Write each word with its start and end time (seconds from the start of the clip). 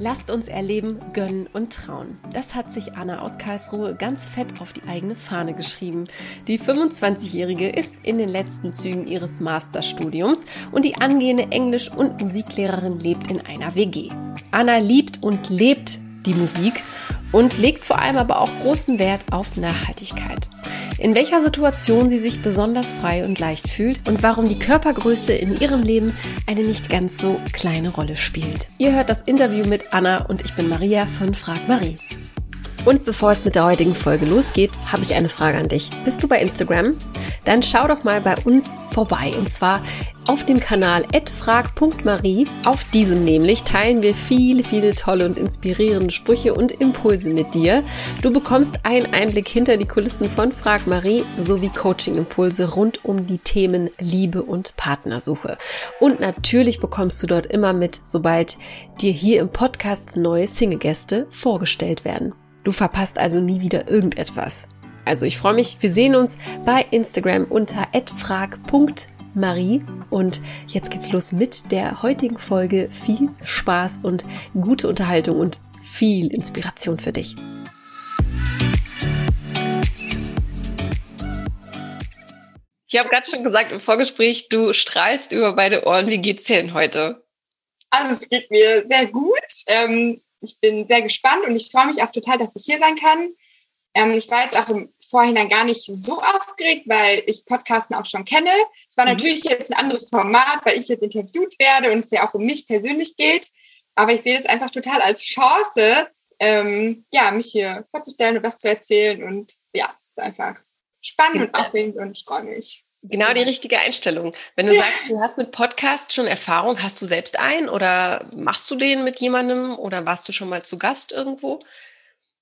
Lasst 0.00 0.30
uns 0.30 0.46
erleben, 0.46 1.00
gönnen 1.12 1.48
und 1.52 1.72
trauen. 1.72 2.18
Das 2.32 2.54
hat 2.54 2.72
sich 2.72 2.94
Anna 2.94 3.20
aus 3.20 3.36
Karlsruhe 3.36 3.96
ganz 3.96 4.28
fett 4.28 4.60
auf 4.60 4.72
die 4.72 4.88
eigene 4.88 5.16
Fahne 5.16 5.54
geschrieben. 5.54 6.06
Die 6.46 6.60
25-Jährige 6.60 7.68
ist 7.68 7.96
in 8.04 8.18
den 8.18 8.28
letzten 8.28 8.72
Zügen 8.72 9.08
ihres 9.08 9.40
Masterstudiums 9.40 10.46
und 10.70 10.84
die 10.84 10.96
angehende 10.96 11.50
Englisch- 11.50 11.90
und 11.90 12.20
Musiklehrerin 12.20 13.00
lebt 13.00 13.30
in 13.32 13.44
einer 13.44 13.74
WG. 13.74 14.10
Anna 14.52 14.78
liebt 14.78 15.20
und 15.20 15.50
lebt 15.50 15.98
die 16.26 16.34
Musik 16.34 16.84
und 17.32 17.58
legt 17.58 17.84
vor 17.84 17.98
allem 17.98 18.18
aber 18.18 18.40
auch 18.40 18.50
großen 18.60 19.00
Wert 19.00 19.24
auf 19.32 19.56
Nachhaltigkeit 19.56 20.48
in 20.98 21.14
welcher 21.14 21.40
Situation 21.40 22.10
sie 22.10 22.18
sich 22.18 22.42
besonders 22.42 22.90
frei 22.90 23.24
und 23.24 23.38
leicht 23.38 23.68
fühlt 23.68 24.06
und 24.08 24.22
warum 24.22 24.48
die 24.48 24.58
Körpergröße 24.58 25.32
in 25.32 25.58
ihrem 25.58 25.82
Leben 25.82 26.16
eine 26.46 26.62
nicht 26.62 26.90
ganz 26.90 27.18
so 27.18 27.40
kleine 27.52 27.90
Rolle 27.90 28.16
spielt. 28.16 28.68
Ihr 28.78 28.92
hört 28.92 29.08
das 29.08 29.22
Interview 29.22 29.64
mit 29.66 29.92
Anna 29.92 30.26
und 30.26 30.44
ich 30.44 30.54
bin 30.54 30.68
Maria 30.68 31.06
von 31.18 31.34
Frag 31.34 31.68
Marie. 31.68 31.98
Und 32.84 33.04
bevor 33.04 33.30
es 33.30 33.44
mit 33.44 33.54
der 33.54 33.64
heutigen 33.64 33.94
Folge 33.94 34.26
losgeht, 34.26 34.70
habe 34.90 35.02
ich 35.02 35.14
eine 35.14 35.28
Frage 35.28 35.58
an 35.58 35.68
dich. 35.68 35.90
Bist 36.04 36.22
du 36.22 36.28
bei 36.28 36.40
Instagram? 36.40 36.94
Dann 37.48 37.62
schau 37.62 37.88
doch 37.88 38.04
mal 38.04 38.20
bei 38.20 38.34
uns 38.44 38.76
vorbei. 38.90 39.32
Und 39.38 39.50
zwar 39.50 39.80
auf 40.26 40.44
dem 40.44 40.60
Kanal 40.60 41.06
frag.marie. 41.38 42.44
Auf 42.66 42.84
diesem 42.90 43.24
nämlich 43.24 43.64
teilen 43.64 44.02
wir 44.02 44.14
viele, 44.14 44.62
viele 44.62 44.94
tolle 44.94 45.24
und 45.24 45.38
inspirierende 45.38 46.10
Sprüche 46.10 46.52
und 46.52 46.72
Impulse 46.72 47.30
mit 47.30 47.54
dir. 47.54 47.84
Du 48.20 48.30
bekommst 48.30 48.80
einen 48.82 49.14
Einblick 49.14 49.48
hinter 49.48 49.78
die 49.78 49.86
Kulissen 49.86 50.28
von 50.28 50.52
Frag 50.52 50.86
Marie 50.86 51.24
sowie 51.38 51.70
Coaching-Impulse 51.70 52.72
rund 52.72 53.02
um 53.06 53.26
die 53.26 53.38
Themen 53.38 53.88
Liebe 53.98 54.42
und 54.42 54.76
Partnersuche. 54.76 55.56
Und 56.00 56.20
natürlich 56.20 56.80
bekommst 56.80 57.22
du 57.22 57.26
dort 57.26 57.46
immer 57.46 57.72
mit, 57.72 57.98
sobald 58.04 58.58
dir 59.00 59.12
hier 59.12 59.40
im 59.40 59.48
Podcast 59.48 60.18
neue 60.18 60.46
Single-Gäste 60.46 61.26
vorgestellt 61.30 62.04
werden. 62.04 62.34
Du 62.62 62.72
verpasst 62.72 63.18
also 63.18 63.40
nie 63.40 63.62
wieder 63.62 63.88
irgendetwas. 63.88 64.68
Also 65.08 65.24
ich 65.24 65.38
freue 65.38 65.54
mich, 65.54 65.78
wir 65.80 65.90
sehen 65.90 66.14
uns 66.14 66.36
bei 66.66 66.84
Instagram 66.90 67.46
unter 67.46 67.88
frag.marie 68.14 69.82
und 70.10 70.42
jetzt 70.66 70.90
geht's 70.90 71.10
los 71.12 71.32
mit 71.32 71.72
der 71.72 72.02
heutigen 72.02 72.36
Folge. 72.36 72.90
Viel 72.90 73.30
Spaß 73.42 74.00
und 74.02 74.26
gute 74.52 74.86
Unterhaltung 74.86 75.40
und 75.40 75.58
viel 75.82 76.30
Inspiration 76.30 77.00
für 77.00 77.12
dich. 77.12 77.36
Ich 82.90 82.98
habe 82.98 83.08
gerade 83.08 83.30
schon 83.30 83.44
gesagt 83.44 83.72
im 83.72 83.80
Vorgespräch, 83.80 84.50
du 84.50 84.74
strahlst 84.74 85.32
über 85.32 85.54
beide 85.54 85.86
Ohren. 85.86 86.08
Wie 86.08 86.18
geht's 86.18 86.44
dir 86.44 86.56
denn 86.56 86.74
heute? 86.74 87.24
Also 87.88 88.12
es 88.12 88.28
geht 88.28 88.50
mir 88.50 88.84
sehr 88.86 89.06
gut. 89.06 89.32
Ähm, 89.68 90.20
ich 90.42 90.60
bin 90.60 90.86
sehr 90.86 91.00
gespannt 91.00 91.46
und 91.46 91.56
ich 91.56 91.70
freue 91.70 91.86
mich 91.86 92.02
auch 92.02 92.10
total, 92.10 92.36
dass 92.36 92.54
ich 92.56 92.64
hier 92.66 92.78
sein 92.78 92.96
kann. 92.96 93.30
Ähm, 93.94 94.12
ich 94.12 94.30
war 94.30 94.42
jetzt 94.42 94.58
auch 94.58 94.68
im 94.68 94.92
Vorhinein 95.10 95.48
gar 95.48 95.64
nicht 95.64 95.82
so 95.82 96.20
aufgeregt, 96.20 96.82
weil 96.86 97.22
ich 97.26 97.44
Podcasten 97.46 97.96
auch 97.96 98.06
schon 98.06 98.24
kenne. 98.24 98.50
Es 98.88 98.96
war 98.96 99.06
mhm. 99.06 99.12
natürlich 99.12 99.44
jetzt 99.44 99.72
ein 99.72 99.78
anderes 99.78 100.08
Format, 100.08 100.60
weil 100.64 100.76
ich 100.76 100.88
jetzt 100.88 101.02
interviewt 101.02 101.58
werde 101.58 101.92
und 101.92 102.00
es 102.00 102.10
ja 102.10 102.28
auch 102.28 102.34
um 102.34 102.44
mich 102.44 102.66
persönlich 102.66 103.16
geht. 103.16 103.48
Aber 103.94 104.12
ich 104.12 104.22
sehe 104.22 104.34
das 104.34 104.46
einfach 104.46 104.70
total 104.70 105.00
als 105.02 105.24
Chance, 105.24 106.08
ähm, 106.38 107.04
ja, 107.12 107.30
mich 107.30 107.52
hier 107.52 107.84
vorzustellen 107.90 108.36
und 108.36 108.44
was 108.44 108.58
zu 108.58 108.68
erzählen. 108.68 109.24
Und 109.24 109.52
ja, 109.72 109.92
es 109.96 110.10
ist 110.10 110.20
einfach 110.20 110.56
spannend 111.00 111.42
und 111.42 111.54
aufregend 111.54 111.96
und 111.96 112.16
ich 112.16 112.24
freue 112.24 112.44
mich. 112.44 112.84
Genau 113.02 113.32
die 113.32 113.42
richtige 113.42 113.78
Einstellung. 113.78 114.34
Wenn 114.56 114.66
du 114.66 114.74
sagst, 114.76 115.08
du 115.08 115.20
hast 115.20 115.38
mit 115.38 115.52
Podcast 115.52 116.12
schon 116.12 116.26
Erfahrung, 116.26 116.82
hast 116.82 117.00
du 117.00 117.06
selbst 117.06 117.38
einen 117.38 117.68
oder 117.68 118.28
machst 118.34 118.68
du 118.70 118.74
den 118.74 119.04
mit 119.04 119.20
jemandem 119.20 119.78
oder 119.78 120.04
warst 120.04 120.28
du 120.28 120.32
schon 120.32 120.48
mal 120.48 120.64
zu 120.64 120.78
Gast 120.78 121.12
irgendwo? 121.12 121.60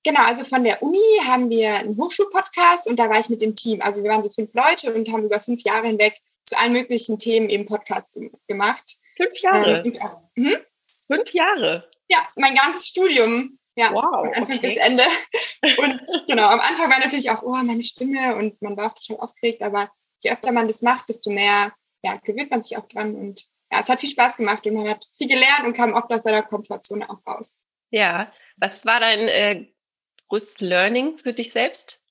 Genau, 0.07 0.21
also 0.21 0.45
von 0.45 0.63
der 0.63 0.81
Uni 0.81 1.19
haben 1.25 1.49
wir 1.49 1.75
einen 1.75 1.97
Hochschulpodcast 1.97 2.87
und 2.87 2.97
da 2.97 3.09
war 3.09 3.19
ich 3.19 3.27
mit 3.27 3.41
dem 3.41 3.55
Team. 3.55 3.81
Also 3.81 4.03
wir 4.03 4.09
waren 4.09 4.23
so 4.23 4.29
fünf 4.29 4.53
Leute 4.53 4.93
und 4.93 5.11
haben 5.11 5.25
über 5.25 5.41
fünf 5.41 5.61
Jahre 5.63 5.87
hinweg 5.87 6.17
zu 6.45 6.57
allen 6.57 6.71
möglichen 6.71 7.19
Themen 7.19 7.49
eben 7.49 7.65
Podcasts 7.65 8.17
gemacht. 8.47 8.95
Fünf 9.17 9.37
Jahre? 9.41 9.83
Ähm, 9.83 9.99
hm? 10.37 10.55
Fünf 11.07 11.33
Jahre? 11.33 11.91
Ja, 12.07 12.19
mein 12.37 12.55
ganzes 12.55 12.87
Studium. 12.87 13.59
Ja, 13.75 13.91
wow, 13.91 14.21
von 14.21 14.33
Anfang 14.33 14.43
okay. 14.43 14.75
bis 14.75 14.77
Ende. 14.77 15.03
Und 15.61 16.25
genau, 16.25 16.47
am 16.47 16.61
Anfang 16.61 16.89
war 16.89 16.99
natürlich 16.99 17.29
auch, 17.29 17.43
oh, 17.43 17.57
meine 17.57 17.83
Stimme 17.83 18.37
und 18.37 18.61
man 18.61 18.77
war 18.77 18.85
auch 18.85 18.93
total 18.93 19.25
aufgeregt, 19.25 19.61
aber 19.61 19.91
je 20.23 20.31
öfter 20.31 20.53
man 20.53 20.67
das 20.67 20.83
macht, 20.83 21.09
desto 21.09 21.31
mehr 21.31 21.73
ja, 22.01 22.15
gewöhnt 22.23 22.49
man 22.49 22.61
sich 22.61 22.77
auch 22.77 22.87
dran. 22.87 23.13
Und 23.13 23.43
ja, 23.73 23.79
es 23.79 23.89
hat 23.89 23.99
viel 23.99 24.09
Spaß 24.09 24.37
gemacht 24.37 24.65
und 24.65 24.73
man 24.73 24.87
hat 24.87 25.05
viel 25.17 25.27
gelernt 25.27 25.65
und 25.65 25.75
kam 25.75 25.93
oft 25.93 26.09
aus 26.13 26.23
seiner 26.23 26.43
Komfortzone 26.43 27.09
auch 27.09 27.19
raus. 27.27 27.59
Ja, 27.91 28.31
was 28.55 28.85
war 28.85 29.01
dein 29.01 29.27
äh, 29.27 29.67
größtes 30.29 30.59
Learning 30.61 31.17
für 31.17 31.33
dich 31.33 31.51
selbst? 31.51 32.03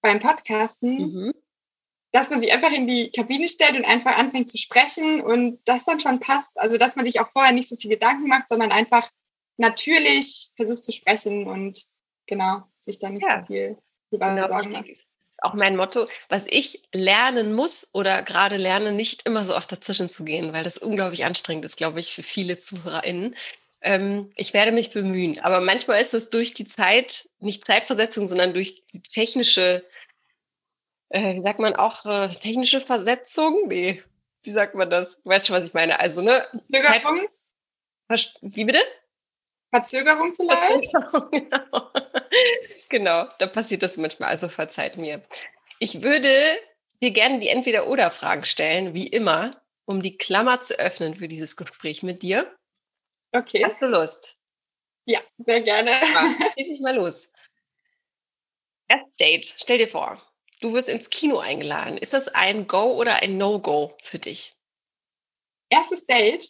Beim 0.00 0.18
Podcasten, 0.18 0.96
mhm. 0.96 1.34
dass 2.12 2.30
man 2.30 2.40
sich 2.40 2.52
einfach 2.52 2.72
in 2.72 2.86
die 2.86 3.10
Kabine 3.10 3.48
stellt 3.48 3.76
und 3.76 3.84
einfach 3.84 4.16
anfängt 4.16 4.50
zu 4.50 4.56
sprechen 4.56 5.20
und 5.20 5.60
das 5.64 5.84
dann 5.84 6.00
schon 6.00 6.20
passt. 6.20 6.58
Also, 6.58 6.78
dass 6.78 6.96
man 6.96 7.06
sich 7.06 7.20
auch 7.20 7.28
vorher 7.28 7.52
nicht 7.52 7.68
so 7.68 7.76
viel 7.76 7.90
Gedanken 7.90 8.28
macht, 8.28 8.48
sondern 8.48 8.72
einfach 8.72 9.08
natürlich 9.56 10.50
versucht 10.56 10.84
zu 10.84 10.92
sprechen 10.92 11.46
und 11.46 11.78
genau, 12.26 12.62
sich 12.80 12.98
dann 12.98 13.14
nicht 13.14 13.26
ja. 13.26 13.40
so 13.40 13.46
viel 13.46 13.78
über 14.10 14.34
genau, 14.34 14.48
Sorgen 14.48 14.72
macht 14.72 14.88
auch 15.42 15.54
mein 15.54 15.76
Motto, 15.76 16.08
was 16.28 16.46
ich 16.48 16.82
lernen 16.92 17.52
muss 17.52 17.90
oder 17.92 18.22
gerade 18.22 18.56
lerne, 18.56 18.92
nicht 18.92 19.26
immer 19.26 19.44
so 19.44 19.56
oft 19.56 19.70
dazwischen 19.70 20.08
zu 20.08 20.24
gehen, 20.24 20.52
weil 20.52 20.64
das 20.64 20.78
unglaublich 20.78 21.24
anstrengend 21.24 21.64
ist, 21.64 21.76
glaube 21.76 22.00
ich, 22.00 22.12
für 22.12 22.22
viele 22.22 22.58
ZuhörerInnen. 22.58 23.34
Ähm, 23.82 24.30
ich 24.36 24.54
werde 24.54 24.72
mich 24.72 24.92
bemühen, 24.92 25.40
aber 25.40 25.60
manchmal 25.60 26.00
ist 26.00 26.14
es 26.14 26.30
durch 26.30 26.54
die 26.54 26.66
Zeit, 26.66 27.28
nicht 27.40 27.66
Zeitversetzung, 27.66 28.28
sondern 28.28 28.54
durch 28.54 28.86
die 28.86 29.02
technische, 29.02 29.84
äh, 31.08 31.34
wie 31.34 31.42
sagt 31.42 31.58
man 31.58 31.74
auch, 31.74 32.06
äh, 32.06 32.28
technische 32.28 32.80
Versetzung? 32.80 33.66
Nee, 33.66 34.02
wie 34.44 34.50
sagt 34.50 34.76
man 34.76 34.88
das? 34.88 35.20
Du 35.22 35.30
weißt 35.30 35.48
schon, 35.48 35.56
was 35.56 35.68
ich 35.68 35.74
meine. 35.74 35.98
Also, 35.98 36.22
ne? 36.22 36.46
Verzögerung? 36.70 37.26
Wie 38.42 38.64
bitte? 38.64 38.80
Verzögerung 39.72 40.34
vielleicht? 40.34 40.90
Verzögerung, 40.90 41.30
genau. 41.30 41.90
genau, 42.88 43.28
da 43.38 43.46
passiert 43.46 43.82
das 43.82 43.96
manchmal, 43.96 44.28
also 44.28 44.48
verzeiht 44.48 44.98
mir. 44.98 45.22
Ich 45.78 46.02
würde 46.02 46.28
dir 47.00 47.10
gerne 47.10 47.40
die 47.40 47.48
Entweder-Oder-Fragen 47.48 48.44
stellen, 48.44 48.94
wie 48.94 49.06
immer, 49.06 49.60
um 49.86 50.02
die 50.02 50.18
Klammer 50.18 50.60
zu 50.60 50.78
öffnen 50.78 51.14
für 51.14 51.26
dieses 51.26 51.56
Gespräch 51.56 52.02
mit 52.02 52.22
dir. 52.22 52.52
Okay. 53.32 53.64
Hast 53.64 53.80
du 53.80 53.86
Lust? 53.86 54.36
Ja, 55.06 55.20
sehr 55.38 55.60
gerne. 55.62 55.90
Schieß 56.54 56.68
dich 56.68 56.80
mal 56.80 56.94
los. 56.94 57.28
Erstes 58.88 59.16
Date, 59.16 59.54
stell 59.56 59.78
dir 59.78 59.88
vor, 59.88 60.20
du 60.60 60.74
wirst 60.74 60.88
ins 60.88 61.08
Kino 61.08 61.38
eingeladen. 61.38 61.96
Ist 61.96 62.12
das 62.12 62.28
ein 62.28 62.66
Go 62.66 62.92
oder 62.92 63.16
ein 63.16 63.38
No-Go 63.38 63.96
für 64.02 64.18
dich? 64.18 64.54
Erstes 65.70 66.04
Date? 66.04 66.46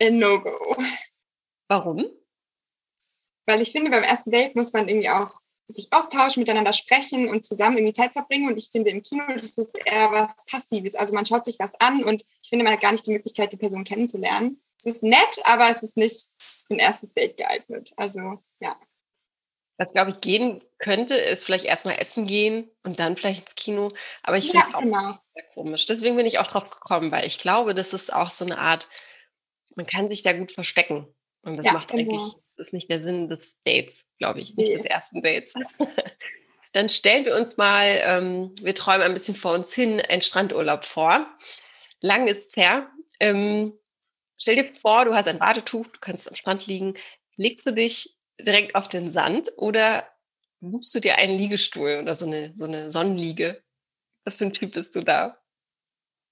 Ein 0.00 0.18
No-Go. 0.18 0.76
Warum? 1.68 2.06
Weil 3.46 3.62
ich 3.62 3.72
finde, 3.72 3.90
beim 3.90 4.02
ersten 4.02 4.30
Date 4.30 4.54
muss 4.56 4.74
man 4.74 4.88
irgendwie 4.88 5.08
auch 5.08 5.40
sich 5.68 5.88
austauschen, 5.92 6.42
miteinander 6.42 6.72
sprechen 6.72 7.28
und 7.28 7.44
zusammen 7.44 7.78
irgendwie 7.78 7.94
Zeit 7.94 8.12
verbringen. 8.12 8.48
Und 8.48 8.58
ich 8.58 8.68
finde, 8.70 8.90
im 8.90 9.02
Kino 9.02 9.24
das 9.34 9.56
ist 9.56 9.78
eher 9.86 10.10
was 10.12 10.34
Passives. 10.46 10.94
Also 10.94 11.14
man 11.14 11.24
schaut 11.24 11.44
sich 11.44 11.58
was 11.58 11.74
an 11.80 12.04
und 12.04 12.22
ich 12.42 12.48
finde, 12.48 12.64
man 12.64 12.74
hat 12.74 12.82
gar 12.82 12.92
nicht 12.92 13.06
die 13.06 13.12
Möglichkeit, 13.12 13.52
die 13.52 13.56
Person 13.56 13.84
kennenzulernen. 13.84 14.60
Es 14.84 14.94
ist 14.94 15.02
nett, 15.02 15.40
aber 15.44 15.70
es 15.70 15.82
ist 15.82 15.96
nicht 15.96 16.30
für 16.38 16.74
ein 16.74 16.78
erstes 16.78 17.12
Date 17.12 17.36
geeignet. 17.36 17.90
Also, 17.96 18.42
ja. 18.60 18.76
Was, 19.76 19.92
glaube 19.92 20.10
ich, 20.10 20.20
gehen 20.20 20.62
könnte, 20.78 21.16
ist 21.16 21.44
vielleicht 21.44 21.64
erstmal 21.64 21.98
essen 21.98 22.26
gehen 22.26 22.70
und 22.82 23.00
dann 23.00 23.16
vielleicht 23.16 23.42
ins 23.42 23.54
Kino. 23.54 23.92
Aber 24.22 24.36
ich 24.36 24.50
finde 24.50 24.66
es 24.68 24.74
auch 24.74 24.80
genau. 24.80 25.18
sehr 25.34 25.44
komisch. 25.54 25.86
Deswegen 25.86 26.16
bin 26.16 26.26
ich 26.26 26.38
auch 26.38 26.46
drauf 26.46 26.68
gekommen, 26.68 27.10
weil 27.10 27.26
ich 27.26 27.38
glaube, 27.38 27.74
das 27.74 27.94
ist 27.94 28.12
auch 28.12 28.30
so 28.30 28.44
eine 28.44 28.58
Art, 28.58 28.88
man 29.76 29.86
kann 29.86 30.08
sich 30.08 30.22
da 30.22 30.32
gut 30.32 30.52
verstecken. 30.52 31.06
Und 31.42 31.56
das 31.56 31.66
ja, 31.66 31.72
macht 31.72 31.88
genau. 31.88 32.02
eigentlich 32.02 32.34
das 32.60 32.66
ist 32.66 32.72
nicht 32.74 32.90
der 32.90 33.02
Sinn 33.02 33.28
des 33.28 33.60
Dates, 33.64 33.94
glaube 34.18 34.40
ich, 34.40 34.54
nicht 34.54 34.68
nee. 34.68 34.76
des 34.76 34.86
ersten 34.86 35.22
Dates. 35.22 35.54
Dann 36.72 36.88
stellen 36.88 37.24
wir 37.24 37.34
uns 37.34 37.56
mal, 37.56 37.86
ähm, 38.04 38.54
wir 38.60 38.74
träumen 38.74 39.02
ein 39.02 39.14
bisschen 39.14 39.34
vor 39.34 39.54
uns 39.54 39.72
hin, 39.72 40.00
einen 40.00 40.22
Strandurlaub 40.22 40.84
vor. 40.84 41.26
Lang 42.00 42.28
ist 42.28 42.48
es 42.48 42.56
her. 42.56 42.90
Ähm, 43.18 43.72
stell 44.40 44.56
dir 44.56 44.74
vor, 44.74 45.04
du 45.04 45.14
hast 45.14 45.28
ein 45.28 45.38
Badetuch, 45.38 45.86
du 45.86 46.00
kannst 46.00 46.28
am 46.28 46.34
Strand 46.34 46.66
liegen. 46.66 46.94
Legst 47.36 47.66
du 47.66 47.72
dich 47.72 48.16
direkt 48.40 48.74
auf 48.74 48.88
den 48.88 49.12
Sand 49.12 49.50
oder 49.56 50.08
buchst 50.60 50.94
du 50.94 51.00
dir 51.00 51.16
einen 51.16 51.36
Liegestuhl 51.38 52.00
oder 52.02 52.14
so 52.14 52.26
eine, 52.26 52.52
so 52.56 52.64
eine 52.64 52.90
Sonnenliege? 52.90 53.62
Was 54.24 54.38
für 54.38 54.46
ein 54.46 54.52
Typ 54.52 54.72
bist 54.72 54.94
du 54.96 55.02
da? 55.02 55.38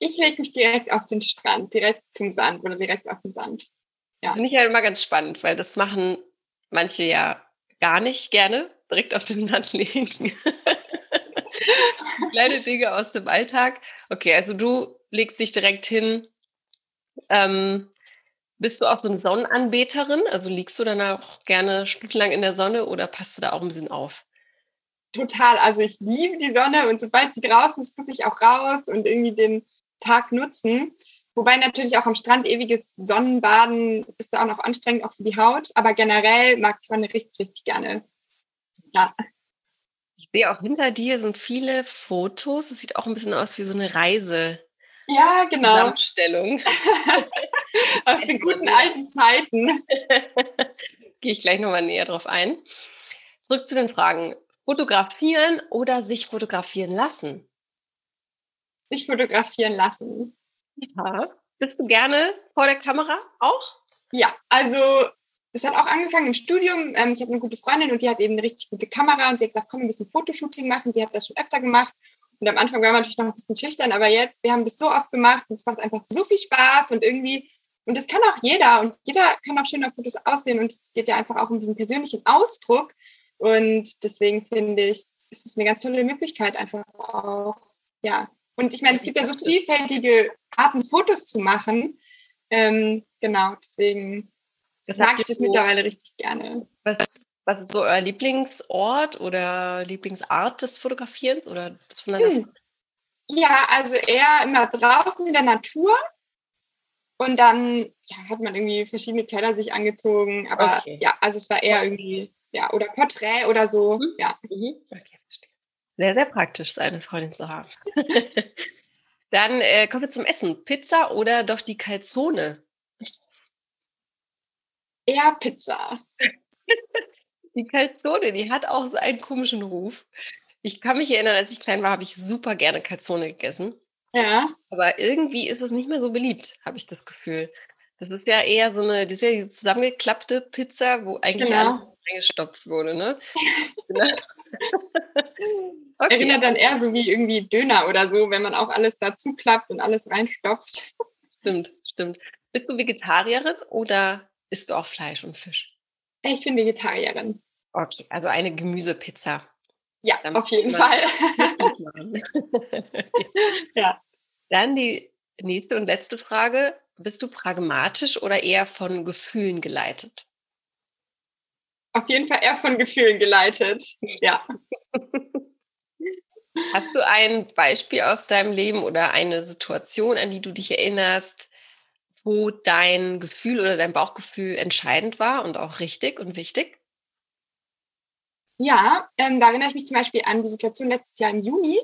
Ich 0.01 0.17
lege 0.19 0.41
mich 0.41 0.53
direkt 0.53 0.93
auf 0.93 1.07
den 1.07 1.23
Strand, 1.23 1.75
direkt 1.75 2.03
zum 2.13 2.31
Sand 2.31 2.63
oder 2.63 2.77
direkt 2.77 3.09
auf 3.09 3.21
den 3.23 3.35
Sand. 3.35 3.65
Ja. 4.23 4.29
Das 4.29 4.35
finde 4.35 4.47
ich 4.47 4.53
ja 4.53 4.65
immer 4.65 4.83
ganz 4.83 5.03
spannend, 5.03 5.43
weil 5.43 5.57
das 5.57 5.77
machen 5.77 6.19
manche 6.71 7.05
ja 7.05 7.43
gar 7.81 8.01
nicht 8.01 8.31
gerne, 8.31 8.71
direkt 8.91 9.15
auf 9.15 9.25
den 9.25 9.49
Sand 9.49 9.73
legen. 9.75 10.07
Kleine 12.31 12.61
Dinge 12.61 12.95
aus 12.95 13.13
dem 13.13 13.27
Alltag. 13.29 13.81
Okay, 14.11 14.35
also 14.35 14.55
du 14.55 14.95
legst 15.11 15.41
dich 15.41 15.53
direkt 15.53 15.87
hin. 15.87 16.29
Ähm, 17.29 17.91
Bist 18.59 18.81
du 18.81 18.87
auch 18.87 18.99
so 18.99 19.09
eine 19.09 19.21
Sonnenanbeterin? 19.21 20.23
Also 20.31 20.51
liegst 20.51 20.79
du 20.79 20.85
dann 20.85 21.01
auch 21.01 21.45
gerne 21.45 21.87
stundenlang 21.87 22.33
in 22.33 22.43
der 22.43 22.55
Sonne 22.55 22.87
oder 22.87 23.07
passt 23.07 23.37
du 23.37 23.43
da 23.43 23.53
auch 23.53 23.63
ein 23.63 23.69
bisschen 23.69 23.91
auf? 23.91 24.25
Total. 25.13 25.59
Also 25.59 25.81
ich 25.81 26.01
liebe 26.01 26.37
die 26.39 26.53
Sonne 26.53 26.89
und 26.89 27.01
sobald 27.01 27.35
sie 27.35 27.41
draußen 27.41 27.83
ist, 27.83 27.97
muss 27.97 28.09
ich 28.09 28.25
auch 28.25 28.41
raus 28.43 28.89
und 28.89 29.07
irgendwie 29.07 29.33
den 29.33 29.65
Tag 30.01 30.33
nutzen. 30.33 30.93
Wobei 31.35 31.57
natürlich 31.57 31.97
auch 31.97 32.07
am 32.07 32.17
Strand 32.17 32.47
ewiges 32.47 32.97
Sonnenbaden 32.97 34.05
ist 34.19 34.37
auch 34.37 34.45
noch 34.45 34.59
anstrengend, 34.59 35.05
auch 35.05 35.13
für 35.13 35.23
die 35.23 35.37
Haut. 35.37 35.69
Aber 35.75 35.95
generell 35.95 36.57
mag 36.57 36.79
ich 36.81 36.89
Sonne 36.89 37.13
richtig, 37.15 37.39
richtig 37.39 37.65
gerne. 37.65 38.05
Ja. 38.93 39.15
Ich 40.17 40.29
sehe 40.33 40.51
auch 40.51 40.61
hinter 40.61 40.91
dir 40.91 41.21
sind 41.21 41.39
viele 41.39 41.85
Fotos. 41.85 42.73
Es 42.73 42.81
sieht 42.81 42.97
auch 42.97 43.07
ein 43.07 43.15
bisschen 43.15 43.35
aus 43.35 43.57
wie 43.57 43.63
so 43.63 43.75
eine 43.75 43.95
Reise. 43.95 44.59
Ja, 45.07 45.45
genau. 45.45 45.75
Zusammenstellung. 45.75 46.61
Aus 48.05 48.27
den 48.27 48.41
guten 48.41 48.69
alten 48.69 49.07
Zeiten. 49.07 49.69
Gehe 51.21 51.33
ich 51.33 51.41
gleich 51.41 51.61
nochmal 51.61 51.83
näher 51.83 52.05
drauf 52.05 52.27
ein. 52.27 52.59
Zurück 53.43 53.69
zu 53.69 53.75
den 53.75 53.89
Fragen. 53.89 54.37
Fotografieren 54.65 55.63
oder 55.71 56.03
sich 56.03 56.27
fotografieren 56.27 56.93
lassen? 56.93 57.49
Sich 58.91 59.07
fotografieren 59.07 59.73
lassen. 59.73 60.37
Ja. 60.77 61.29
Bist 61.59 61.81
du 61.81 61.87
gerne 61.87 62.35
vor 62.55 62.67
der 62.67 62.77
Kamera 62.77 63.19
auch? 63.41 63.81
Ja, 64.13 64.33
also 64.49 65.09
es 65.53 65.65
hat 65.65 65.75
auch 65.75 65.87
angefangen 65.87 66.27
im 66.27 66.35
Studium. 66.35 66.95
Ähm, 66.95 67.13
ich 67.13 67.21
habe 67.21 67.33
eine 67.33 67.41
gute 67.41 67.57
Freundin 67.57 67.91
und 67.91 68.03
die 68.03 68.09
hat 68.09 68.21
eben 68.21 68.35
eine 68.35 68.43
richtig 68.43 68.71
gute 68.71 68.87
Kamera 68.87 69.29
und 69.31 69.39
sie 69.39 69.45
hat 69.45 69.51
gesagt, 69.51 69.69
komm, 69.71 69.83
ein 69.83 69.89
bisschen 69.89 70.07
Fotoshooting 70.07 70.69
machen. 70.69 70.93
Sie 70.93 71.03
hat 71.03 71.15
das 71.15 71.27
schon 71.27 71.37
öfter 71.37 71.61
gemacht. 71.61 71.95
Und 72.41 72.49
am 72.49 72.57
Anfang 72.57 72.81
war 72.83 72.93
man 72.93 73.01
natürlich 73.01 73.19
noch 73.19 73.27
ein 73.27 73.35
bisschen 73.35 73.57
schüchtern, 73.57 73.91
aber 73.91 74.07
jetzt, 74.07 74.45
wir 74.45 74.53
haben 74.53 74.65
das 74.65 74.77
so 74.77 74.89
oft 74.89 75.11
gemacht 75.11 75.45
und 75.49 75.57
es 75.57 75.67
macht 75.67 75.81
einfach 75.81 76.03
so 76.09 76.23
viel 76.25 76.39
Spaß 76.39 76.93
und 76.93 77.03
irgendwie, 77.03 77.51
und 77.89 77.97
das 77.97 78.07
kann 78.07 78.21
auch 78.31 78.43
jeder 78.43 78.83
und 78.83 78.95
jeder 79.07 79.35
kann 79.47 79.59
auch 79.59 79.65
schön 79.65 79.83
auf 79.83 79.95
Fotos 79.95 80.17
aussehen 80.27 80.59
und 80.59 80.71
es 80.71 80.93
geht 80.95 81.09
ja 81.09 81.17
einfach 81.17 81.37
auch 81.37 81.49
um 81.49 81.59
diesen 81.59 81.75
persönlichen 81.75 82.21
Ausdruck. 82.27 82.93
Und 83.39 84.05
deswegen 84.05 84.45
finde 84.45 84.83
ich, 84.83 85.07
es 85.31 85.47
ist 85.47 85.57
eine 85.57 85.65
ganz 85.65 85.81
tolle 85.81 86.05
Möglichkeit 86.05 86.55
einfach 86.57 86.85
auch, 86.99 87.57
ja. 88.03 88.31
Und 88.57 88.75
ich 88.75 88.83
meine, 88.83 88.97
es 88.99 89.05
gibt 89.05 89.17
ja 89.17 89.25
so 89.25 89.33
vielfältige 89.33 90.31
Arten, 90.59 90.85
Fotos 90.85 91.25
zu 91.25 91.39
machen. 91.39 91.99
Ähm, 92.51 93.07
genau, 93.23 93.55
deswegen 93.55 94.31
das 94.85 94.99
mag 94.99 95.19
ich 95.19 95.25
das 95.25 95.39
so, 95.39 95.45
mittlerweile 95.45 95.83
richtig 95.83 96.19
gerne. 96.19 96.69
Was, 96.85 96.99
was 97.47 97.61
ist 97.61 97.73
so 97.73 97.81
euer 97.81 98.03
Lieblingsort 98.03 99.19
oder 99.19 99.83
Lieblingsart 99.87 100.61
des 100.61 100.77
Fotografierens 100.77 101.49
oder 101.49 101.71
des 101.91 102.01
von 102.03 102.19
hm. 102.19 102.53
Ja, 103.31 103.67
also 103.71 103.95
eher 103.97 104.43
immer 104.45 104.67
draußen 104.67 105.27
in 105.27 105.33
der 105.33 105.43
Natur. 105.43 105.95
Und 107.19 107.37
dann 107.37 107.79
ja, 107.79 108.17
hat 108.31 108.41
man 108.41 108.55
irgendwie 108.55 108.87
verschiedene 108.87 109.25
Kleider 109.25 109.53
sich 109.53 109.73
angezogen. 109.73 110.51
Aber 110.51 110.79
okay. 110.79 110.99
ja, 111.03 111.17
also 111.21 111.37
es 111.37 111.51
war 111.51 111.63
eher 111.63 111.83
irgendwie, 111.83 112.33
ja, 112.53 112.73
oder 112.73 112.87
Porträt 112.95 113.47
oder 113.49 113.67
so. 113.67 113.99
Mhm. 113.99 114.15
Ja. 114.19 114.39
Mhm. 114.49 114.77
Okay, 114.89 115.19
verstehe. 115.27 115.51
Sehr, 115.97 116.15
sehr 116.15 116.27
praktisch, 116.27 116.75
seine 116.75 117.01
Freundin 117.01 117.33
zu 117.33 117.49
haben. 117.49 117.69
dann 119.31 119.61
äh, 119.61 119.89
kommen 119.89 120.03
wir 120.05 120.11
zum 120.11 120.25
Essen. 120.25 120.65
Pizza 120.65 121.13
oder 121.13 121.43
doch 121.43 121.61
die 121.61 121.77
Calzone? 121.77 122.63
Eher 125.05 125.37
Pizza. 125.41 125.99
die 127.55 127.67
Calzone, 127.67 128.33
die 128.33 128.53
hat 128.53 128.67
auch 128.67 128.87
so 128.89 128.97
einen 128.97 129.21
komischen 129.21 129.63
Ruf. 129.63 130.07
Ich 130.63 130.81
kann 130.81 130.99
mich 130.99 131.13
erinnern, 131.13 131.35
als 131.35 131.51
ich 131.51 131.61
klein 131.61 131.83
war, 131.83 131.91
habe 131.91 132.05
ich 132.05 132.15
super 132.15 132.55
gerne 132.55 132.81
Calzone 132.81 133.29
gegessen. 133.29 133.75
Ja. 134.13 134.47
Aber 134.71 134.99
irgendwie 134.99 135.49
ist 135.49 135.61
es 135.61 135.71
nicht 135.71 135.89
mehr 135.89 136.01
so 136.01 136.13
beliebt, 136.13 136.55
habe 136.65 136.77
ich 136.77 136.87
das 136.87 137.05
Gefühl. 137.05 137.51
Das 137.99 138.11
ist 138.11 138.27
ja 138.27 138.43
eher 138.43 138.75
so 138.75 138.83
eine, 138.83 139.05
das 139.05 139.15
ist 139.15 139.23
ja 139.23 139.31
die 139.33 139.49
zusammengeklappte 139.49 140.41
Pizza, 140.41 141.05
wo 141.05 141.17
eigentlich 141.17 141.49
genau. 141.49 141.71
alles 141.71 141.81
eingestopft 142.11 142.67
wurde, 142.67 142.95
ne? 142.95 143.19
Genau. 143.89 144.05
okay. 145.99 146.15
Erinnert 146.15 146.43
dann 146.43 146.55
eher 146.55 146.79
so 146.79 146.93
wie 146.93 147.11
irgendwie 147.11 147.49
Döner 147.49 147.89
oder 147.89 148.09
so, 148.09 148.31
wenn 148.31 148.43
man 148.43 148.55
auch 148.55 148.69
alles 148.69 148.99
dazu 148.99 149.35
klappt 149.35 149.71
und 149.71 149.81
alles 149.81 150.11
reinstopft. 150.11 150.95
Stimmt, 151.41 151.73
stimmt. 151.91 152.19
Bist 152.53 152.69
du 152.69 152.79
Vegetarierin 152.79 153.57
oder 153.69 154.29
Isst 154.51 154.71
du 154.71 154.75
auch 154.75 154.87
Fleisch 154.87 155.25
und 155.25 155.37
Fisch? 155.37 155.77
Ich 156.23 156.43
bin 156.45 156.57
Vegetarierin. 156.57 157.43
Okay, 157.73 158.07
also 158.09 158.29
eine 158.29 158.55
Gemüsepizza. 158.55 159.47
Ja, 160.03 160.19
Damit 160.23 160.43
auf 160.43 160.51
jeden 160.51 160.71
Fall. 160.71 160.99
ja. 163.75 164.01
Dann 164.49 164.77
die 164.77 165.11
nächste 165.43 165.77
und 165.77 165.87
letzte 165.87 166.19
Frage. 166.19 166.75
Bist 166.99 167.23
du 167.23 167.29
pragmatisch 167.29 168.21
oder 168.23 168.43
eher 168.43 168.67
von 168.67 169.05
Gefühlen 169.05 169.61
geleitet? 169.61 170.27
Auf 171.93 172.09
jeden 172.09 172.29
Fall 172.29 172.41
eher 172.43 172.57
von 172.57 172.77
Gefühlen 172.77 173.19
geleitet, 173.19 173.83
ja. 174.21 174.45
Hast 176.73 176.95
du 176.95 177.07
ein 177.07 177.53
Beispiel 177.55 178.03
aus 178.03 178.27
deinem 178.27 178.53
Leben 178.53 178.83
oder 178.83 179.13
eine 179.13 179.45
Situation, 179.45 180.19
an 180.19 180.31
die 180.31 180.41
du 180.41 180.53
dich 180.53 180.73
erinnerst, 180.73 181.51
wo 182.25 182.51
dein 182.51 183.21
Gefühl 183.21 183.61
oder 183.61 183.77
dein 183.77 183.93
Bauchgefühl 183.93 184.57
entscheidend 184.57 185.21
war 185.21 185.45
und 185.45 185.57
auch 185.57 185.81
richtig 185.81 186.19
und 186.19 186.37
wichtig? 186.37 186.78
Ja, 188.59 189.09
ähm, 189.17 189.39
da 189.39 189.49
erinnere 189.49 189.69
ich 189.69 189.75
mich 189.75 189.87
zum 189.87 189.97
Beispiel 189.97 190.23
an 190.25 190.43
die 190.43 190.49
Situation 190.49 190.89
letztes 190.89 191.19
Jahr 191.21 191.31
im 191.31 191.41
Juni. 191.41 191.79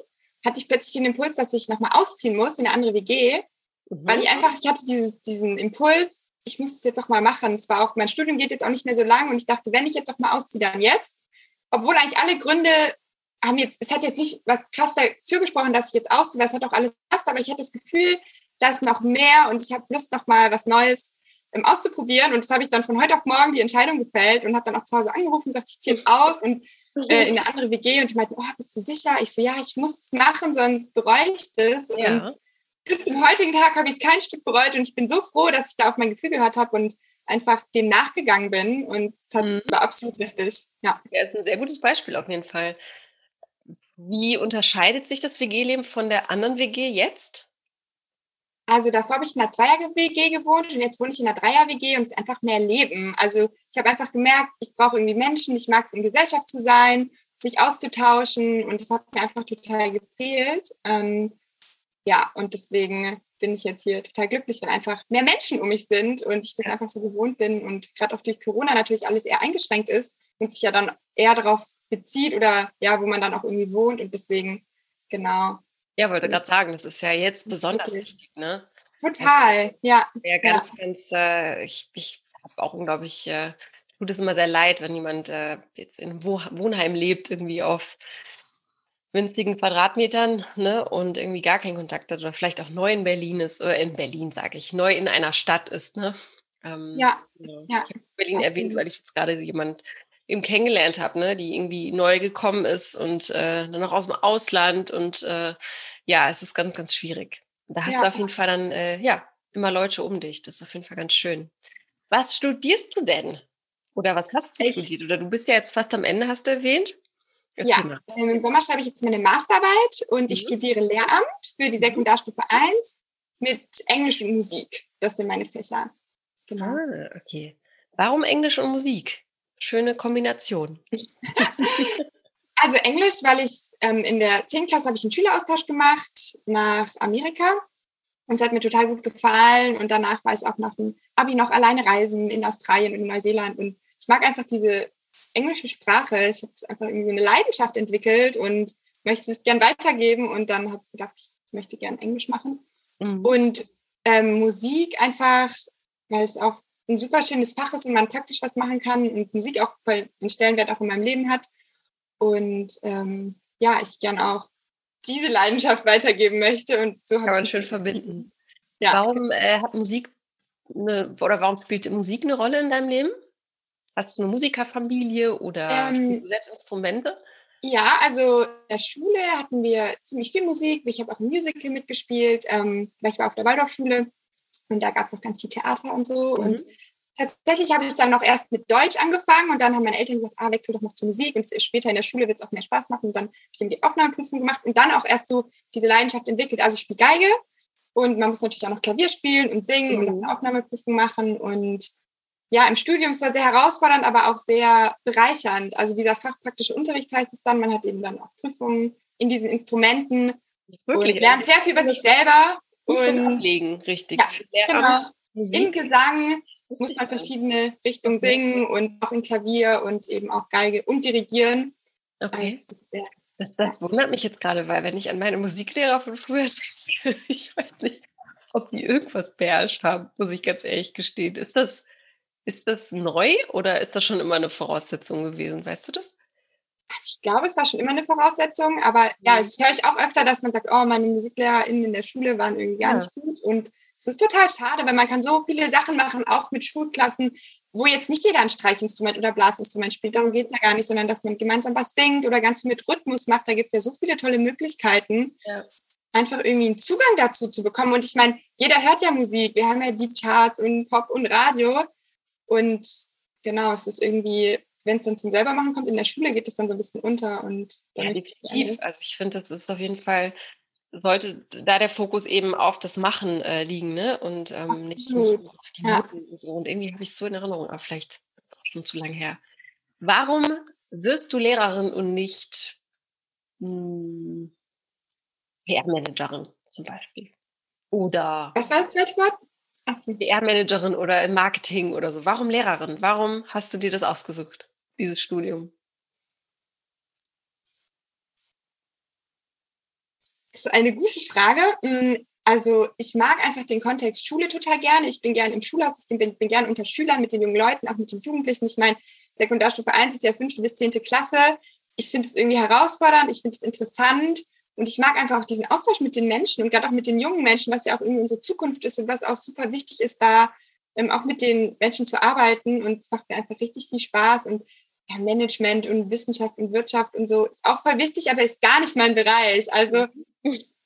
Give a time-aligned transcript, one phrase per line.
[0.45, 3.39] Hatte ich plötzlich den Impuls, dass ich nochmal ausziehen muss in eine andere WG,
[3.89, 4.07] mhm.
[4.07, 7.55] weil ich einfach, ich hatte dieses, diesen Impuls, ich muss es jetzt auch mal machen.
[7.55, 9.73] Es war auch, mein Studium geht jetzt auch nicht mehr so lang und ich dachte,
[9.73, 11.25] wenn ich jetzt auch mal ausziehe, dann jetzt.
[11.71, 12.71] Obwohl eigentlich alle Gründe
[13.43, 16.47] haben jetzt, es hat jetzt nicht was krass dafür gesprochen, dass ich jetzt ausziehe, weil
[16.47, 18.19] es hat auch alles passt, aber ich hatte das Gefühl,
[18.59, 21.14] da ist noch mehr und ich habe Lust, noch mal was Neues
[21.55, 22.35] ähm, auszuprobieren.
[22.35, 24.81] Und das habe ich dann von heute auf morgen die Entscheidung gefällt und habe dann
[24.81, 26.63] auch zu Hause angerufen und gesagt, ich ziehe jetzt aus und
[27.09, 28.01] äh, in eine andere WG.
[28.01, 29.11] Und die meinten, oh, bist du sicher?
[29.21, 31.91] Ich so, ja, ich muss es machen, sonst bereue ich das.
[31.97, 32.13] Ja.
[32.13, 32.41] Und
[32.85, 35.49] bis zum heutigen Tag habe ich es kein Stück bereut und ich bin so froh,
[35.51, 36.95] dass ich da auf mein Gefühl gehört habe und
[37.27, 39.63] einfach dem nachgegangen bin und es mhm.
[39.71, 40.55] war absolut richtig.
[40.83, 41.01] Ja.
[41.11, 42.77] ja, ist ein sehr gutes Beispiel auf jeden Fall.
[43.97, 47.54] Wie unterscheidet sich das WG-Leben von der anderen WG jetzt?
[48.67, 51.97] Also davor habe ich in einer Zweier-WG gewohnt und jetzt wohne ich in einer Dreier-WG
[51.97, 53.15] und es ist einfach mehr Leben.
[53.19, 56.63] Also ich habe einfach gemerkt, ich brauche irgendwie Menschen, ich mag es in Gesellschaft zu
[56.63, 60.71] sein, sich auszutauschen und das hat mir einfach total gefehlt.
[60.85, 61.33] Ähm,
[62.07, 65.87] ja, und deswegen bin ich jetzt hier total glücklich, weil einfach mehr Menschen um mich
[65.87, 69.27] sind und ich das einfach so gewohnt bin und gerade auch durch Corona natürlich alles
[69.27, 73.35] eher eingeschränkt ist und sich ja dann eher darauf bezieht oder ja, wo man dann
[73.35, 74.67] auch irgendwie wohnt und deswegen,
[75.11, 75.59] genau,
[75.97, 78.67] ja, wollte gerade sagen, das ist ja jetzt besonders wichtig, ne?
[79.01, 80.07] Total, ja.
[80.23, 80.85] Ja, ganz, ja.
[80.85, 83.53] ganz, äh, ich, ich habe auch unglaublich, äh,
[83.99, 87.99] tut es immer sehr leid, wenn jemand äh, jetzt in einem Wohnheim lebt, irgendwie auf
[89.13, 93.41] winzigen Quadratmetern ne, und irgendwie gar keinen Kontakt hat oder vielleicht auch neu in Berlin
[93.41, 95.97] ist, oder in Berlin sage ich, neu in einer Stadt ist.
[95.97, 96.13] Ne?
[96.65, 97.61] Ähm, ja, ja.
[97.69, 97.85] ja.
[97.89, 98.57] Ich habe Berlin Absolut.
[98.57, 99.83] erwähnt, weil ich jetzt gerade jemand
[100.27, 104.17] eben kennengelernt habe, ne, die irgendwie neu gekommen ist und äh, dann noch aus dem
[104.17, 105.55] Ausland und äh,
[106.07, 107.43] ja, es ist ganz, ganz schwierig.
[107.69, 108.01] Da hast ja.
[108.03, 110.43] du auf jeden Fall dann äh, ja immer Leute um dich.
[110.43, 111.51] Das ist auf jeden Fall ganz schön.
[112.09, 113.41] Was studierst du denn?
[113.95, 115.03] Oder was hast du ich, studiert?
[115.05, 116.95] Oder du bist ja jetzt fast am Ende, hast du erwähnt?
[117.57, 120.49] ja, ähm, im Sommer schreibe ich jetzt meine Masterarbeit und ich mhm.
[120.49, 121.83] studiere Lehramt für die mhm.
[121.83, 123.05] Sekundarstufe 1
[123.41, 124.89] mit Englisch und Musik.
[125.01, 125.91] Das sind meine Fächer.
[126.49, 126.67] Genau.
[126.67, 127.57] Ah, okay.
[127.93, 129.24] Warum Englisch und Musik?
[129.67, 130.79] Schöne Kombination.
[132.57, 134.67] also Englisch, weil ich ähm, in der 10.
[134.67, 137.51] Klasse habe ich einen Schüleraustausch gemacht nach Amerika.
[138.27, 139.79] Und es hat mir total gut gefallen.
[139.79, 143.07] Und danach war ich auch nach dem Abi noch alleine reisen in Australien und in
[143.07, 143.59] Neuseeland.
[143.59, 144.91] Und ich mag einfach diese
[145.33, 146.29] englische Sprache.
[146.29, 150.29] Ich habe einfach irgendwie eine Leidenschaft entwickelt und möchte es gern weitergeben.
[150.29, 152.61] Und dann habe ich gedacht, ich möchte gern Englisch machen.
[152.99, 153.25] Mhm.
[153.25, 153.67] Und
[154.05, 155.49] ähm, Musik einfach,
[156.11, 159.33] weil es auch ein super schönes Fach ist und man praktisch was machen kann und
[159.33, 161.47] Musik auch voll den Stellenwert auch in meinem Leben hat.
[162.19, 164.47] Und ähm, ja, ich gern auch
[165.07, 166.81] diese Leidenschaft weitergeben möchte.
[166.81, 168.33] Und so kann man schön verbinden.
[168.81, 168.93] Ja.
[168.95, 170.11] Warum äh, hat Musik
[170.75, 173.11] eine, oder warum spielt Musik eine Rolle in deinem Leben?
[173.97, 177.17] Hast du eine Musikerfamilie oder ähm, spielst du selbst Instrumente?
[177.63, 180.83] Ja, also in der Schule hatten wir ziemlich viel Musik.
[180.85, 184.11] Ich habe auch ein Musical mitgespielt, ähm, weil ich war auf der Waldorfschule
[184.69, 186.37] und da gab es auch ganz viel Theater und so.
[186.37, 186.43] Mhm.
[186.43, 186.65] Und
[187.17, 190.35] tatsächlich habe ich dann noch erst mit Deutsch angefangen und dann haben meine Eltern gesagt,
[190.39, 192.63] ah, wechsel doch noch zur Musik und später in der Schule wird es auch mehr
[192.63, 193.07] Spaß machen.
[193.07, 196.29] Und dann habe ich dann die Aufnahmeprüfung gemacht und dann auch erst so diese Leidenschaft
[196.29, 196.61] entwickelt.
[196.61, 197.27] Also ich spiele Geige
[197.93, 199.99] und man muss natürlich auch noch Klavier spielen und singen mhm.
[199.99, 201.85] und auch eine Aufnahmeprüfung machen und
[202.51, 205.77] ja, im Studium ist es sehr herausfordernd, aber auch sehr bereichernd.
[205.77, 209.51] Also dieser fachpraktische Unterricht heißt es dann, man hat eben dann auch Prüfungen in diesen
[209.51, 210.35] Instrumenten
[210.87, 211.17] Wirklich?
[211.17, 212.61] und lernt sehr viel über sich selber.
[212.85, 214.21] Und ablegen, richtig.
[214.53, 215.11] Ja, genau.
[215.33, 215.61] Musik.
[215.61, 220.83] In Gesang muss man verschiedene Richtungen singen und auch in Klavier und eben auch Geige
[220.83, 221.75] und dirigieren.
[222.21, 222.53] Okay.
[222.53, 223.07] Also das,
[223.39, 227.21] das, das, wundert mich jetzt gerade, weil wenn ich an meine Musiklehrer von früher denke,
[227.29, 228.03] ich weiß nicht,
[228.53, 231.35] ob die irgendwas beherrscht haben, muss ich ganz ehrlich gestehen.
[231.35, 231.85] Ist das,
[232.45, 235.67] ist das neu oder ist das schon immer eine Voraussetzung gewesen?
[235.67, 236.15] Weißt du das?
[236.89, 239.65] Also ich glaube, es war schon immer eine Voraussetzung, aber ja, das mhm.
[239.65, 242.83] höre ich auch öfter, dass man sagt, oh, meine MusiklehrerInnen in der Schule waren irgendwie
[242.83, 242.97] gar ja.
[242.97, 243.41] nicht gut.
[243.43, 247.33] Und es ist total schade, weil man kann so viele Sachen machen, auch mit Schulklassen,
[247.73, 250.15] wo jetzt nicht jeder ein Streichinstrument oder Blasinstrument spielt.
[250.15, 252.69] Darum geht es ja gar nicht, sondern dass man gemeinsam was singt oder ganz viel
[252.69, 253.49] mit Rhythmus macht.
[253.49, 255.37] Da gibt es ja so viele tolle Möglichkeiten.
[255.45, 255.65] Ja
[256.15, 257.93] einfach irgendwie einen Zugang dazu zu bekommen.
[257.93, 259.55] Und ich meine, jeder hört ja Musik.
[259.55, 261.83] Wir haben ja die Charts und Pop und Radio.
[262.47, 262.87] Und
[263.43, 266.57] genau, es ist irgendwie, wenn es dann zum selbermachen kommt in der Schule, geht es
[266.57, 267.43] dann so ein bisschen unter.
[267.45, 268.79] Und ja, definitiv.
[268.81, 270.35] Also ich finde, das ist auf jeden Fall,
[270.93, 274.19] sollte da der Fokus eben auf das Machen äh, liegen, ne?
[274.19, 276.31] Und ähm, nicht, nicht, auf die Noten ja.
[276.31, 276.53] und so.
[276.53, 278.99] Und irgendwie habe ich es so in Erinnerung, aber vielleicht ist es auch schon zu
[278.99, 279.39] lange her.
[280.01, 280.45] Warum
[280.91, 282.81] wirst du Lehrerin und nicht
[283.61, 284.55] hm,
[285.67, 287.31] PR-Managerin zum Beispiel?
[287.91, 288.53] Oder.
[288.55, 289.33] Was war das zweite Wort?
[290.19, 292.25] PR-Managerin oder im Marketing oder so.
[292.25, 292.97] Warum Lehrerin?
[293.01, 295.73] Warum hast du dir das ausgesucht, dieses Studium?
[300.53, 301.61] Das ist eine gute Frage.
[301.83, 305.09] Mm, also ich mag einfach den Kontext Schule total gerne.
[305.09, 307.89] Ich bin gerne im Schulhaus, ich bin, bin gerne unter Schülern, mit den jungen Leuten,
[307.89, 308.67] auch mit den Jugendlichen.
[308.67, 308.97] Ich meine,
[309.35, 311.59] Sekundarstufe 1 ist ja fünfte bis zehnte Klasse.
[311.97, 314.45] Ich finde es irgendwie herausfordernd, ich finde es interessant.
[314.77, 317.21] Und ich mag einfach auch diesen Austausch mit den Menschen und gerade auch mit den
[317.21, 320.21] jungen Menschen, was ja auch irgendwie unsere Zukunft ist und was auch super wichtig ist,
[320.21, 320.53] da
[320.97, 322.83] ähm, auch mit den Menschen zu arbeiten.
[322.83, 324.47] Und es macht mir einfach richtig viel Spaß.
[324.47, 324.65] Und
[325.09, 328.81] ja, Management und Wissenschaft und Wirtschaft und so ist auch voll wichtig, aber ist gar
[328.81, 329.73] nicht mein Bereich.
[329.73, 330.07] Also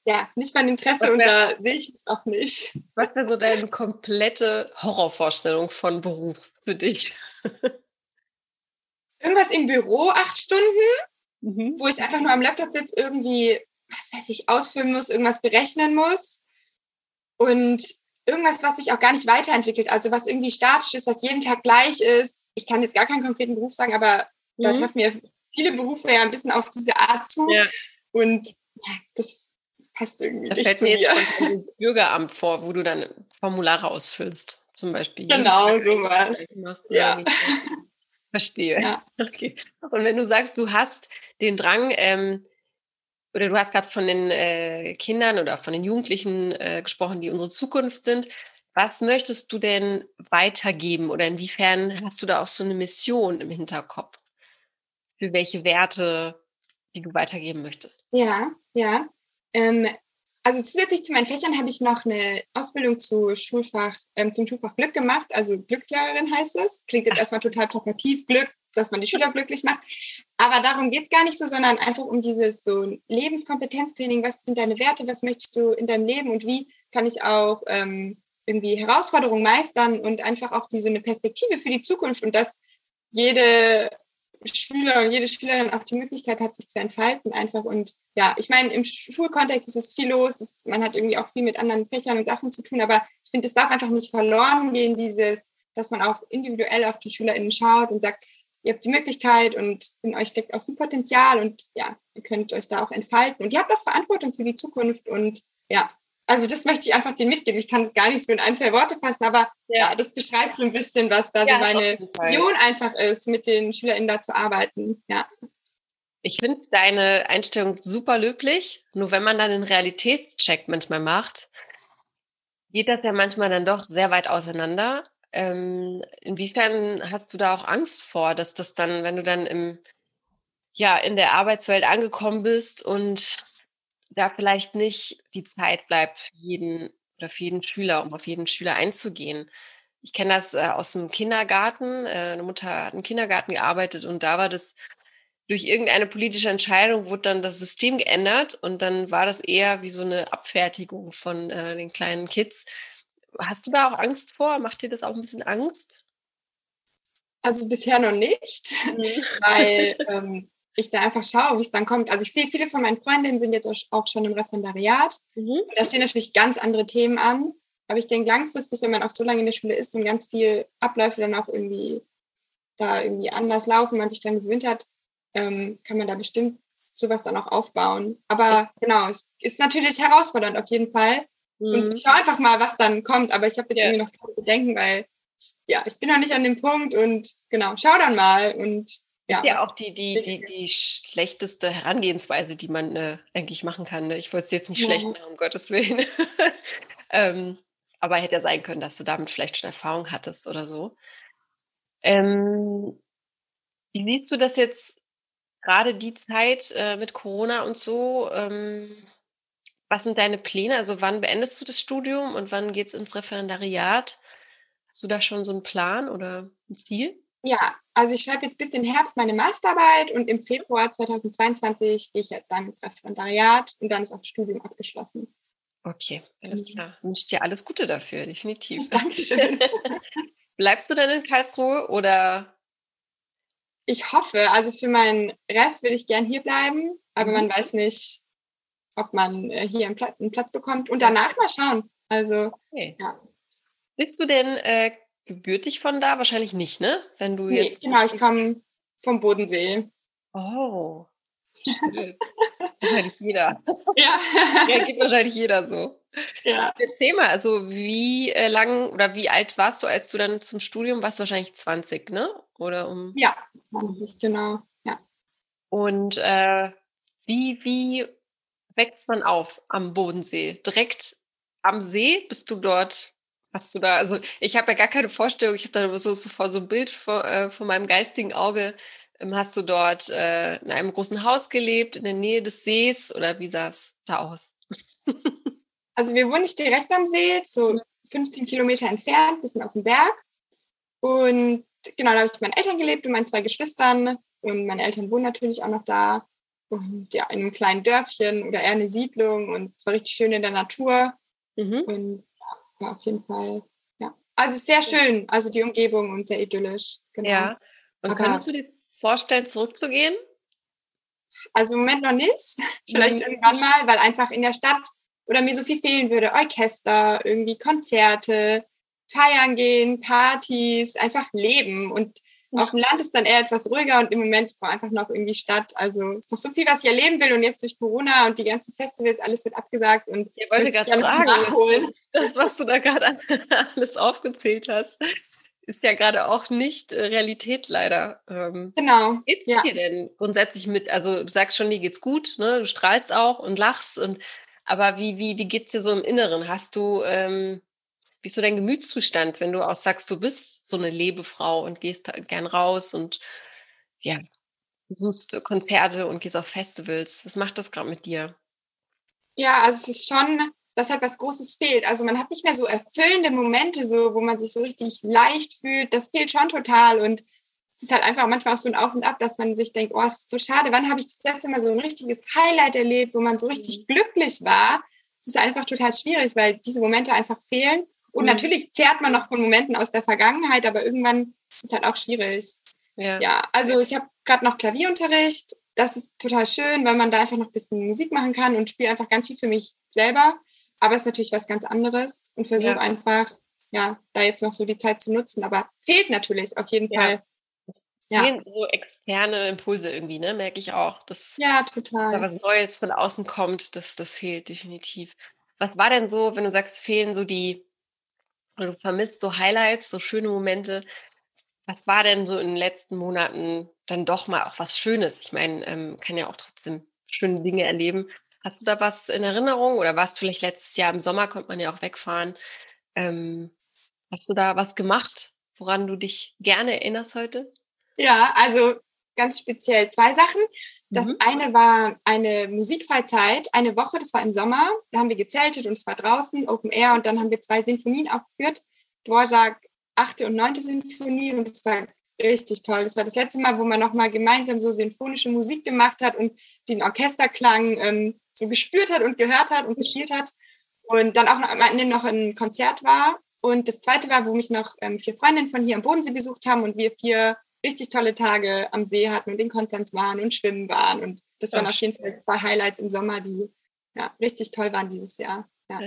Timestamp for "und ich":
181.75-182.03, 330.09-330.51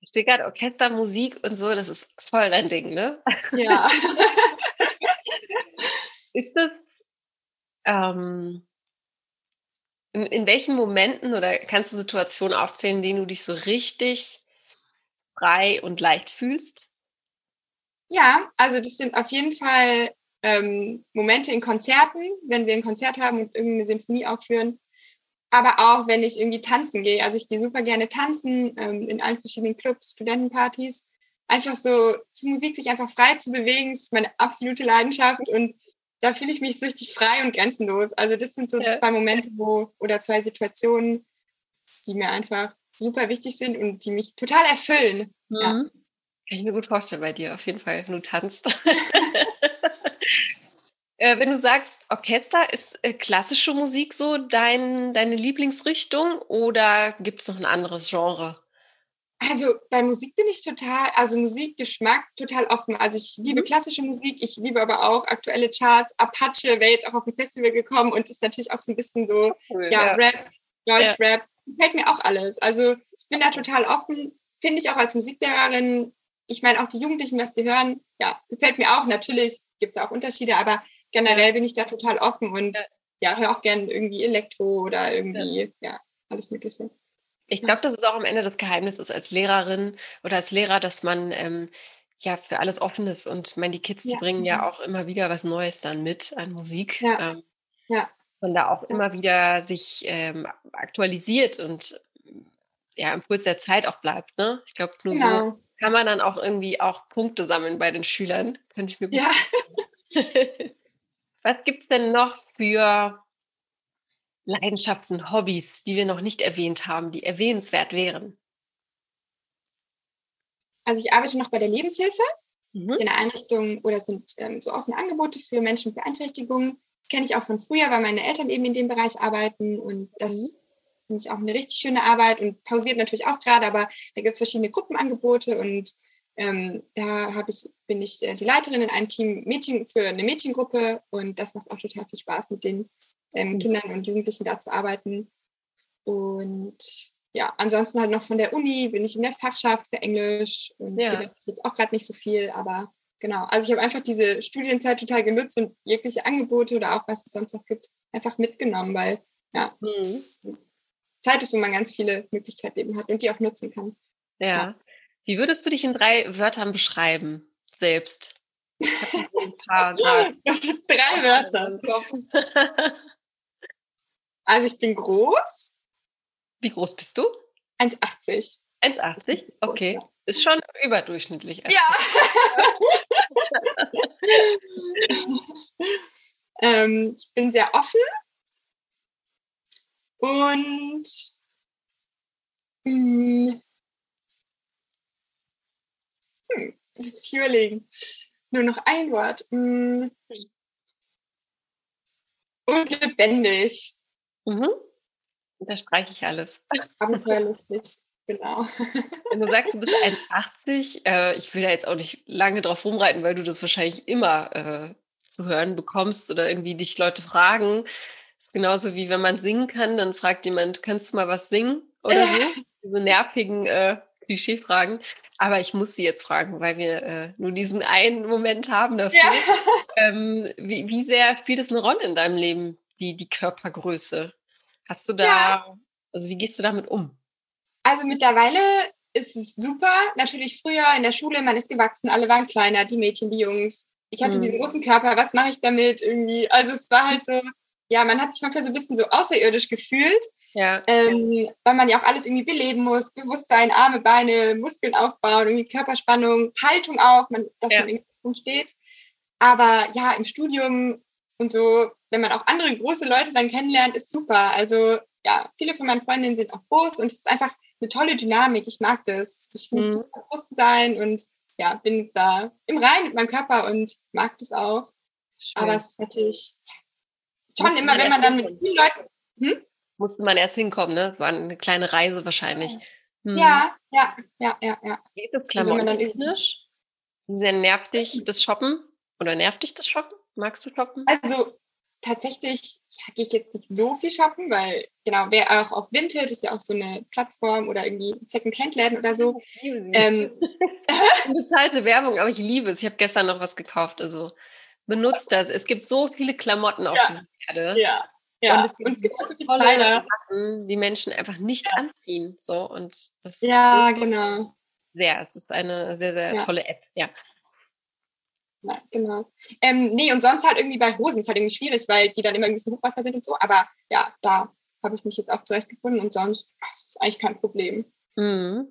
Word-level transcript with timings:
Ich 0.00 0.10
sehe 0.10 0.24
gerade 0.24 0.46
Orchester, 0.46 0.90
Musik 0.90 1.38
und 1.46 1.54
so, 1.54 1.74
das 1.74 1.88
ist 1.88 2.08
voll 2.18 2.50
dein 2.50 2.68
Ding, 2.68 2.94
ne? 2.94 3.22
Ja. 3.52 3.88
ist 6.32 6.52
das, 6.54 6.70
ähm, 7.84 8.66
in, 10.12 10.26
in 10.26 10.46
welchen 10.46 10.76
Momenten 10.76 11.34
oder 11.34 11.58
kannst 11.58 11.92
du 11.92 11.96
Situationen 11.96 12.56
aufzählen, 12.56 12.96
in 12.96 13.02
denen 13.02 13.18
du 13.20 13.26
dich 13.26 13.44
so 13.44 13.52
richtig 13.52 14.40
frei 15.38 15.82
und 15.82 16.00
leicht 16.00 16.30
fühlst? 16.30 16.88
Ja, 18.08 18.50
also 18.56 18.78
das 18.78 18.96
sind 18.96 19.14
auf 19.14 19.30
jeden 19.30 19.52
Fall 19.52 20.14
ähm, 20.42 21.04
Momente 21.12 21.52
in 21.52 21.60
Konzerten, 21.60 22.30
wenn 22.46 22.66
wir 22.66 22.74
ein 22.74 22.82
Konzert 22.82 23.18
haben 23.18 23.40
und 23.40 23.56
irgendeine 23.56 23.86
Sinfonie 23.86 24.26
aufführen. 24.26 24.78
Aber 25.50 25.74
auch, 25.78 26.08
wenn 26.08 26.22
ich 26.22 26.40
irgendwie 26.40 26.60
tanzen 26.60 27.02
gehe. 27.02 27.22
Also 27.22 27.36
ich 27.36 27.48
gehe 27.48 27.60
super 27.60 27.82
gerne 27.82 28.08
tanzen 28.08 28.74
ähm, 28.78 29.08
in 29.08 29.20
allen 29.20 29.38
verschiedenen 29.38 29.76
Clubs, 29.76 30.12
Studentenpartys. 30.12 31.10
Einfach 31.46 31.74
so 31.74 32.14
zu 32.30 32.48
Musik 32.48 32.76
sich 32.76 32.88
einfach 32.88 33.10
frei 33.10 33.34
zu 33.34 33.52
bewegen, 33.52 33.92
ist 33.92 34.12
meine 34.12 34.30
absolute 34.38 34.84
Leidenschaft 34.84 35.48
und 35.48 35.74
da 36.20 36.32
fühle 36.32 36.52
ich 36.52 36.60
mich 36.60 36.78
so 36.78 36.86
richtig 36.86 37.12
frei 37.14 37.44
und 37.44 37.54
grenzenlos. 37.54 38.12
Also 38.14 38.36
das 38.36 38.54
sind 38.54 38.70
so 38.70 38.80
ja. 38.80 38.94
zwei 38.94 39.10
Momente, 39.10 39.48
wo 39.56 39.92
oder 39.98 40.20
zwei 40.20 40.40
Situationen, 40.40 41.26
die 42.06 42.14
mir 42.14 42.30
einfach 42.30 42.74
super 42.98 43.28
wichtig 43.28 43.56
sind 43.56 43.76
und 43.76 44.04
die 44.04 44.12
mich 44.12 44.34
total 44.36 44.64
erfüllen. 44.66 45.34
Mhm. 45.48 45.58
Ja. 45.60 45.72
Kann 46.48 46.58
ich 46.58 46.62
mir 46.62 46.72
gut 46.72 46.86
vorstellen 46.86 47.20
bei 47.20 47.32
dir, 47.32 47.54
auf 47.54 47.66
jeden 47.66 47.80
Fall, 47.80 48.04
wenn 48.06 48.14
du 48.14 48.22
tanzt. 48.22 48.66
Äh, 51.18 51.38
wenn 51.38 51.50
du 51.50 51.58
sagst, 51.58 51.98
Orchester, 52.08 52.72
ist 52.72 52.98
äh, 53.02 53.12
klassische 53.12 53.74
Musik 53.74 54.12
so 54.12 54.38
dein, 54.38 55.14
deine 55.14 55.36
Lieblingsrichtung 55.36 56.38
oder 56.48 57.12
gibt 57.20 57.40
es 57.40 57.48
noch 57.48 57.58
ein 57.58 57.64
anderes 57.64 58.10
Genre? 58.10 58.60
Also 59.50 59.74
bei 59.90 60.02
Musik 60.02 60.34
bin 60.36 60.46
ich 60.48 60.62
total, 60.62 61.10
also 61.14 61.36
Musikgeschmack 61.36 62.24
total 62.36 62.66
offen. 62.66 62.96
Also 62.96 63.18
ich 63.18 63.44
liebe 63.44 63.60
mhm. 63.60 63.64
klassische 63.64 64.02
Musik, 64.02 64.38
ich 64.40 64.56
liebe 64.56 64.80
aber 64.80 65.08
auch 65.08 65.24
aktuelle 65.26 65.68
Charts. 65.70 66.14
Apache 66.18 66.80
wäre 66.80 66.90
jetzt 66.90 67.06
auch 67.06 67.14
auf 67.14 67.26
ein 67.26 67.34
Festival 67.34 67.72
gekommen 67.72 68.12
und 68.12 68.28
ist 68.28 68.42
natürlich 68.42 68.70
auch 68.70 68.80
so 68.80 68.92
ein 68.92 68.96
bisschen 68.96 69.26
so, 69.26 69.52
cool, 69.70 69.84
ja, 69.90 70.06
ja, 70.06 70.12
Rap, 70.14 70.48
Deutschrap, 70.86 71.20
ja. 71.20 71.46
gefällt 71.66 71.94
mir 71.94 72.08
auch 72.08 72.20
alles. 72.24 72.58
Also 72.58 72.92
ich 72.92 73.28
bin 73.28 73.40
da 73.40 73.50
total 73.50 73.84
offen, 73.84 74.38
finde 74.60 74.80
ich 74.80 74.90
auch 74.90 74.96
als 74.96 75.14
Musiklehrerin. 75.14 76.12
Ich 76.52 76.62
meine 76.62 76.82
auch 76.82 76.88
die 76.88 76.98
Jugendlichen, 76.98 77.40
was 77.40 77.52
die 77.52 77.64
hören, 77.64 78.00
ja, 78.20 78.40
gefällt 78.48 78.78
mir 78.78 78.88
auch. 78.90 79.06
Natürlich 79.06 79.58
gibt 79.80 79.96
es 79.96 80.02
auch 80.02 80.10
Unterschiede, 80.10 80.56
aber 80.56 80.82
generell 81.10 81.48
ja. 81.48 81.52
bin 81.52 81.64
ich 81.64 81.74
da 81.74 81.84
total 81.84 82.18
offen 82.18 82.52
und 82.52 82.76
ja, 83.20 83.32
ja 83.32 83.36
höre 83.38 83.50
auch 83.50 83.62
gerne 83.62 83.90
irgendwie 83.90 84.22
Elektro 84.22 84.82
oder 84.82 85.12
irgendwie, 85.14 85.72
ja, 85.80 85.92
ja 85.92 86.00
alles 86.28 86.50
Mögliche. 86.50 86.90
Ich 87.48 87.62
glaube, 87.62 87.80
das 87.82 87.94
ist 87.94 88.06
auch 88.06 88.14
am 88.14 88.24
Ende 88.24 88.42
das 88.42 88.56
Geheimnis 88.56 88.98
ist 88.98 89.10
als 89.10 89.30
Lehrerin 89.30 89.96
oder 90.22 90.36
als 90.36 90.50
Lehrer, 90.50 90.80
dass 90.80 91.02
man 91.02 91.32
ähm, 91.32 91.68
ja 92.18 92.36
für 92.36 92.60
alles 92.60 92.80
offen 92.80 93.06
ist. 93.06 93.26
Und 93.26 93.56
meine, 93.56 93.72
die 93.72 93.82
Kids, 93.82 94.04
die 94.04 94.16
bringen 94.16 94.44
ja 94.44 94.68
auch 94.68 94.80
immer 94.80 95.06
wieder 95.06 95.28
was 95.28 95.44
Neues 95.44 95.80
dann 95.80 96.02
mit 96.02 96.34
an 96.36 96.52
Musik. 96.52 97.00
Ja. 97.00 97.32
Ähm, 97.32 97.42
ja. 97.88 98.10
Man 98.40 98.54
da 98.54 98.70
auch 98.70 98.82
immer 98.84 99.12
wieder 99.12 99.62
sich 99.62 100.02
ähm, 100.06 100.46
aktualisiert 100.72 101.58
und 101.58 102.00
ja, 102.96 103.12
im 103.12 103.22
Puls 103.22 103.44
der 103.44 103.58
Zeit 103.58 103.86
auch 103.86 104.00
bleibt. 104.00 104.36
Ne? 104.38 104.62
Ich 104.66 104.74
glaube, 104.74 104.94
nur 105.04 105.14
genau. 105.14 105.38
so 105.38 105.61
kann 105.82 105.92
man 105.92 106.06
dann 106.06 106.20
auch 106.20 106.38
irgendwie 106.38 106.80
auch 106.80 107.08
Punkte 107.08 107.44
sammeln 107.44 107.80
bei 107.80 107.90
den 107.90 108.04
Schülern. 108.04 108.56
Könnte 108.72 108.92
ich 108.92 109.00
mir 109.00 109.08
gut 109.08 109.20
ja. 109.20 109.30
Was 111.42 111.56
gibt 111.64 111.82
es 111.82 111.88
denn 111.88 112.12
noch 112.12 112.36
für 112.56 113.20
Leidenschaften, 114.44 115.32
Hobbys, 115.32 115.82
die 115.82 115.96
wir 115.96 116.06
noch 116.06 116.20
nicht 116.20 116.40
erwähnt 116.40 116.86
haben, 116.86 117.10
die 117.10 117.24
erwähnenswert 117.24 117.92
wären? 117.92 118.38
Also 120.84 121.02
ich 121.04 121.12
arbeite 121.12 121.36
noch 121.38 121.50
bei 121.50 121.58
der 121.58 121.68
Lebenshilfe. 121.68 122.22
Mhm. 122.72 122.86
Das 122.86 122.98
ist 122.98 123.08
eine 123.08 123.18
Einrichtung 123.18 123.80
oder 123.82 123.98
sind 123.98 124.24
ähm, 124.38 124.62
so 124.62 124.72
offene 124.72 124.96
Angebote 124.96 125.40
für 125.40 125.60
Menschen 125.60 125.88
mit 125.88 125.96
Beeinträchtigungen. 125.96 126.80
Kenne 127.10 127.24
ich 127.24 127.34
auch 127.34 127.42
von 127.42 127.58
früher, 127.58 127.90
weil 127.90 128.02
meine 128.02 128.24
Eltern 128.24 128.50
eben 128.50 128.64
in 128.66 128.74
dem 128.74 128.86
Bereich 128.86 129.20
arbeiten 129.20 129.80
und 129.80 130.12
das 130.18 130.32
mhm. 130.32 130.71
Finde 131.06 131.22
ich 131.22 131.30
auch 131.30 131.38
eine 131.38 131.54
richtig 131.54 131.80
schöne 131.80 132.02
Arbeit 132.02 132.40
und 132.40 132.62
pausiert 132.64 132.96
natürlich 132.96 133.26
auch 133.26 133.38
gerade, 133.40 133.66
aber 133.66 133.88
da 134.14 134.22
gibt 134.22 134.32
es 134.32 134.38
verschiedene 134.38 134.70
Gruppenangebote 134.70 135.58
und 135.58 135.92
ähm, 136.36 136.82
da 136.94 137.34
hab 137.34 137.48
ich, 137.48 137.70
bin 137.86 138.00
ich 138.00 138.22
äh, 138.22 138.34
die 138.34 138.44
Leiterin 138.44 138.82
in 138.82 138.90
einem 138.90 139.08
Team 139.08 139.42
Mädchen 139.44 139.84
für 139.84 140.06
eine 140.08 140.22
Mädchengruppe 140.22 141.02
und 141.10 141.38
das 141.38 141.54
macht 141.54 141.70
auch 141.70 141.78
total 141.78 142.06
viel 142.08 142.18
Spaß, 142.18 142.50
mit 142.50 142.64
den 142.64 142.88
ähm, 143.34 143.52
mhm. 143.52 143.58
Kindern 143.58 143.92
und 143.92 144.06
Jugendlichen 144.06 144.44
da 144.44 144.58
zu 144.58 144.72
arbeiten. 144.72 145.30
Und 146.04 147.12
ja, 147.34 147.52
ansonsten 147.58 148.00
halt 148.00 148.10
noch 148.10 148.22
von 148.22 148.38
der 148.38 148.52
Uni 148.52 148.88
bin 148.88 149.04
ich 149.04 149.16
in 149.16 149.22
der 149.22 149.32
Fachschaft 149.32 149.86
für 149.88 150.02
Englisch 150.02 150.72
und 150.78 151.02
ja. 151.02 151.20
jetzt 151.22 151.64
auch 151.64 151.74
gerade 151.74 151.94
nicht 151.94 152.06
so 152.06 152.14
viel, 152.14 152.50
aber 152.50 152.90
genau. 153.20 153.44
Also 153.44 153.66
ich 153.66 153.72
habe 153.72 153.82
einfach 153.82 154.00
diese 154.00 154.42
Studienzeit 154.42 155.00
total 155.00 155.24
genutzt 155.24 155.56
und 155.58 155.74
jegliche 155.84 156.26
Angebote 156.26 156.76
oder 156.76 156.96
auch 156.96 157.08
was 157.08 157.26
es 157.26 157.32
sonst 157.32 157.54
noch 157.54 157.64
gibt, 157.64 157.88
einfach 158.12 158.36
mitgenommen, 158.38 158.94
weil 158.94 159.18
ja, 159.54 159.76
mhm. 159.80 160.58
Zeit 161.22 161.42
ist, 161.42 161.52
wo 161.52 161.58
man 161.58 161.72
ganz 161.72 161.94
viele 161.94 162.28
Möglichkeiten 162.30 162.80
eben 162.80 162.98
hat 162.98 163.08
und 163.08 163.22
die 163.22 163.30
auch 163.30 163.40
nutzen 163.40 163.72
kann. 163.72 163.96
Ja. 164.38 164.48
ja. 164.48 164.74
Wie 165.24 165.38
würdest 165.38 165.64
du 165.64 165.70
dich 165.70 165.84
in 165.84 165.94
drei 165.94 166.26
Wörtern 166.36 166.72
beschreiben, 166.72 167.48
selbst? 167.78 168.34
drei 168.80 169.94
Wörter. 171.22 171.78
also 174.44 174.66
ich 174.66 174.78
bin 174.78 174.96
groß. 174.96 175.78
Wie 176.60 176.70
groß 176.70 176.96
bist 176.96 177.16
du? 177.18 177.22
1,80. 177.80 178.62
1,80? 178.82 179.52
Okay. 179.60 180.00
Ist 180.26 180.42
schon 180.42 180.60
überdurchschnittlich. 180.84 181.62
Ja. 181.68 181.80
ähm, 186.62 187.14
ich 187.16 187.32
bin 187.34 187.52
sehr 187.52 187.72
offen 187.74 188.00
und 190.22 191.08
mh, 192.84 193.52
hm, 193.52 193.62
hm, 196.52 196.74
das 196.94 197.06
ist 197.06 197.26
hier 197.26 197.40
überlegen. 197.40 197.88
Nur 198.50 198.62
noch 198.62 198.78
ein 198.84 199.10
Wort. 199.10 199.44
Hm. 199.50 200.10
Und 202.66 203.00
lebendig. 203.00 203.94
Mhm. 204.44 204.68
Da 205.60 205.76
streiche 205.76 206.12
ich 206.12 206.24
alles. 206.24 206.64
Abenteuerlustig, 206.98 207.98
genau. 208.26 208.66
Wenn 209.30 209.40
du 209.40 209.48
sagst, 209.48 209.74
du 209.74 209.80
bist 209.80 209.94
1,80, 210.64 211.06
äh, 211.06 211.36
ich 211.36 211.52
will 211.54 211.62
da 211.62 211.70
jetzt 211.70 211.88
auch 211.88 211.94
nicht 211.96 212.22
lange 212.26 212.60
drauf 212.62 212.84
rumreiten, 212.84 213.22
weil 213.22 213.34
du 213.34 213.42
das 213.42 213.60
wahrscheinlich 213.62 214.06
immer 214.06 214.54
äh, 214.54 214.94
zu 215.30 215.46
hören 215.46 215.74
bekommst 215.74 216.30
oder 216.30 216.48
irgendwie 216.48 216.74
dich 216.74 216.98
Leute 216.98 217.22
fragen. 217.22 217.84
Genauso 218.52 218.94
wie 218.94 219.08
wenn 219.08 219.20
man 219.20 219.38
singen 219.38 219.66
kann, 219.66 219.96
dann 219.96 220.14
fragt 220.14 220.44
jemand, 220.44 220.82
kannst 220.82 221.12
du 221.12 221.16
mal 221.16 221.28
was 221.28 221.48
singen 221.48 221.82
oder 222.02 222.26
so? 222.26 222.42
Diese 222.84 223.00
nervigen 223.00 223.66
äh, 223.66 223.96
Klischee-Fragen. 224.26 225.00
Aber 225.38 225.58
ich 225.58 225.74
muss 225.74 225.96
sie 225.96 226.04
jetzt 226.04 226.22
fragen, 226.22 226.60
weil 226.60 226.76
wir 226.76 227.02
äh, 227.02 227.32
nur 227.38 227.52
diesen 227.52 227.82
einen 227.82 228.26
Moment 228.26 228.68
haben 228.68 228.98
dafür. 228.98 229.18
Ja. 229.18 229.32
Ähm, 229.98 230.50
wie, 230.56 230.88
wie, 230.88 231.04
sehr 231.04 231.36
spielt 231.36 231.58
es 231.58 231.68
eine 231.68 231.80
Rolle 231.80 232.02
in 232.02 232.14
deinem 232.14 232.38
Leben, 232.38 232.78
die, 232.98 233.14
die 233.14 233.28
Körpergröße? 233.28 234.32
Hast 234.88 235.06
du 235.06 235.12
da, 235.12 235.24
ja. 235.24 235.78
also 236.14 236.30
wie 236.30 236.38
gehst 236.38 236.58
du 236.58 236.62
damit 236.62 236.88
um? 236.88 237.14
Also 237.82 238.06
mittlerweile 238.06 238.58
ist 239.12 239.36
es 239.36 239.54
super. 239.54 239.92
Natürlich 240.16 240.60
früher 240.62 240.84
in 240.96 241.02
der 241.02 241.12
Schule, 241.12 241.42
man 241.42 241.58
ist 241.58 241.68
gewachsen, 241.68 242.08
alle 242.08 242.26
waren 242.26 242.46
kleiner, 242.46 242.86
die 242.86 242.96
Mädchen, 242.96 243.30
die 243.30 243.40
Jungs. 243.40 243.90
Ich 244.08 244.22
hatte 244.22 244.34
hm. 244.34 244.40
diesen 244.40 244.58
großen 244.58 244.82
Körper, 244.82 245.14
was 245.16 245.34
mache 245.34 245.50
ich 245.50 245.60
damit 245.60 246.00
irgendwie? 246.00 246.50
Also 246.50 246.72
es 246.72 246.90
war 246.90 247.10
halt 247.10 247.26
so, 247.26 247.42
ja, 247.88 248.04
man 248.04 248.20
hat 248.20 248.32
sich 248.32 248.42
manchmal 248.42 248.64
so 248.64 248.70
ein 248.70 248.74
bisschen 248.74 248.96
so 248.96 249.04
außerirdisch 249.04 249.68
gefühlt. 249.68 250.24
Ja. 250.54 250.82
Ähm, 250.86 251.48
weil 251.64 251.74
man 251.74 251.88
ja 251.88 251.98
auch 251.98 252.04
alles 252.04 252.26
irgendwie 252.26 252.44
beleben 252.44 252.82
muss, 252.82 253.10
Bewusstsein, 253.14 253.70
Arme, 253.70 254.00
Beine, 254.00 254.54
Muskeln 254.54 254.94
aufbauen, 254.94 255.48
irgendwie 255.48 255.68
Körperspannung, 255.68 256.52
Haltung 256.62 256.98
auch, 256.98 257.30
man, 257.30 257.46
dass 257.60 257.72
ja. 257.72 257.80
man 257.80 257.88
irgendwie 257.88 258.40
steht. 258.40 258.74
Aber 259.38 259.86
ja, 259.94 260.12
im 260.12 260.24
Studium 260.24 261.02
und 261.38 261.50
so, 261.50 261.90
wenn 262.10 262.20
man 262.20 262.32
auch 262.32 262.46
andere 262.46 262.76
große 262.76 263.08
Leute 263.08 263.32
dann 263.32 263.48
kennenlernt, 263.48 263.96
ist 263.96 264.10
super. 264.10 264.52
Also 264.54 264.98
ja, 265.24 265.50
viele 265.56 265.74
von 265.74 265.86
meinen 265.86 266.02
Freundinnen 266.02 266.36
sind 266.36 266.52
auch 266.52 266.62
groß 266.68 267.00
und 267.00 267.06
es 267.06 267.18
ist 267.18 267.30
einfach 267.30 267.52
eine 267.80 267.88
tolle 267.88 268.16
Dynamik. 268.16 268.66
Ich 268.66 268.80
mag 268.80 269.04
das. 269.06 269.50
Ich 269.54 269.68
finde 269.68 269.84
es 269.84 269.96
mhm. 269.96 270.02
super 270.02 270.20
groß 270.28 270.48
zu 270.48 270.54
sein 270.54 271.00
und 271.00 271.24
ja, 271.58 271.74
bin 271.74 271.98
jetzt 271.98 272.16
da 272.16 272.52
im 272.66 272.78
Rein 272.78 273.04
mit 273.04 273.14
meinem 273.14 273.26
Körper 273.26 273.66
und 273.66 273.92
mag 274.12 274.36
das 274.38 274.52
auch. 274.52 274.86
Schön. 275.38 275.62
Aber 275.62 275.74
es 275.74 275.90
ist 275.90 276.00
natürlich 276.00 276.54
schon 277.58 277.76
immer, 277.76 277.98
wenn 277.98 278.10
man 278.10 278.20
dann 278.20 278.36
mit 278.36 278.58
vielen 278.58 278.76
Leuten. 278.76 279.08
Hm? 279.40 279.64
musste 280.02 280.22
man 280.22 280.36
erst 280.36 280.56
hinkommen, 280.56 280.94
ne? 280.94 281.06
Es 281.06 281.20
war 281.20 281.28
eine 281.28 281.56
kleine 281.56 281.92
Reise 281.92 282.24
wahrscheinlich. 282.24 282.72
Hm. 283.24 283.38
Ja, 283.38 283.74
ja, 283.90 284.16
ja, 284.38 284.58
ja, 284.60 284.76
ja. 284.82 284.98
Wie 285.14 285.24
ist 285.24 285.32
das 285.32 285.46
klamottentechnisch? 285.46 286.66
Sehr 287.28 287.52
nervt 287.52 287.94
dich 287.94 288.24
das 288.24 288.42
Shoppen? 288.42 288.84
Oder 289.20 289.36
nervt 289.36 289.62
dich 289.62 289.74
das 289.74 289.86
Shoppen? 289.86 290.18
Magst 290.34 290.66
du 290.66 290.70
shoppen? 290.74 291.04
Also 291.06 291.56
tatsächlich 292.00 292.80
ja, 292.90 293.14
gehe 293.14 293.24
ich 293.24 293.32
jetzt 293.32 293.54
nicht 293.54 293.76
so 293.76 293.94
viel 293.94 294.10
shoppen, 294.10 294.50
weil 294.50 294.88
genau, 295.04 295.26
wer 295.30 295.48
auch 295.52 295.70
auf 295.70 295.92
Vinted 295.92 296.30
ist 296.30 296.42
ja 296.42 296.52
auch 296.52 296.60
so 296.60 296.74
eine 296.74 297.04
Plattform 297.12 297.68
oder 297.68 297.86
irgendwie 297.86 298.16
Second-Hand-Läden 298.26 298.98
oder 298.98 299.16
so. 299.16 299.40
Ähm, 299.62 300.32
Bezahlte 301.32 301.84
Werbung, 301.84 302.18
aber 302.18 302.30
ich 302.30 302.38
liebe 302.38 302.72
es. 302.72 302.80
Ich 302.80 302.86
habe 302.86 302.96
gestern 302.96 303.26
noch 303.26 303.38
was 303.38 303.54
gekauft, 303.54 304.00
also 304.00 304.32
benutzt 304.86 305.30
das. 305.30 305.48
Es 305.48 305.64
gibt 305.64 305.86
so 305.86 306.08
viele 306.08 306.34
Klamotten 306.34 306.88
auf 306.88 306.96
ja, 306.96 307.04
dieser 307.06 307.26
Erde. 307.48 307.80
Ja, 307.80 308.04
ja, 308.42 308.64
und 308.64 308.70
es 308.70 308.76
gibt, 308.76 308.88
und 308.88 308.92
es 308.92 309.02
gibt 309.02 309.14
so 309.40 309.46
tolle 309.46 309.78
Sachen, 309.78 310.66
die 310.66 310.76
Menschen 310.76 311.12
einfach 311.12 311.38
nicht 311.38 311.68
ja. 311.68 311.82
anziehen. 311.82 312.36
So, 312.38 312.68
und 312.68 312.96
das 313.22 313.40
ja, 313.40 313.92
genau. 313.92 314.56
Sehr, 314.94 315.22
es 315.22 315.36
ist 315.36 315.50
eine 315.50 315.96
sehr, 315.96 316.12
sehr 316.12 316.34
ja. 316.34 316.44
tolle 316.44 316.66
App, 316.66 316.84
ja. 316.94 317.08
Ja, 318.62 318.82
genau. 318.90 319.28
Ähm, 319.60 319.90
nee, 319.94 320.12
und 320.12 320.20
sonst 320.20 320.46
halt 320.46 320.58
irgendwie 320.58 320.78
bei 320.78 320.96
Hosen 320.98 321.20
ist 321.20 321.28
halt 321.28 321.38
irgendwie 321.38 321.54
schwierig, 321.54 321.84
weil 321.88 322.08
die 322.10 322.22
dann 322.22 322.34
immer 322.34 322.46
ein 322.46 322.54
bisschen 322.54 322.72
Hochwasser 322.74 323.02
sind 323.02 323.14
und 323.14 323.24
so. 323.24 323.36
Aber 323.40 323.66
ja, 323.90 324.08
da 324.22 324.52
habe 324.82 324.94
ich 324.94 325.04
mich 325.04 325.16
jetzt 325.16 325.30
auch 325.30 325.42
zurechtgefunden 325.42 326.00
und 326.00 326.12
sonst 326.12 326.56
das 326.60 326.84
ist 326.88 327.00
eigentlich 327.00 327.18
kein 327.18 327.38
Problem. 327.38 327.84
Mhm. 328.16 328.70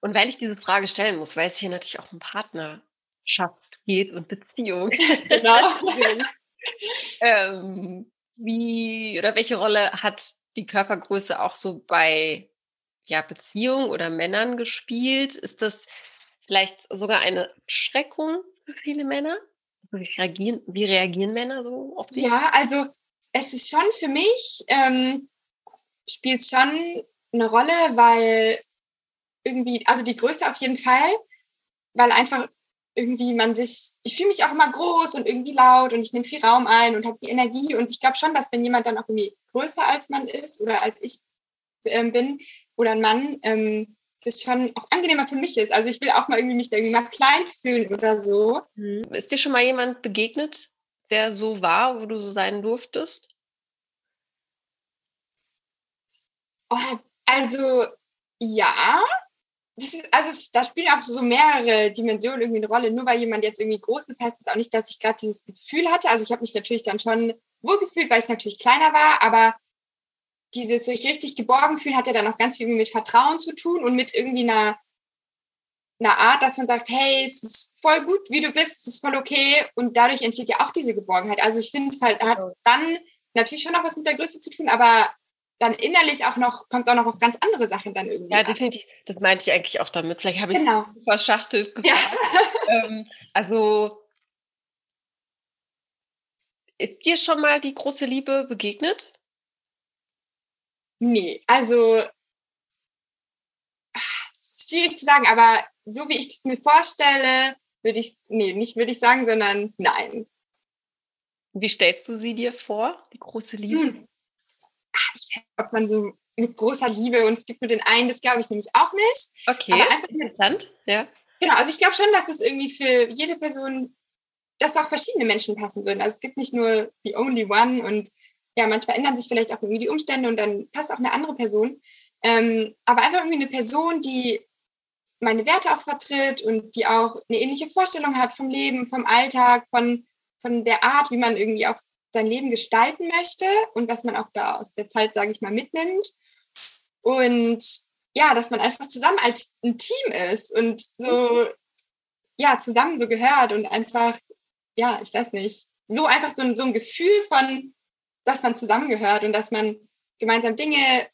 Und 0.00 0.14
weil 0.14 0.28
ich 0.28 0.36
diese 0.36 0.56
Frage 0.56 0.86
stellen 0.88 1.16
muss, 1.16 1.36
weil 1.36 1.46
es 1.46 1.58
hier 1.58 1.70
natürlich 1.70 1.98
auch 1.98 2.12
um 2.12 2.18
Partnerschaft 2.18 3.84
geht 3.86 4.12
und 4.12 4.28
Beziehung. 4.28 4.90
Genau. 5.28 5.68
ähm, 7.20 8.12
wie 8.36 9.18
oder 9.18 9.34
welche 9.34 9.56
Rolle 9.56 9.90
hat 9.92 10.32
die 10.56 10.66
Körpergröße 10.66 11.40
auch 11.40 11.54
so 11.54 11.82
bei 11.86 12.50
ja, 13.08 13.22
Beziehungen 13.22 13.90
oder 13.90 14.10
Männern 14.10 14.56
gespielt? 14.56 15.34
Ist 15.34 15.62
das 15.62 15.86
vielleicht 16.46 16.86
sogar 16.90 17.20
eine 17.20 17.52
Schreckung 17.66 18.42
für 18.64 18.74
viele 18.74 19.04
Männer? 19.04 19.38
Also 19.90 20.04
wie, 20.04 20.14
reagieren, 20.16 20.62
wie 20.66 20.84
reagieren 20.84 21.32
Männer 21.32 21.62
so 21.62 21.94
auf 21.96 22.08
dich? 22.08 22.24
Ja, 22.24 22.50
also 22.52 22.86
es 23.32 23.52
ist 23.52 23.70
schon 23.70 23.92
für 23.98 24.08
mich, 24.08 24.64
ähm, 24.68 25.28
spielt 26.08 26.44
schon 26.44 27.04
eine 27.32 27.48
Rolle, 27.48 27.72
weil 27.94 28.60
irgendwie, 29.44 29.84
also 29.86 30.02
die 30.02 30.16
Größe 30.16 30.48
auf 30.48 30.56
jeden 30.56 30.76
Fall, 30.76 31.16
weil 31.94 32.10
einfach 32.12 32.48
irgendwie 32.96 33.34
man 33.34 33.54
sich, 33.54 33.92
ich 34.02 34.16
fühle 34.16 34.30
mich 34.30 34.42
auch 34.42 34.52
immer 34.52 34.72
groß 34.72 35.14
und 35.14 35.28
irgendwie 35.28 35.52
laut 35.52 35.92
und 35.92 36.00
ich 36.00 36.12
nehme 36.12 36.24
viel 36.24 36.42
Raum 36.42 36.66
ein 36.66 36.96
und 36.96 37.06
habe 37.06 37.18
die 37.20 37.28
Energie 37.28 37.74
und 37.74 37.90
ich 37.90 38.00
glaube 38.00 38.16
schon, 38.16 38.32
dass 38.34 38.50
wenn 38.50 38.64
jemand 38.64 38.86
dann 38.86 38.96
auch 38.96 39.06
irgendwie 39.08 39.36
größer 39.52 39.86
als 39.86 40.08
man 40.08 40.26
ist 40.26 40.62
oder 40.62 40.82
als 40.82 41.02
ich 41.02 41.20
ähm, 41.84 42.10
bin 42.10 42.38
oder 42.74 42.92
ein 42.92 43.02
Mann, 43.02 43.38
ähm, 43.42 43.94
das 44.24 44.42
schon 44.42 44.72
auch 44.74 44.86
angenehmer 44.90 45.28
für 45.28 45.36
mich 45.36 45.58
ist. 45.58 45.72
Also 45.72 45.90
ich 45.90 46.00
will 46.00 46.10
auch 46.10 46.26
mal 46.28 46.38
irgendwie 46.38 46.56
mich 46.56 46.70
da 46.70 46.78
irgendwie 46.78 46.94
mal 46.94 47.08
klein 47.08 47.46
fühlen 47.46 47.94
oder 47.94 48.18
so. 48.18 48.62
Mhm. 48.74 49.02
Ist 49.12 49.30
dir 49.30 49.38
schon 49.38 49.52
mal 49.52 49.62
jemand 49.62 50.00
begegnet, 50.00 50.70
der 51.10 51.30
so 51.32 51.60
war, 51.60 52.00
wo 52.00 52.06
du 52.06 52.16
so 52.16 52.32
sein 52.32 52.62
durftest? 52.62 53.28
Oh, 56.70 56.96
also 57.26 57.84
ja, 58.40 58.74
ist, 59.76 60.08
also 60.12 60.50
da 60.52 60.64
spielen 60.64 60.88
auch 60.90 61.00
so 61.00 61.22
mehrere 61.22 61.90
Dimensionen 61.90 62.40
irgendwie 62.40 62.60
eine 62.60 62.68
Rolle. 62.68 62.90
Nur 62.90 63.06
weil 63.06 63.20
jemand 63.20 63.44
jetzt 63.44 63.60
irgendwie 63.60 63.80
groß 63.80 64.08
ist, 64.08 64.22
heißt 64.22 64.40
das 64.40 64.52
auch 64.52 64.56
nicht, 64.56 64.72
dass 64.72 64.90
ich 64.90 64.98
gerade 64.98 65.16
dieses 65.20 65.44
Gefühl 65.44 65.90
hatte. 65.90 66.08
Also 66.08 66.24
ich 66.24 66.32
habe 66.32 66.40
mich 66.40 66.54
natürlich 66.54 66.82
dann 66.82 66.98
schon 66.98 67.34
wohlgefühlt, 67.62 68.10
weil 68.10 68.22
ich 68.22 68.28
natürlich 68.28 68.58
kleiner 68.58 68.92
war, 68.92 69.22
aber 69.22 69.54
dieses 70.54 70.86
sich 70.86 71.06
richtig 71.06 71.36
geborgen 71.36 71.78
fühlen 71.78 71.96
hat 71.96 72.06
ja 72.06 72.12
dann 72.12 72.26
auch 72.26 72.38
ganz 72.38 72.56
viel 72.56 72.68
mit 72.68 72.88
Vertrauen 72.88 73.38
zu 73.38 73.54
tun 73.54 73.84
und 73.84 73.94
mit 73.94 74.14
irgendwie 74.14 74.44
einer, 74.44 74.78
einer 76.00 76.18
Art, 76.18 76.42
dass 76.42 76.56
man 76.56 76.66
sagt, 76.66 76.88
hey, 76.88 77.24
es 77.24 77.42
ist 77.42 77.82
voll 77.82 78.00
gut, 78.04 78.30
wie 78.30 78.40
du 78.40 78.52
bist, 78.52 78.78
es 78.78 78.86
ist 78.86 79.00
voll 79.00 79.16
okay 79.16 79.66
und 79.74 79.96
dadurch 79.96 80.22
entsteht 80.22 80.48
ja 80.48 80.60
auch 80.60 80.70
diese 80.70 80.94
Geborgenheit. 80.94 81.42
Also 81.42 81.58
ich 81.58 81.70
finde, 81.70 81.90
es 81.90 82.00
halt 82.00 82.22
hat 82.22 82.38
dann 82.64 82.98
natürlich 83.34 83.62
schon 83.62 83.72
noch 83.72 83.84
was 83.84 83.96
mit 83.96 84.06
der 84.06 84.16
Größe 84.16 84.40
zu 84.40 84.50
tun, 84.50 84.68
aber 84.68 85.08
dann 85.58 85.72
innerlich 85.72 86.24
auch 86.26 86.36
noch, 86.36 86.68
kommt 86.68 86.86
es 86.86 86.92
auch 86.92 86.96
noch 86.96 87.06
auf 87.06 87.18
ganz 87.18 87.38
andere 87.40 87.68
Sachen 87.68 87.94
dann 87.94 88.08
irgendwie. 88.08 88.34
Ja, 88.34 88.42
definitiv. 88.42 88.84
Das 89.06 89.20
meinte 89.20 89.44
ich 89.44 89.52
eigentlich 89.52 89.80
auch 89.80 89.88
damit. 89.88 90.20
Vielleicht 90.20 90.40
habe 90.40 90.52
ich 90.52 90.58
es 90.58 90.64
genau. 90.64 90.86
verschachtelt 91.04 91.74
gefragt. 91.74 92.18
Ja. 92.68 92.84
ähm, 92.84 93.08
also, 93.32 94.02
ist 96.78 97.04
dir 97.06 97.16
schon 97.16 97.40
mal 97.40 97.60
die 97.60 97.74
große 97.74 98.04
Liebe 98.04 98.44
begegnet? 98.44 99.12
Nee, 100.98 101.42
also 101.46 102.02
schwierig 104.38 104.98
zu 104.98 105.04
sagen, 105.04 105.26
aber 105.28 105.64
so 105.84 106.08
wie 106.08 106.16
ich 106.16 106.28
es 106.28 106.44
mir 106.44 106.58
vorstelle, 106.58 107.56
würde 107.82 108.00
ich, 108.00 108.16
nee, 108.28 108.52
nicht 108.52 108.76
würde 108.76 108.92
ich 108.92 108.98
sagen, 108.98 109.24
sondern 109.24 109.72
nein. 109.78 110.26
Wie 111.52 111.68
stellst 111.68 112.08
du 112.08 112.16
sie 112.16 112.34
dir 112.34 112.52
vor, 112.52 113.06
die 113.12 113.18
große 113.18 113.56
Liebe? 113.56 113.80
Hm 113.80 114.08
ob 115.58 115.72
man 115.72 115.88
so 115.88 116.12
mit 116.36 116.56
großer 116.56 116.88
Liebe 116.88 117.26
und 117.26 117.32
es 117.32 117.46
gibt 117.46 117.62
nur 117.62 117.68
den 117.68 117.82
einen, 117.82 118.08
das 118.08 118.20
glaube 118.20 118.40
ich 118.40 118.50
nämlich 118.50 118.68
auch 118.74 118.92
nicht. 118.92 119.32
Okay, 119.46 119.72
aber 119.72 119.90
einfach 119.90 120.08
interessant, 120.08 120.72
ja. 120.86 121.08
Genau, 121.40 121.54
also 121.54 121.70
ich 121.70 121.78
glaube 121.78 121.94
schon, 121.94 122.06
dass 122.12 122.28
es 122.28 122.40
irgendwie 122.40 122.70
für 122.70 123.08
jede 123.12 123.36
Person, 123.36 123.94
dass 124.58 124.76
auch 124.76 124.88
verschiedene 124.88 125.26
Menschen 125.26 125.56
passen 125.56 125.84
würden. 125.84 126.00
Also 126.00 126.14
es 126.14 126.20
gibt 126.20 126.36
nicht 126.36 126.54
nur 126.54 126.90
die 127.04 127.16
only 127.16 127.44
one 127.44 127.82
und 127.82 128.10
ja, 128.56 128.66
manchmal 128.66 128.96
ändern 128.96 129.16
sich 129.16 129.28
vielleicht 129.28 129.52
auch 129.52 129.62
irgendwie 129.62 129.80
die 129.80 129.88
Umstände 129.88 130.28
und 130.28 130.38
dann 130.38 130.68
passt 130.70 130.92
auch 130.92 130.98
eine 130.98 131.12
andere 131.12 131.34
Person. 131.34 131.80
Ähm, 132.22 132.74
aber 132.86 133.02
einfach 133.02 133.20
irgendwie 133.20 133.42
eine 133.42 133.48
Person, 133.48 134.00
die 134.00 134.40
meine 135.20 135.46
Werte 135.46 135.70
auch 135.70 135.80
vertritt 135.80 136.42
und 136.42 136.74
die 136.74 136.86
auch 136.86 137.16
eine 137.28 137.38
ähnliche 137.38 137.68
Vorstellung 137.68 138.16
hat 138.16 138.32
vom 138.32 138.48
Leben, 138.48 138.86
vom 138.86 139.06
Alltag, 139.06 139.66
von, 139.68 140.04
von 140.40 140.64
der 140.64 140.82
Art, 140.82 141.10
wie 141.10 141.16
man 141.18 141.36
irgendwie 141.36 141.66
auch 141.66 141.76
sein 142.16 142.26
Leben 142.26 142.50
gestalten 142.50 143.08
möchte 143.08 143.44
und 143.74 143.88
was 143.88 144.04
man 144.04 144.16
auch 144.16 144.28
da 144.32 144.56
aus 144.56 144.72
der 144.72 144.88
Zeit, 144.88 145.14
sage 145.14 145.30
ich 145.30 145.42
mal, 145.42 145.52
mitnimmt. 145.52 146.10
Und 147.02 147.62
ja, 148.14 148.34
dass 148.34 148.50
man 148.50 148.60
einfach 148.60 148.88
zusammen 148.88 149.18
als 149.22 149.56
ein 149.62 149.76
Team 149.76 150.12
ist 150.32 150.56
und 150.56 150.82
so, 150.96 151.46
ja, 152.38 152.58
zusammen 152.58 152.98
so 152.98 153.06
gehört 153.06 153.52
und 153.52 153.66
einfach, 153.66 154.16
ja, 154.76 154.98
ich 155.02 155.12
weiß 155.12 155.32
nicht, 155.32 155.68
so 155.88 156.06
einfach 156.06 156.34
so 156.34 156.42
ein, 156.42 156.56
so 156.56 156.64
ein 156.64 156.72
Gefühl 156.72 157.22
von, 157.28 157.74
dass 158.24 158.42
man 158.42 158.56
zusammengehört 158.56 159.22
und 159.22 159.32
dass 159.32 159.50
man 159.50 159.76
gemeinsam 160.18 160.56
Dinge 160.56 161.06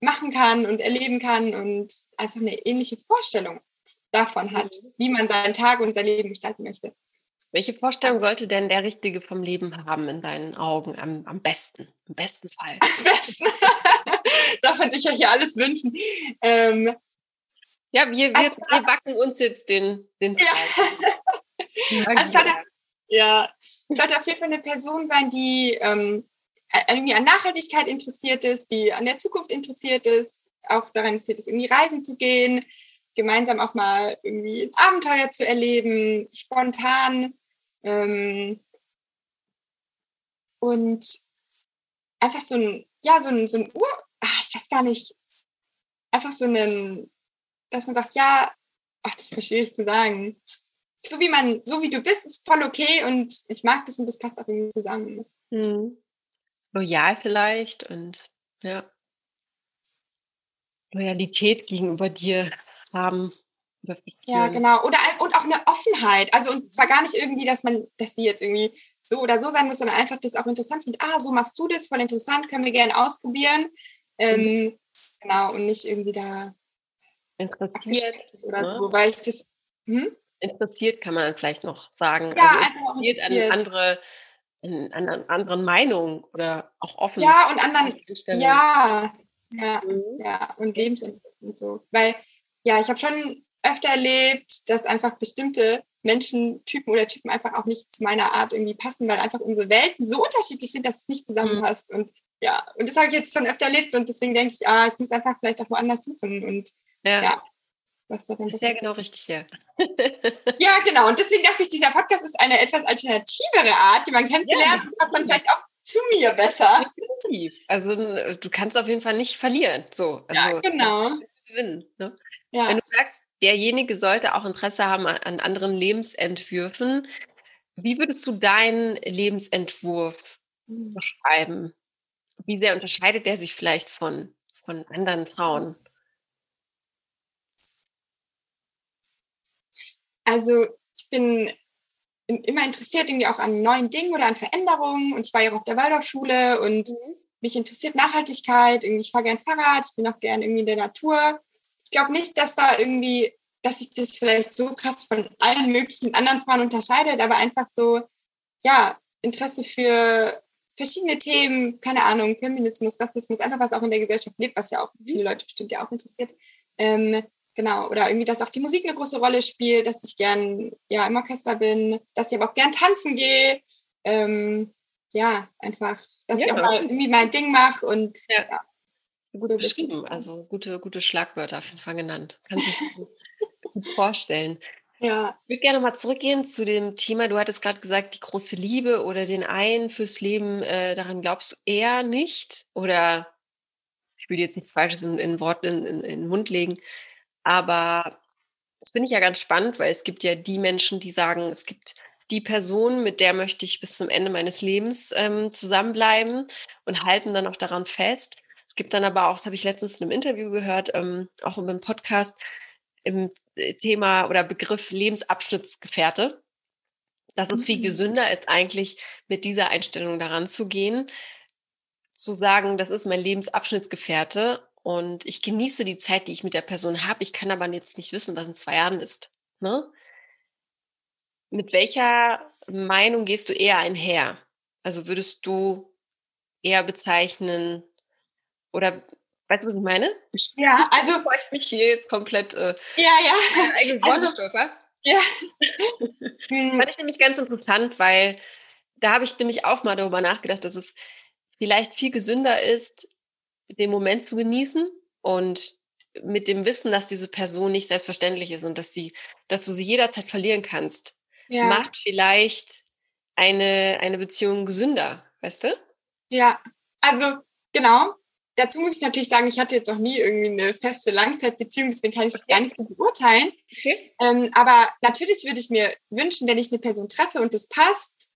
machen 0.00 0.30
kann 0.30 0.64
und 0.64 0.80
erleben 0.80 1.18
kann 1.18 1.54
und 1.54 1.92
einfach 2.16 2.40
eine 2.40 2.54
ähnliche 2.66 2.96
Vorstellung 2.96 3.60
davon 4.10 4.50
hat, 4.52 4.74
mhm. 4.82 4.92
wie 4.96 5.08
man 5.10 5.28
seinen 5.28 5.54
Tag 5.54 5.80
und 5.80 5.94
sein 5.94 6.06
Leben 6.06 6.30
gestalten 6.30 6.62
möchte. 6.62 6.94
Welche 7.52 7.74
Vorstellung 7.74 8.20
sollte 8.20 8.48
denn 8.48 8.68
der 8.68 8.84
Richtige 8.84 9.20
vom 9.20 9.42
Leben 9.42 9.86
haben 9.86 10.08
in 10.08 10.20
deinen 10.20 10.56
Augen 10.56 10.98
am, 10.98 11.24
am 11.26 11.40
besten? 11.40 11.88
Im 12.06 12.14
besten 12.14 12.48
Fall. 12.48 12.78
Am 12.80 13.04
besten. 13.04 13.46
Darf 14.62 14.78
man 14.78 14.90
sich 14.90 15.04
ja 15.04 15.12
hier 15.12 15.30
alles 15.30 15.56
wünschen. 15.56 15.94
Ähm, 16.42 16.94
ja, 17.92 18.10
wir, 18.10 18.28
wir, 18.28 18.36
also, 18.36 18.56
wir 18.70 18.82
backen 18.82 19.16
uns 19.16 19.38
jetzt 19.38 19.68
den, 19.68 20.08
den 20.20 20.36
ja. 20.36 22.04
also, 22.06 22.32
sollte, 22.32 22.50
ja, 23.08 23.48
es 23.88 23.98
sollte 23.98 24.16
auf 24.16 24.26
jeden 24.26 24.38
Fall 24.38 24.52
eine 24.52 24.62
Person 24.62 25.06
sein, 25.06 25.30
die 25.30 25.78
ähm, 25.80 26.28
irgendwie 26.88 27.14
an 27.14 27.24
Nachhaltigkeit 27.24 27.86
interessiert 27.86 28.44
ist, 28.44 28.70
die 28.70 28.92
an 28.92 29.06
der 29.06 29.18
Zukunft 29.18 29.52
interessiert 29.52 30.06
ist, 30.06 30.50
auch 30.64 30.90
daran 30.90 31.12
interessiert 31.12 31.38
ist, 31.38 31.48
irgendwie 31.48 31.66
reisen 31.66 32.02
zu 32.02 32.16
gehen, 32.16 32.64
gemeinsam 33.16 33.58
auch 33.58 33.74
mal 33.74 34.16
irgendwie 34.22 34.64
ein 34.64 34.74
Abenteuer 34.74 35.30
zu 35.30 35.46
erleben, 35.46 36.28
spontan. 36.32 37.34
Ähm, 37.82 38.60
und 40.60 41.04
einfach 42.20 42.40
so 42.40 42.54
ein, 42.54 42.86
ja, 43.04 43.18
so 43.20 43.30
ein, 43.30 43.48
so 43.48 43.58
ein 43.58 43.70
Ur, 43.74 43.88
ach, 44.20 44.42
ich 44.42 44.54
weiß 44.54 44.68
gar 44.68 44.82
nicht, 44.82 45.14
einfach 46.12 46.32
so 46.32 46.44
ein, 46.44 47.10
dass 47.70 47.86
man 47.86 47.94
sagt, 47.94 48.14
ja, 48.14 48.52
ach, 49.02 49.14
das 49.14 49.32
ist 49.32 49.46
schwierig 49.46 49.74
zu 49.74 49.84
sagen. 49.84 50.40
So 50.98 51.20
wie 51.20 51.28
man, 51.28 51.60
so 51.64 51.82
wie 51.82 51.90
du 51.90 52.00
bist, 52.00 52.26
ist 52.26 52.46
voll 52.46 52.62
okay 52.62 53.04
und 53.04 53.32
ich 53.48 53.64
mag 53.64 53.84
das 53.86 53.98
und 53.98 54.06
das 54.06 54.18
passt 54.18 54.38
auch 54.38 54.48
irgendwie 54.48 54.70
zusammen. 54.70 55.24
Hm. 55.50 55.96
Loyal 56.72 57.16
vielleicht 57.16 57.84
und 57.84 58.30
ja. 58.62 58.90
Loyalität 60.92 61.66
gegenüber 61.66 62.08
dir 62.08 62.50
haben. 62.96 63.32
Ja, 64.24 64.48
genau. 64.48 64.82
Oder 64.82 64.98
und 65.20 65.34
auch 65.36 65.44
eine 65.44 65.60
Offenheit. 65.66 66.34
Also 66.34 66.50
und 66.52 66.72
zwar 66.72 66.88
gar 66.88 67.02
nicht 67.02 67.14
irgendwie, 67.14 67.46
dass 67.46 67.62
man, 67.62 67.86
dass 67.98 68.14
die 68.14 68.24
jetzt 68.24 68.42
irgendwie 68.42 68.72
so 69.00 69.20
oder 69.20 69.38
so 69.38 69.50
sein 69.50 69.66
muss, 69.66 69.78
sondern 69.78 69.96
einfach 69.96 70.16
das 70.16 70.34
auch 70.34 70.46
interessant 70.46 70.82
findet. 70.82 71.00
Ah, 71.02 71.20
so 71.20 71.32
machst 71.32 71.56
du 71.58 71.68
das, 71.68 71.86
voll 71.86 72.00
interessant, 72.00 72.48
können 72.48 72.64
wir 72.64 72.72
gerne 72.72 72.96
ausprobieren. 72.96 73.66
Ähm, 74.18 74.40
mhm. 74.40 74.78
Genau, 75.20 75.52
und 75.52 75.66
nicht 75.66 75.84
irgendwie 75.84 76.12
da 76.12 76.54
interessiert 77.38 78.14
oder 78.48 78.62
ne? 78.62 78.76
so, 78.78 78.92
weil 78.92 79.10
ich 79.10 79.16
das. 79.16 79.52
Hm? 79.86 80.16
Interessiert 80.40 81.00
kann 81.00 81.14
man 81.14 81.36
vielleicht 81.36 81.64
noch 81.64 81.90
sagen. 81.92 82.34
Ja, 82.36 82.44
also 82.44 83.00
interessiert 83.00 83.20
an 83.20 83.52
andere, 83.52 83.98
an, 84.62 85.08
an 85.08 85.28
anderen 85.28 85.64
Meinungen 85.64 86.24
oder 86.34 86.72
auch 86.80 86.96
offen. 86.98 87.22
Ja, 87.22 87.48
und 87.50 87.62
anderen. 87.62 88.00
Ja, 88.38 89.14
ja, 89.50 89.82
mhm. 89.84 90.02
ja, 90.18 90.48
und 90.58 90.76
Lebensentwicklung 90.76 91.32
und 91.40 91.56
so. 91.56 91.86
Weil, 91.90 92.14
ja, 92.66 92.80
ich 92.80 92.88
habe 92.88 92.98
schon 92.98 93.44
öfter 93.62 93.90
erlebt, 93.90 94.68
dass 94.68 94.86
einfach 94.86 95.18
bestimmte 95.18 95.84
Menschentypen 96.02 96.92
oder 96.92 97.06
Typen 97.06 97.30
einfach 97.30 97.54
auch 97.54 97.64
nicht 97.64 97.92
zu 97.92 98.02
meiner 98.02 98.34
Art 98.34 98.52
irgendwie 98.52 98.74
passen, 98.74 99.08
weil 99.08 99.18
einfach 99.18 99.40
unsere 99.40 99.70
Welten 99.70 100.06
so 100.06 100.22
unterschiedlich 100.22 100.70
sind, 100.70 100.84
dass 100.84 101.02
es 101.02 101.08
nicht 101.08 101.24
zusammenpasst. 101.24 101.92
Mhm. 101.92 102.00
Und 102.00 102.12
ja, 102.40 102.60
und 102.76 102.88
das 102.88 102.96
habe 102.96 103.06
ich 103.06 103.12
jetzt 103.12 103.32
schon 103.32 103.46
öfter 103.46 103.66
erlebt 103.66 103.94
und 103.94 104.08
deswegen 104.08 104.34
denke 104.34 104.52
ich, 104.52 104.66
ah, 104.68 104.86
ich 104.86 104.98
muss 104.98 105.10
einfach 105.12 105.38
vielleicht 105.38 105.60
auch 105.60 105.70
woanders 105.70 106.04
suchen 106.04 106.44
und 106.44 106.68
ja. 107.04 107.22
ja 107.22 107.42
was 108.08 108.26
da 108.26 108.34
dann 108.34 108.50
Sehr 108.50 108.74
genau 108.74 108.92
richtig, 108.92 109.26
ja. 109.26 109.44
ja, 110.58 110.78
genau. 110.84 111.08
Und 111.08 111.18
deswegen 111.18 111.42
dachte 111.42 111.62
ich, 111.62 111.68
dieser 111.68 111.90
Podcast 111.90 112.24
ist 112.24 112.38
eine 112.40 112.60
etwas 112.60 112.84
alternativere 112.84 113.74
Art, 113.74 114.06
die 114.06 114.12
man 114.12 114.28
kennenzulernen, 114.28 114.82
ja, 114.84 114.90
passt 114.98 115.16
dann 115.16 115.24
vielleicht 115.24 115.48
auch 115.48 115.64
zu 115.80 115.98
mir 116.12 116.32
besser. 116.32 116.84
Definitiv. 116.96 117.54
Also 117.68 118.34
du 118.34 118.50
kannst 118.50 118.76
auf 118.76 118.86
jeden 118.86 119.00
Fall 119.00 119.16
nicht 119.16 119.36
verlieren. 119.36 119.84
So. 119.90 120.24
Also, 120.28 120.56
ja, 120.56 120.60
genau. 120.60 121.10
Gewinnen, 121.48 121.84
ne? 121.98 122.16
Ja. 122.56 122.68
Wenn 122.68 122.78
du 122.78 122.82
sagst, 122.86 123.22
derjenige 123.42 123.96
sollte 123.96 124.34
auch 124.34 124.44
Interesse 124.44 124.86
haben 124.86 125.06
an 125.06 125.40
anderen 125.40 125.74
Lebensentwürfen, 125.76 127.06
wie 127.76 127.98
würdest 127.98 128.26
du 128.26 128.32
deinen 128.32 128.96
Lebensentwurf 128.96 130.38
hm. 130.66 130.94
beschreiben? 130.94 131.74
Wie 132.46 132.58
sehr 132.58 132.74
unterscheidet 132.74 133.26
der 133.26 133.36
sich 133.36 133.54
vielleicht 133.54 133.90
von, 133.90 134.34
von 134.64 134.86
anderen 134.88 135.26
Frauen? 135.26 135.76
Also 140.24 140.66
ich 140.96 141.08
bin 141.10 141.50
immer 142.26 142.64
interessiert 142.64 143.08
irgendwie 143.08 143.26
auch 143.26 143.38
an 143.38 143.62
neuen 143.62 143.90
Dingen 143.90 144.12
oder 144.12 144.26
an 144.26 144.36
Veränderungen. 144.36 145.12
Und 145.12 145.26
ich 145.26 145.32
war 145.32 145.42
ja 145.42 145.52
auch 145.52 145.58
auf 145.58 145.64
der 145.64 145.76
Waldorfschule 145.76 146.60
und 146.60 146.88
mhm. 146.88 147.14
mich 147.40 147.56
interessiert 147.56 147.94
Nachhaltigkeit. 147.94 148.84
Irgendwie, 148.84 149.02
ich 149.02 149.10
fahre 149.10 149.24
gern 149.24 149.38
Fahrrad, 149.38 149.84
ich 149.88 149.96
bin 149.96 150.08
auch 150.08 150.18
gern 150.18 150.42
irgendwie 150.42 150.60
in 150.60 150.66
der 150.66 150.76
Natur. 150.76 151.40
Ich 151.96 151.98
glaube 151.98 152.12
nicht, 152.12 152.36
dass 152.36 152.54
da 152.54 152.78
irgendwie, 152.78 153.32
dass 153.62 153.78
sich 153.78 153.88
das 153.94 154.18
vielleicht 154.18 154.54
so 154.54 154.74
krass 154.74 155.04
von 155.04 155.26
allen 155.38 155.72
möglichen 155.72 156.12
anderen 156.12 156.42
Frauen 156.42 156.60
unterscheidet, 156.60 157.18
aber 157.22 157.36
einfach 157.36 157.64
so, 157.72 158.02
ja, 158.62 159.00
Interesse 159.22 159.64
für 159.64 160.42
verschiedene 160.76 161.16
Themen, 161.18 161.80
keine 161.80 162.04
Ahnung, 162.04 162.36
Feminismus, 162.36 163.00
Rassismus, 163.00 163.40
einfach 163.40 163.60
was 163.60 163.72
auch 163.72 163.80
in 163.80 163.90
der 163.90 164.00
Gesellschaft 164.00 164.36
lebt, 164.38 164.58
was 164.58 164.72
ja 164.72 164.84
auch 164.84 164.92
viele 165.06 165.24
Leute 165.24 165.46
bestimmt 165.46 165.72
ja 165.72 165.86
auch 165.86 165.90
interessiert. 165.90 166.34
Ähm, 166.76 167.22
genau, 167.54 167.88
oder 167.88 168.08
irgendwie, 168.08 168.26
dass 168.26 168.42
auch 168.42 168.50
die 168.50 168.60
Musik 168.60 168.84
eine 168.84 168.94
große 168.94 169.18
Rolle 169.18 169.40
spielt, 169.40 169.86
dass 169.86 170.04
ich 170.04 170.18
gern 170.18 170.72
ja 170.90 171.06
im 171.06 171.16
Orchester 171.16 171.56
bin, 171.56 171.98
dass 172.12 172.30
ich 172.30 172.36
aber 172.36 172.50
auch 172.50 172.54
gern 172.54 172.72
tanzen 172.72 173.16
gehe. 173.16 173.62
Ähm, 174.04 174.70
ja, 175.14 175.48
einfach, 175.60 175.96
dass 176.26 176.40
ja, 176.40 176.44
ich 176.44 176.52
auch 176.52 176.56
mal 176.56 176.82
irgendwie 176.82 177.08
mein 177.08 177.30
Ding 177.30 177.52
mache 177.52 177.86
und 177.86 178.18
ja. 178.28 178.44
ja 178.50 178.60
gute 179.38 179.56
beschrieben, 179.56 180.06
also 180.06 180.44
gute, 180.44 180.78
gute 180.80 181.00
Schlagwörter 181.00 181.58
auf 181.58 181.66
jeden 181.66 181.78
Fall 181.78 181.94
genannt. 181.94 182.40
Kann 182.48 182.58
sich 182.58 182.76
gut 183.72 183.88
vorstellen. 183.92 184.58
Ja. 184.98 185.38
Ich 185.42 185.48
würde 185.48 185.60
gerne 185.60 185.80
mal 185.80 185.94
zurückgehen 185.94 186.44
zu 186.44 186.64
dem 186.64 186.96
Thema. 186.96 187.28
Du 187.28 187.38
hattest 187.38 187.62
gerade 187.62 187.80
gesagt, 187.80 188.14
die 188.14 188.20
große 188.20 188.56
Liebe 188.56 189.04
oder 189.04 189.26
den 189.26 189.44
einen 189.44 189.90
fürs 189.90 190.20
Leben, 190.20 190.62
äh, 190.62 190.94
daran 190.94 191.20
glaubst 191.20 191.52
du 191.52 191.56
eher 191.66 192.02
nicht? 192.02 192.66
Oder 192.72 193.28
ich 194.16 194.30
will 194.30 194.38
jetzt 194.38 194.56
nichts 194.56 194.72
Falsches 194.72 195.02
in, 195.02 195.18
in 195.18 195.40
Worte 195.40 195.68
in, 195.68 195.86
in, 195.86 196.00
in 196.00 196.20
den 196.20 196.28
Mund 196.28 196.48
legen. 196.48 196.78
Aber 197.42 198.20
das 198.80 198.92
finde 198.92 199.06
ich 199.06 199.12
ja 199.12 199.20
ganz 199.20 199.40
spannend, 199.40 199.78
weil 199.78 199.90
es 199.90 200.04
gibt 200.04 200.22
ja 200.22 200.34
die 200.34 200.58
Menschen, 200.58 200.98
die 200.98 201.10
sagen, 201.10 201.42
es 201.42 201.66
gibt 201.66 201.94
die 202.30 202.40
Person, 202.40 203.02
mit 203.02 203.20
der 203.20 203.34
möchte 203.34 203.64
ich 203.64 203.80
bis 203.80 203.96
zum 203.96 204.08
Ende 204.08 204.30
meines 204.30 204.62
Lebens 204.62 205.12
ähm, 205.14 205.52
zusammenbleiben 205.52 206.46
und 206.84 207.04
halten 207.04 207.34
dann 207.34 207.46
auch 207.46 207.56
daran 207.56 207.84
fest. 207.84 208.36
Es 208.76 208.82
gibt 208.82 208.92
dann 208.92 209.04
aber 209.04 209.28
auch, 209.28 209.36
das 209.36 209.46
habe 209.46 209.54
ich 209.54 209.64
letztens 209.64 209.96
in 209.96 210.02
einem 210.02 210.10
Interview 210.10 210.50
gehört, 210.50 210.90
ähm, 210.92 211.30
auch 211.40 211.56
in 211.56 211.66
einem 211.66 211.80
Podcast, 211.80 212.36
im 213.04 213.30
äh, 213.54 213.72
Thema 213.72 214.28
oder 214.28 214.44
Begriff 214.44 214.90
Lebensabschnittsgefährte, 214.90 216.42
dass 217.36 217.48
es 217.48 217.64
viel 217.64 217.78
mhm. 217.78 217.82
gesünder 217.82 218.30
ist, 218.30 218.50
eigentlich 218.50 219.02
mit 219.28 219.44
dieser 219.44 219.70
Einstellung 219.70 220.18
daran 220.18 220.46
zu 220.46 220.68
gehen, 220.68 221.06
zu 222.12 222.34
sagen, 222.34 222.76
das 222.76 222.90
ist 222.90 223.06
mein 223.06 223.22
Lebensabschnittsgefährte 223.22 224.62
und 224.82 225.24
ich 225.24 225.40
genieße 225.40 225.86
die 225.86 225.96
Zeit, 225.96 226.28
die 226.28 226.32
ich 226.32 226.44
mit 226.44 226.52
der 226.52 226.60
Person 226.60 227.08
habe. 227.08 227.22
Ich 227.22 227.32
kann 227.32 227.50
aber 227.50 227.66
jetzt 227.72 227.96
nicht 227.96 228.12
wissen, 228.12 228.36
was 228.36 228.46
in 228.46 228.52
zwei 228.52 228.74
Jahren 228.74 229.00
ist. 229.00 229.30
Ne? 229.60 229.90
Mit 231.48 231.72
welcher 231.72 232.46
Meinung 232.66 233.24
gehst 233.24 233.48
du 233.48 233.54
eher 233.54 233.78
einher? 233.78 234.36
Also 234.82 235.06
würdest 235.06 235.46
du 235.46 235.90
eher 236.62 236.82
bezeichnen 236.82 237.82
oder 238.76 239.02
weißt 239.48 239.64
du, 239.64 239.68
was 239.68 239.74
ich 239.74 239.82
meine? 239.82 240.14
Ja, 240.56 240.88
also 240.92 241.18
bevor 241.18 241.32
ich 241.34 241.52
mich 241.52 241.66
hier 241.66 241.88
jetzt 241.88 242.08
komplett 242.08 242.54
äh, 242.54 242.74
ja, 242.96 243.12
ja. 243.24 243.32
also, 243.76 243.98
Ja. 245.04 245.18
Hm. 246.48 246.78
Fand 246.78 246.88
ich 246.88 246.98
nämlich 246.98 247.18
ganz 247.18 247.38
interessant, 247.38 247.98
weil 247.98 248.36
da 248.96 249.12
habe 249.12 249.24
ich 249.24 249.36
nämlich 249.38 249.64
auch 249.64 249.82
mal 249.82 249.96
darüber 249.96 250.20
nachgedacht, 250.20 250.64
dass 250.64 250.76
es 250.76 250.94
vielleicht 251.58 251.98
viel 251.98 252.12
gesünder 252.12 252.62
ist, 252.62 253.08
den 253.68 253.90
Moment 253.90 254.24
zu 254.24 254.36
genießen 254.36 254.88
und 255.22 255.80
mit 256.22 256.46
dem 256.46 256.64
Wissen, 256.64 256.92
dass 256.92 257.08
diese 257.08 257.28
Person 257.28 257.72
nicht 257.72 257.88
selbstverständlich 257.88 258.52
ist 258.52 258.64
und 258.64 258.78
dass 258.78 258.94
sie, 258.94 259.12
dass 259.48 259.64
du 259.64 259.72
sie 259.72 259.82
jederzeit 259.82 260.28
verlieren 260.28 260.62
kannst, 260.62 261.16
ja. 261.48 261.64
macht 261.64 261.96
vielleicht 261.96 262.76
eine, 263.34 263.98
eine 264.00 264.18
Beziehung 264.18 264.66
gesünder, 264.66 265.24
weißt 265.40 265.64
du? 265.64 265.76
Ja, 266.28 266.60
also 267.00 267.40
genau. 267.72 268.14
Dazu 268.56 268.80
muss 268.80 268.96
ich 268.96 269.02
natürlich 269.02 269.28
sagen, 269.28 269.46
ich 269.46 269.58
hatte 269.58 269.74
jetzt 269.74 269.88
noch 269.88 269.98
nie 269.98 270.18
irgendwie 270.18 270.62
eine 270.62 270.74
feste 270.74 271.10
Langzeitbeziehung, 271.10 271.90
deswegen 271.90 272.14
kann 272.14 272.26
ich 272.26 272.32
das 272.32 272.46
gar 272.46 272.60
nicht 272.60 272.74
so 272.74 272.84
beurteilen. 272.84 273.52
Okay. 273.70 274.12
Ähm, 274.20 274.50
aber 274.54 274.88
natürlich 275.02 275.44
würde 275.44 275.60
ich 275.60 275.70
mir 275.70 275.92
wünschen, 276.10 276.48
wenn 276.48 276.58
ich 276.58 276.72
eine 276.72 276.78
Person 276.78 277.08
treffe 277.08 277.40
und 277.40 277.52
das 277.52 277.68
passt, 277.68 278.32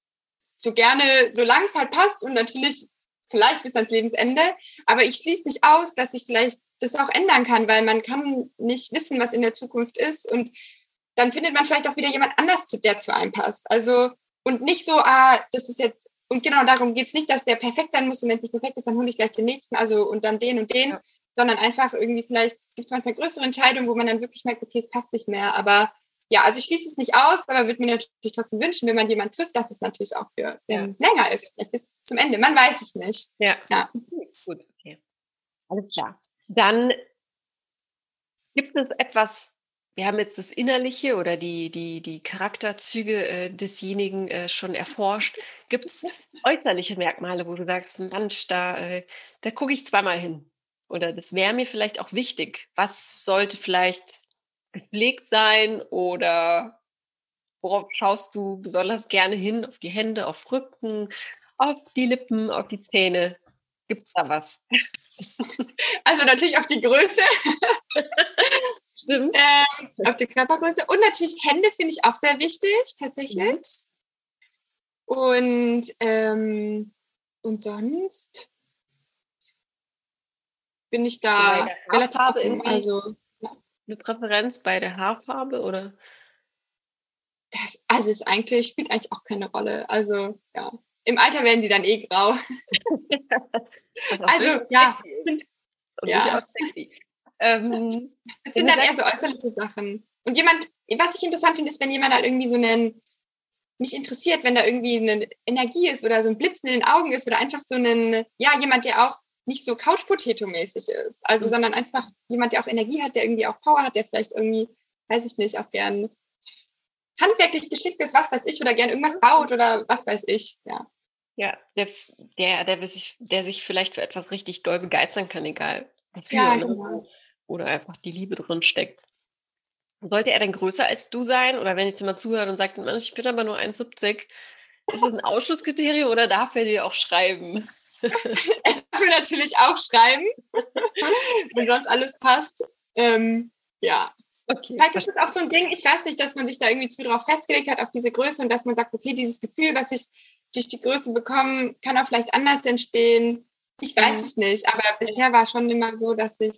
so 0.58 0.72
gerne, 0.74 1.02
solange 1.30 1.64
es 1.64 1.74
halt 1.74 1.90
passt 1.90 2.22
und 2.22 2.34
natürlich 2.34 2.88
vielleicht 3.30 3.62
bis 3.62 3.76
ans 3.76 3.90
Lebensende. 3.90 4.42
Aber 4.86 5.02
ich 5.02 5.16
schließe 5.16 5.48
nicht 5.48 5.64
aus, 5.64 5.94
dass 5.94 6.14
ich 6.14 6.24
vielleicht 6.26 6.58
das 6.80 6.96
auch 6.96 7.08
ändern 7.10 7.44
kann, 7.44 7.68
weil 7.68 7.82
man 7.82 8.02
kann 8.02 8.50
nicht 8.58 8.92
wissen, 8.92 9.20
was 9.20 9.32
in 9.32 9.42
der 9.42 9.54
Zukunft 9.54 9.96
ist. 9.96 10.30
Und 10.30 10.50
dann 11.14 11.32
findet 11.32 11.54
man 11.54 11.64
vielleicht 11.64 11.88
auch 11.88 11.96
wieder 11.96 12.08
jemand 12.08 12.32
anders, 12.36 12.66
der 12.66 13.00
zu 13.00 13.14
einem 13.14 13.32
passt. 13.32 13.70
Also, 13.70 14.10
und 14.44 14.62
nicht 14.62 14.86
so, 14.86 14.98
ah, 14.98 15.38
das 15.52 15.68
ist 15.68 15.78
jetzt, 15.78 16.09
und 16.32 16.44
genau 16.44 16.64
darum 16.64 16.94
geht's 16.94 17.12
nicht, 17.12 17.28
dass 17.28 17.44
der 17.44 17.56
perfekt 17.56 17.92
sein 17.92 18.06
muss 18.06 18.22
und 18.22 18.28
wenn 18.28 18.38
es 18.38 18.44
nicht 18.44 18.52
perfekt 18.52 18.76
ist, 18.76 18.86
dann 18.86 18.96
hole 18.96 19.08
ich 19.08 19.16
gleich 19.16 19.32
den 19.32 19.46
nächsten, 19.46 19.74
also 19.74 20.08
und 20.08 20.24
dann 20.24 20.38
den 20.38 20.60
und 20.60 20.72
den, 20.72 20.90
ja. 20.90 21.00
sondern 21.34 21.58
einfach 21.58 21.92
irgendwie 21.92 22.22
vielleicht 22.22 22.74
gibt 22.76 22.86
es 22.86 22.92
manchmal 22.92 23.14
größere 23.14 23.44
Entscheidungen, 23.44 23.88
wo 23.88 23.96
man 23.96 24.06
dann 24.06 24.20
wirklich 24.20 24.44
merkt, 24.44 24.62
okay, 24.62 24.78
es 24.78 24.90
passt 24.90 25.12
nicht 25.12 25.28
mehr. 25.28 25.56
Aber 25.56 25.92
ja, 26.28 26.42
also 26.44 26.60
ich 26.60 26.66
schließe 26.66 26.88
es 26.88 26.96
nicht 26.98 27.14
aus, 27.16 27.42
aber 27.48 27.66
würde 27.66 27.82
mir 27.82 27.90
natürlich 27.90 28.32
trotzdem 28.32 28.60
wünschen, 28.60 28.86
wenn 28.88 28.94
man 28.94 29.10
jemanden 29.10 29.32
trifft, 29.32 29.56
dass 29.56 29.72
es 29.72 29.80
natürlich 29.80 30.14
auch 30.14 30.30
für 30.30 30.60
ja. 30.68 30.82
länger 30.98 31.32
ist, 31.32 31.52
vielleicht 31.54 31.72
bis 31.72 31.98
zum 32.04 32.18
Ende. 32.18 32.38
Man 32.38 32.54
weiß 32.54 32.80
es 32.80 32.94
nicht. 32.94 33.30
Ja. 33.40 33.56
ja. 33.68 33.90
Gut, 34.46 34.64
okay. 34.78 35.02
Alles 35.68 35.92
klar. 35.92 36.22
Dann 36.46 36.92
gibt 38.54 38.76
es 38.76 38.90
etwas, 38.98 39.56
wir 40.00 40.06
haben 40.06 40.18
jetzt 40.18 40.38
das 40.38 40.50
Innerliche 40.50 41.16
oder 41.16 41.36
die, 41.36 41.70
die, 41.70 42.00
die 42.00 42.22
Charakterzüge 42.22 43.28
äh, 43.28 43.50
desjenigen 43.50 44.28
äh, 44.28 44.48
schon 44.48 44.74
erforscht. 44.74 45.36
Gibt 45.68 45.84
es 45.84 46.06
äußerliche 46.42 46.96
Merkmale, 46.96 47.46
wo 47.46 47.54
du 47.54 47.66
sagst, 47.66 47.98
Mensch, 47.98 48.46
da, 48.46 48.78
äh, 48.78 49.04
da 49.42 49.50
gucke 49.50 49.74
ich 49.74 49.84
zweimal 49.84 50.18
hin? 50.18 50.50
Oder 50.88 51.12
das 51.12 51.34
wäre 51.34 51.52
mir 51.52 51.66
vielleicht 51.66 52.00
auch 52.00 52.14
wichtig. 52.14 52.70
Was 52.76 53.26
sollte 53.26 53.58
vielleicht 53.58 54.22
gepflegt 54.72 55.26
sein 55.26 55.82
oder 55.90 56.80
worauf 57.60 57.90
schaust 57.92 58.34
du 58.34 58.56
besonders 58.62 59.06
gerne 59.08 59.36
hin? 59.36 59.66
Auf 59.66 59.78
die 59.80 59.90
Hände, 59.90 60.28
auf 60.28 60.50
Rücken, 60.50 61.10
auf 61.58 61.76
die 61.94 62.06
Lippen, 62.06 62.48
auf 62.48 62.68
die 62.68 62.82
Zähne? 62.82 63.36
Gibt 63.90 64.06
es 64.06 64.12
da 64.12 64.28
was? 64.28 64.60
Also 66.04 66.24
natürlich 66.24 66.56
auf 66.56 66.66
die 66.66 66.80
Größe. 66.80 67.22
Stimmt. 69.02 69.36
Ähm, 69.36 70.06
auf 70.06 70.16
die 70.16 70.28
Körpergröße. 70.28 70.86
Und 70.86 71.00
natürlich 71.00 71.36
Hände 71.44 71.68
finde 71.72 71.92
ich 71.92 72.04
auch 72.04 72.14
sehr 72.14 72.38
wichtig, 72.38 72.70
tatsächlich. 72.98 73.36
Mhm. 73.36 73.60
Und, 75.06 75.84
ähm, 75.98 76.94
und 77.42 77.62
sonst 77.62 78.50
bin 80.90 81.04
ich 81.04 81.20
da 81.20 81.66
relativ 81.90 82.20
offen. 82.20 82.62
Also, 82.64 83.16
eine 83.86 83.96
Präferenz 83.96 84.62
bei 84.62 84.78
der 84.78 84.96
Haarfarbe 84.96 85.62
oder? 85.62 85.92
Das, 87.50 87.84
also 87.88 88.10
ist 88.10 88.26
eigentlich, 88.28 88.68
spielt 88.68 88.90
eigentlich 88.90 89.12
auch 89.12 89.24
keine 89.24 89.50
Rolle. 89.50 89.90
Also, 89.90 90.40
ja. 90.54 90.72
Im 91.04 91.18
Alter 91.18 91.44
werden 91.44 91.62
die 91.62 91.68
dann 91.68 91.84
eh 91.84 92.06
grau. 92.06 92.30
also, 94.20 94.60
ja, 94.70 94.98
sind, 95.24 95.42
ja. 96.04 96.46
Ähm, 97.40 98.14
das 98.44 98.54
sind 98.54 98.68
dann 98.68 98.78
eher 98.78 98.94
so 98.94 99.02
äußerliche 99.02 99.50
Sachen. 99.50 100.06
Und 100.24 100.36
jemand, 100.36 100.68
was 100.98 101.16
ich 101.16 101.24
interessant 101.24 101.56
finde, 101.56 101.70
ist, 101.70 101.80
wenn 101.80 101.90
jemand 101.90 102.12
halt 102.12 102.24
irgendwie 102.24 102.48
so 102.48 102.56
einen, 102.56 103.00
mich 103.78 103.94
interessiert, 103.94 104.44
wenn 104.44 104.54
da 104.54 104.64
irgendwie 104.64 104.98
eine 104.98 105.26
Energie 105.46 105.88
ist 105.88 106.04
oder 106.04 106.22
so 106.22 106.28
ein 106.28 106.36
Blitzen 106.36 106.68
in 106.68 106.80
den 106.80 106.88
Augen 106.88 107.12
ist 107.12 107.26
oder 107.26 107.38
einfach 107.38 107.60
so 107.60 107.76
ein, 107.76 108.26
ja, 108.36 108.50
jemand, 108.60 108.84
der 108.84 109.08
auch 109.08 109.16
nicht 109.46 109.64
so 109.64 109.74
Couch-Potato-mäßig 109.74 110.88
ist. 110.88 111.22
Also, 111.24 111.46
mhm. 111.46 111.50
sondern 111.50 111.74
einfach 111.74 112.06
jemand, 112.28 112.52
der 112.52 112.60
auch 112.60 112.66
Energie 112.66 113.02
hat, 113.02 113.16
der 113.16 113.24
irgendwie 113.24 113.46
auch 113.46 113.60
Power 113.62 113.82
hat, 113.82 113.96
der 113.96 114.04
vielleicht 114.04 114.32
irgendwie, 114.32 114.68
weiß 115.08 115.24
ich 115.24 115.38
nicht, 115.38 115.58
auch 115.58 115.70
gern 115.70 116.10
handwerklich 117.20 117.68
geschickt 117.70 118.02
ist, 118.02 118.14
was 118.14 118.32
weiß 118.32 118.46
ich, 118.46 118.60
oder 118.60 118.74
gern 118.74 118.90
irgendwas 118.90 119.20
baut 119.20 119.52
oder 119.52 119.84
was 119.88 120.06
weiß 120.06 120.24
ich, 120.26 120.56
ja. 120.64 120.86
Ja, 121.36 121.56
der, 121.76 121.88
der, 122.38 122.64
der, 122.64 122.86
sich, 122.86 123.16
der 123.18 123.44
sich 123.44 123.64
vielleicht 123.64 123.94
für 123.94 124.02
etwas 124.02 124.30
richtig 124.30 124.62
doll 124.62 124.78
begeistern 124.78 125.28
kann, 125.28 125.44
egal 125.46 125.90
wofür. 126.12 126.38
Ja, 126.38 126.56
ne? 126.56 126.66
genau. 126.66 127.06
Oder 127.46 127.66
einfach 127.66 127.96
die 127.96 128.12
Liebe 128.12 128.36
drin 128.36 128.62
steckt. 128.62 129.00
Sollte 130.02 130.30
er 130.30 130.38
denn 130.38 130.52
größer 130.52 130.86
als 130.86 131.10
du 131.10 131.22
sein? 131.22 131.58
Oder 131.58 131.76
wenn 131.76 131.86
jetzt 131.86 132.00
jemand 132.00 132.20
zuhört 132.20 132.48
und 132.48 132.56
sagt, 132.56 132.78
ich 132.78 133.14
bin 133.14 133.26
aber 133.26 133.44
nur 133.44 133.58
1,70, 133.58 134.26
ist 134.92 135.02
das 135.02 135.02
ein 135.02 135.20
Ausschlusskriterium 135.20 136.10
oder 136.10 136.26
darf 136.26 136.54
er 136.56 136.64
dir 136.64 136.84
auch 136.84 136.94
schreiben? 136.94 137.68
er 138.02 138.10
darf 138.10 139.00
mir 139.00 139.10
natürlich 139.10 139.56
auch 139.58 139.78
schreiben, 139.78 140.26
wenn 141.54 141.66
sonst 141.66 141.86
alles 141.86 142.18
passt. 142.18 142.64
Ähm, 142.96 143.50
ja. 143.80 144.12
Okay. 144.50 144.74
Vielleicht 144.76 144.96
ist 144.96 145.08
es 145.08 145.16
auch 145.16 145.32
so 145.32 145.40
ein 145.40 145.48
Ding, 145.48 145.70
ich 145.70 145.84
weiß 145.84 146.04
nicht, 146.04 146.18
dass 146.18 146.34
man 146.34 146.46
sich 146.46 146.58
da 146.58 146.68
irgendwie 146.68 146.88
zu 146.88 147.04
drauf 147.04 147.24
festgelegt 147.24 147.70
hat, 147.70 147.78
auf 147.78 147.90
diese 147.92 148.10
Größe 148.10 148.42
und 148.42 148.50
dass 148.50 148.64
man 148.64 148.74
sagt, 148.74 148.92
okay, 148.92 149.12
dieses 149.12 149.40
Gefühl, 149.40 149.74
was 149.74 149.92
ich 149.92 150.02
durch 150.52 150.66
die 150.66 150.80
Größe 150.80 151.12
bekomme, 151.12 151.74
kann 151.84 151.96
auch 151.96 152.06
vielleicht 152.06 152.34
anders 152.34 152.64
entstehen. 152.66 153.48
Ich 153.80 153.96
weiß 153.96 154.14
mhm. 154.14 154.20
es 154.20 154.36
nicht, 154.36 154.68
aber 154.68 154.82
bisher 154.98 155.32
war 155.32 155.46
schon 155.46 155.70
immer 155.70 155.96
so, 155.96 156.14
dass 156.14 156.40
ich 156.40 156.56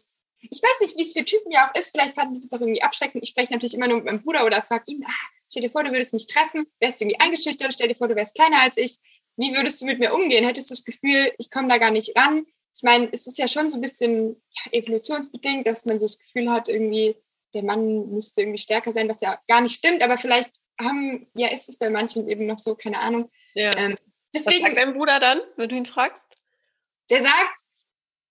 ich 0.50 0.60
weiß 0.60 0.80
nicht, 0.80 0.98
wie 0.98 1.02
es 1.02 1.12
für 1.12 1.24
Typen 1.24 1.52
ja 1.52 1.68
auch 1.68 1.78
ist. 1.78 1.90
Vielleicht 1.90 2.14
fanden 2.14 2.34
die 2.34 2.40
das 2.40 2.52
auch 2.52 2.60
irgendwie 2.60 2.82
abschreckend. 2.82 3.22
Ich 3.22 3.30
spreche 3.30 3.52
natürlich 3.52 3.74
immer 3.74 3.86
nur 3.86 3.98
mit 3.98 4.06
meinem 4.06 4.22
Bruder 4.22 4.44
oder 4.44 4.60
frage 4.60 4.90
ihn, 4.90 5.04
ah, 5.06 5.28
stell 5.48 5.62
dir 5.62 5.70
vor, 5.70 5.84
du 5.84 5.92
würdest 5.92 6.12
mich 6.12 6.26
treffen, 6.26 6.66
wärst 6.80 7.00
du 7.00 7.04
irgendwie 7.04 7.20
eingeschüchtert, 7.20 7.72
stell 7.72 7.88
dir 7.88 7.94
vor, 7.94 8.08
du 8.08 8.16
wärst 8.16 8.34
kleiner 8.34 8.60
als 8.62 8.76
ich. 8.76 8.98
Wie 9.36 9.54
würdest 9.54 9.80
du 9.80 9.86
mit 9.86 10.00
mir 10.00 10.12
umgehen? 10.12 10.44
Hättest 10.44 10.70
du 10.70 10.74
das 10.74 10.84
Gefühl, 10.84 11.32
ich 11.38 11.50
komme 11.50 11.68
da 11.68 11.78
gar 11.78 11.90
nicht 11.90 12.16
ran? 12.16 12.44
Ich 12.74 12.82
meine, 12.82 13.08
es 13.12 13.26
ist 13.26 13.38
ja 13.38 13.46
schon 13.48 13.70
so 13.70 13.78
ein 13.78 13.82
bisschen 13.82 14.42
ja, 14.50 14.72
evolutionsbedingt, 14.72 15.66
dass 15.66 15.84
man 15.84 16.00
so 16.00 16.06
das 16.06 16.18
Gefühl 16.18 16.50
hat, 16.50 16.68
irgendwie, 16.68 17.14
der 17.54 17.62
Mann 17.62 18.10
müsste 18.10 18.42
irgendwie 18.42 18.58
stärker 18.58 18.92
sein, 18.92 19.08
was 19.08 19.20
ja 19.20 19.38
gar 19.48 19.60
nicht 19.60 19.74
stimmt, 19.74 20.02
aber 20.02 20.16
vielleicht 20.18 20.60
haben, 20.80 21.26
ja, 21.34 21.48
ist 21.48 21.68
es 21.68 21.78
bei 21.78 21.90
manchen 21.90 22.28
eben 22.28 22.46
noch 22.46 22.58
so, 22.58 22.74
keine 22.74 22.98
Ahnung. 22.98 23.30
Ja. 23.54 23.76
Ähm, 23.76 23.96
deswegen, 24.34 24.64
was 24.64 24.70
sagt 24.70 24.76
dein 24.76 24.94
Bruder 24.94 25.20
dann, 25.20 25.40
wenn 25.56 25.68
du 25.68 25.76
ihn 25.76 25.86
fragst? 25.86 26.24
Der 27.10 27.20
sagt, 27.20 27.60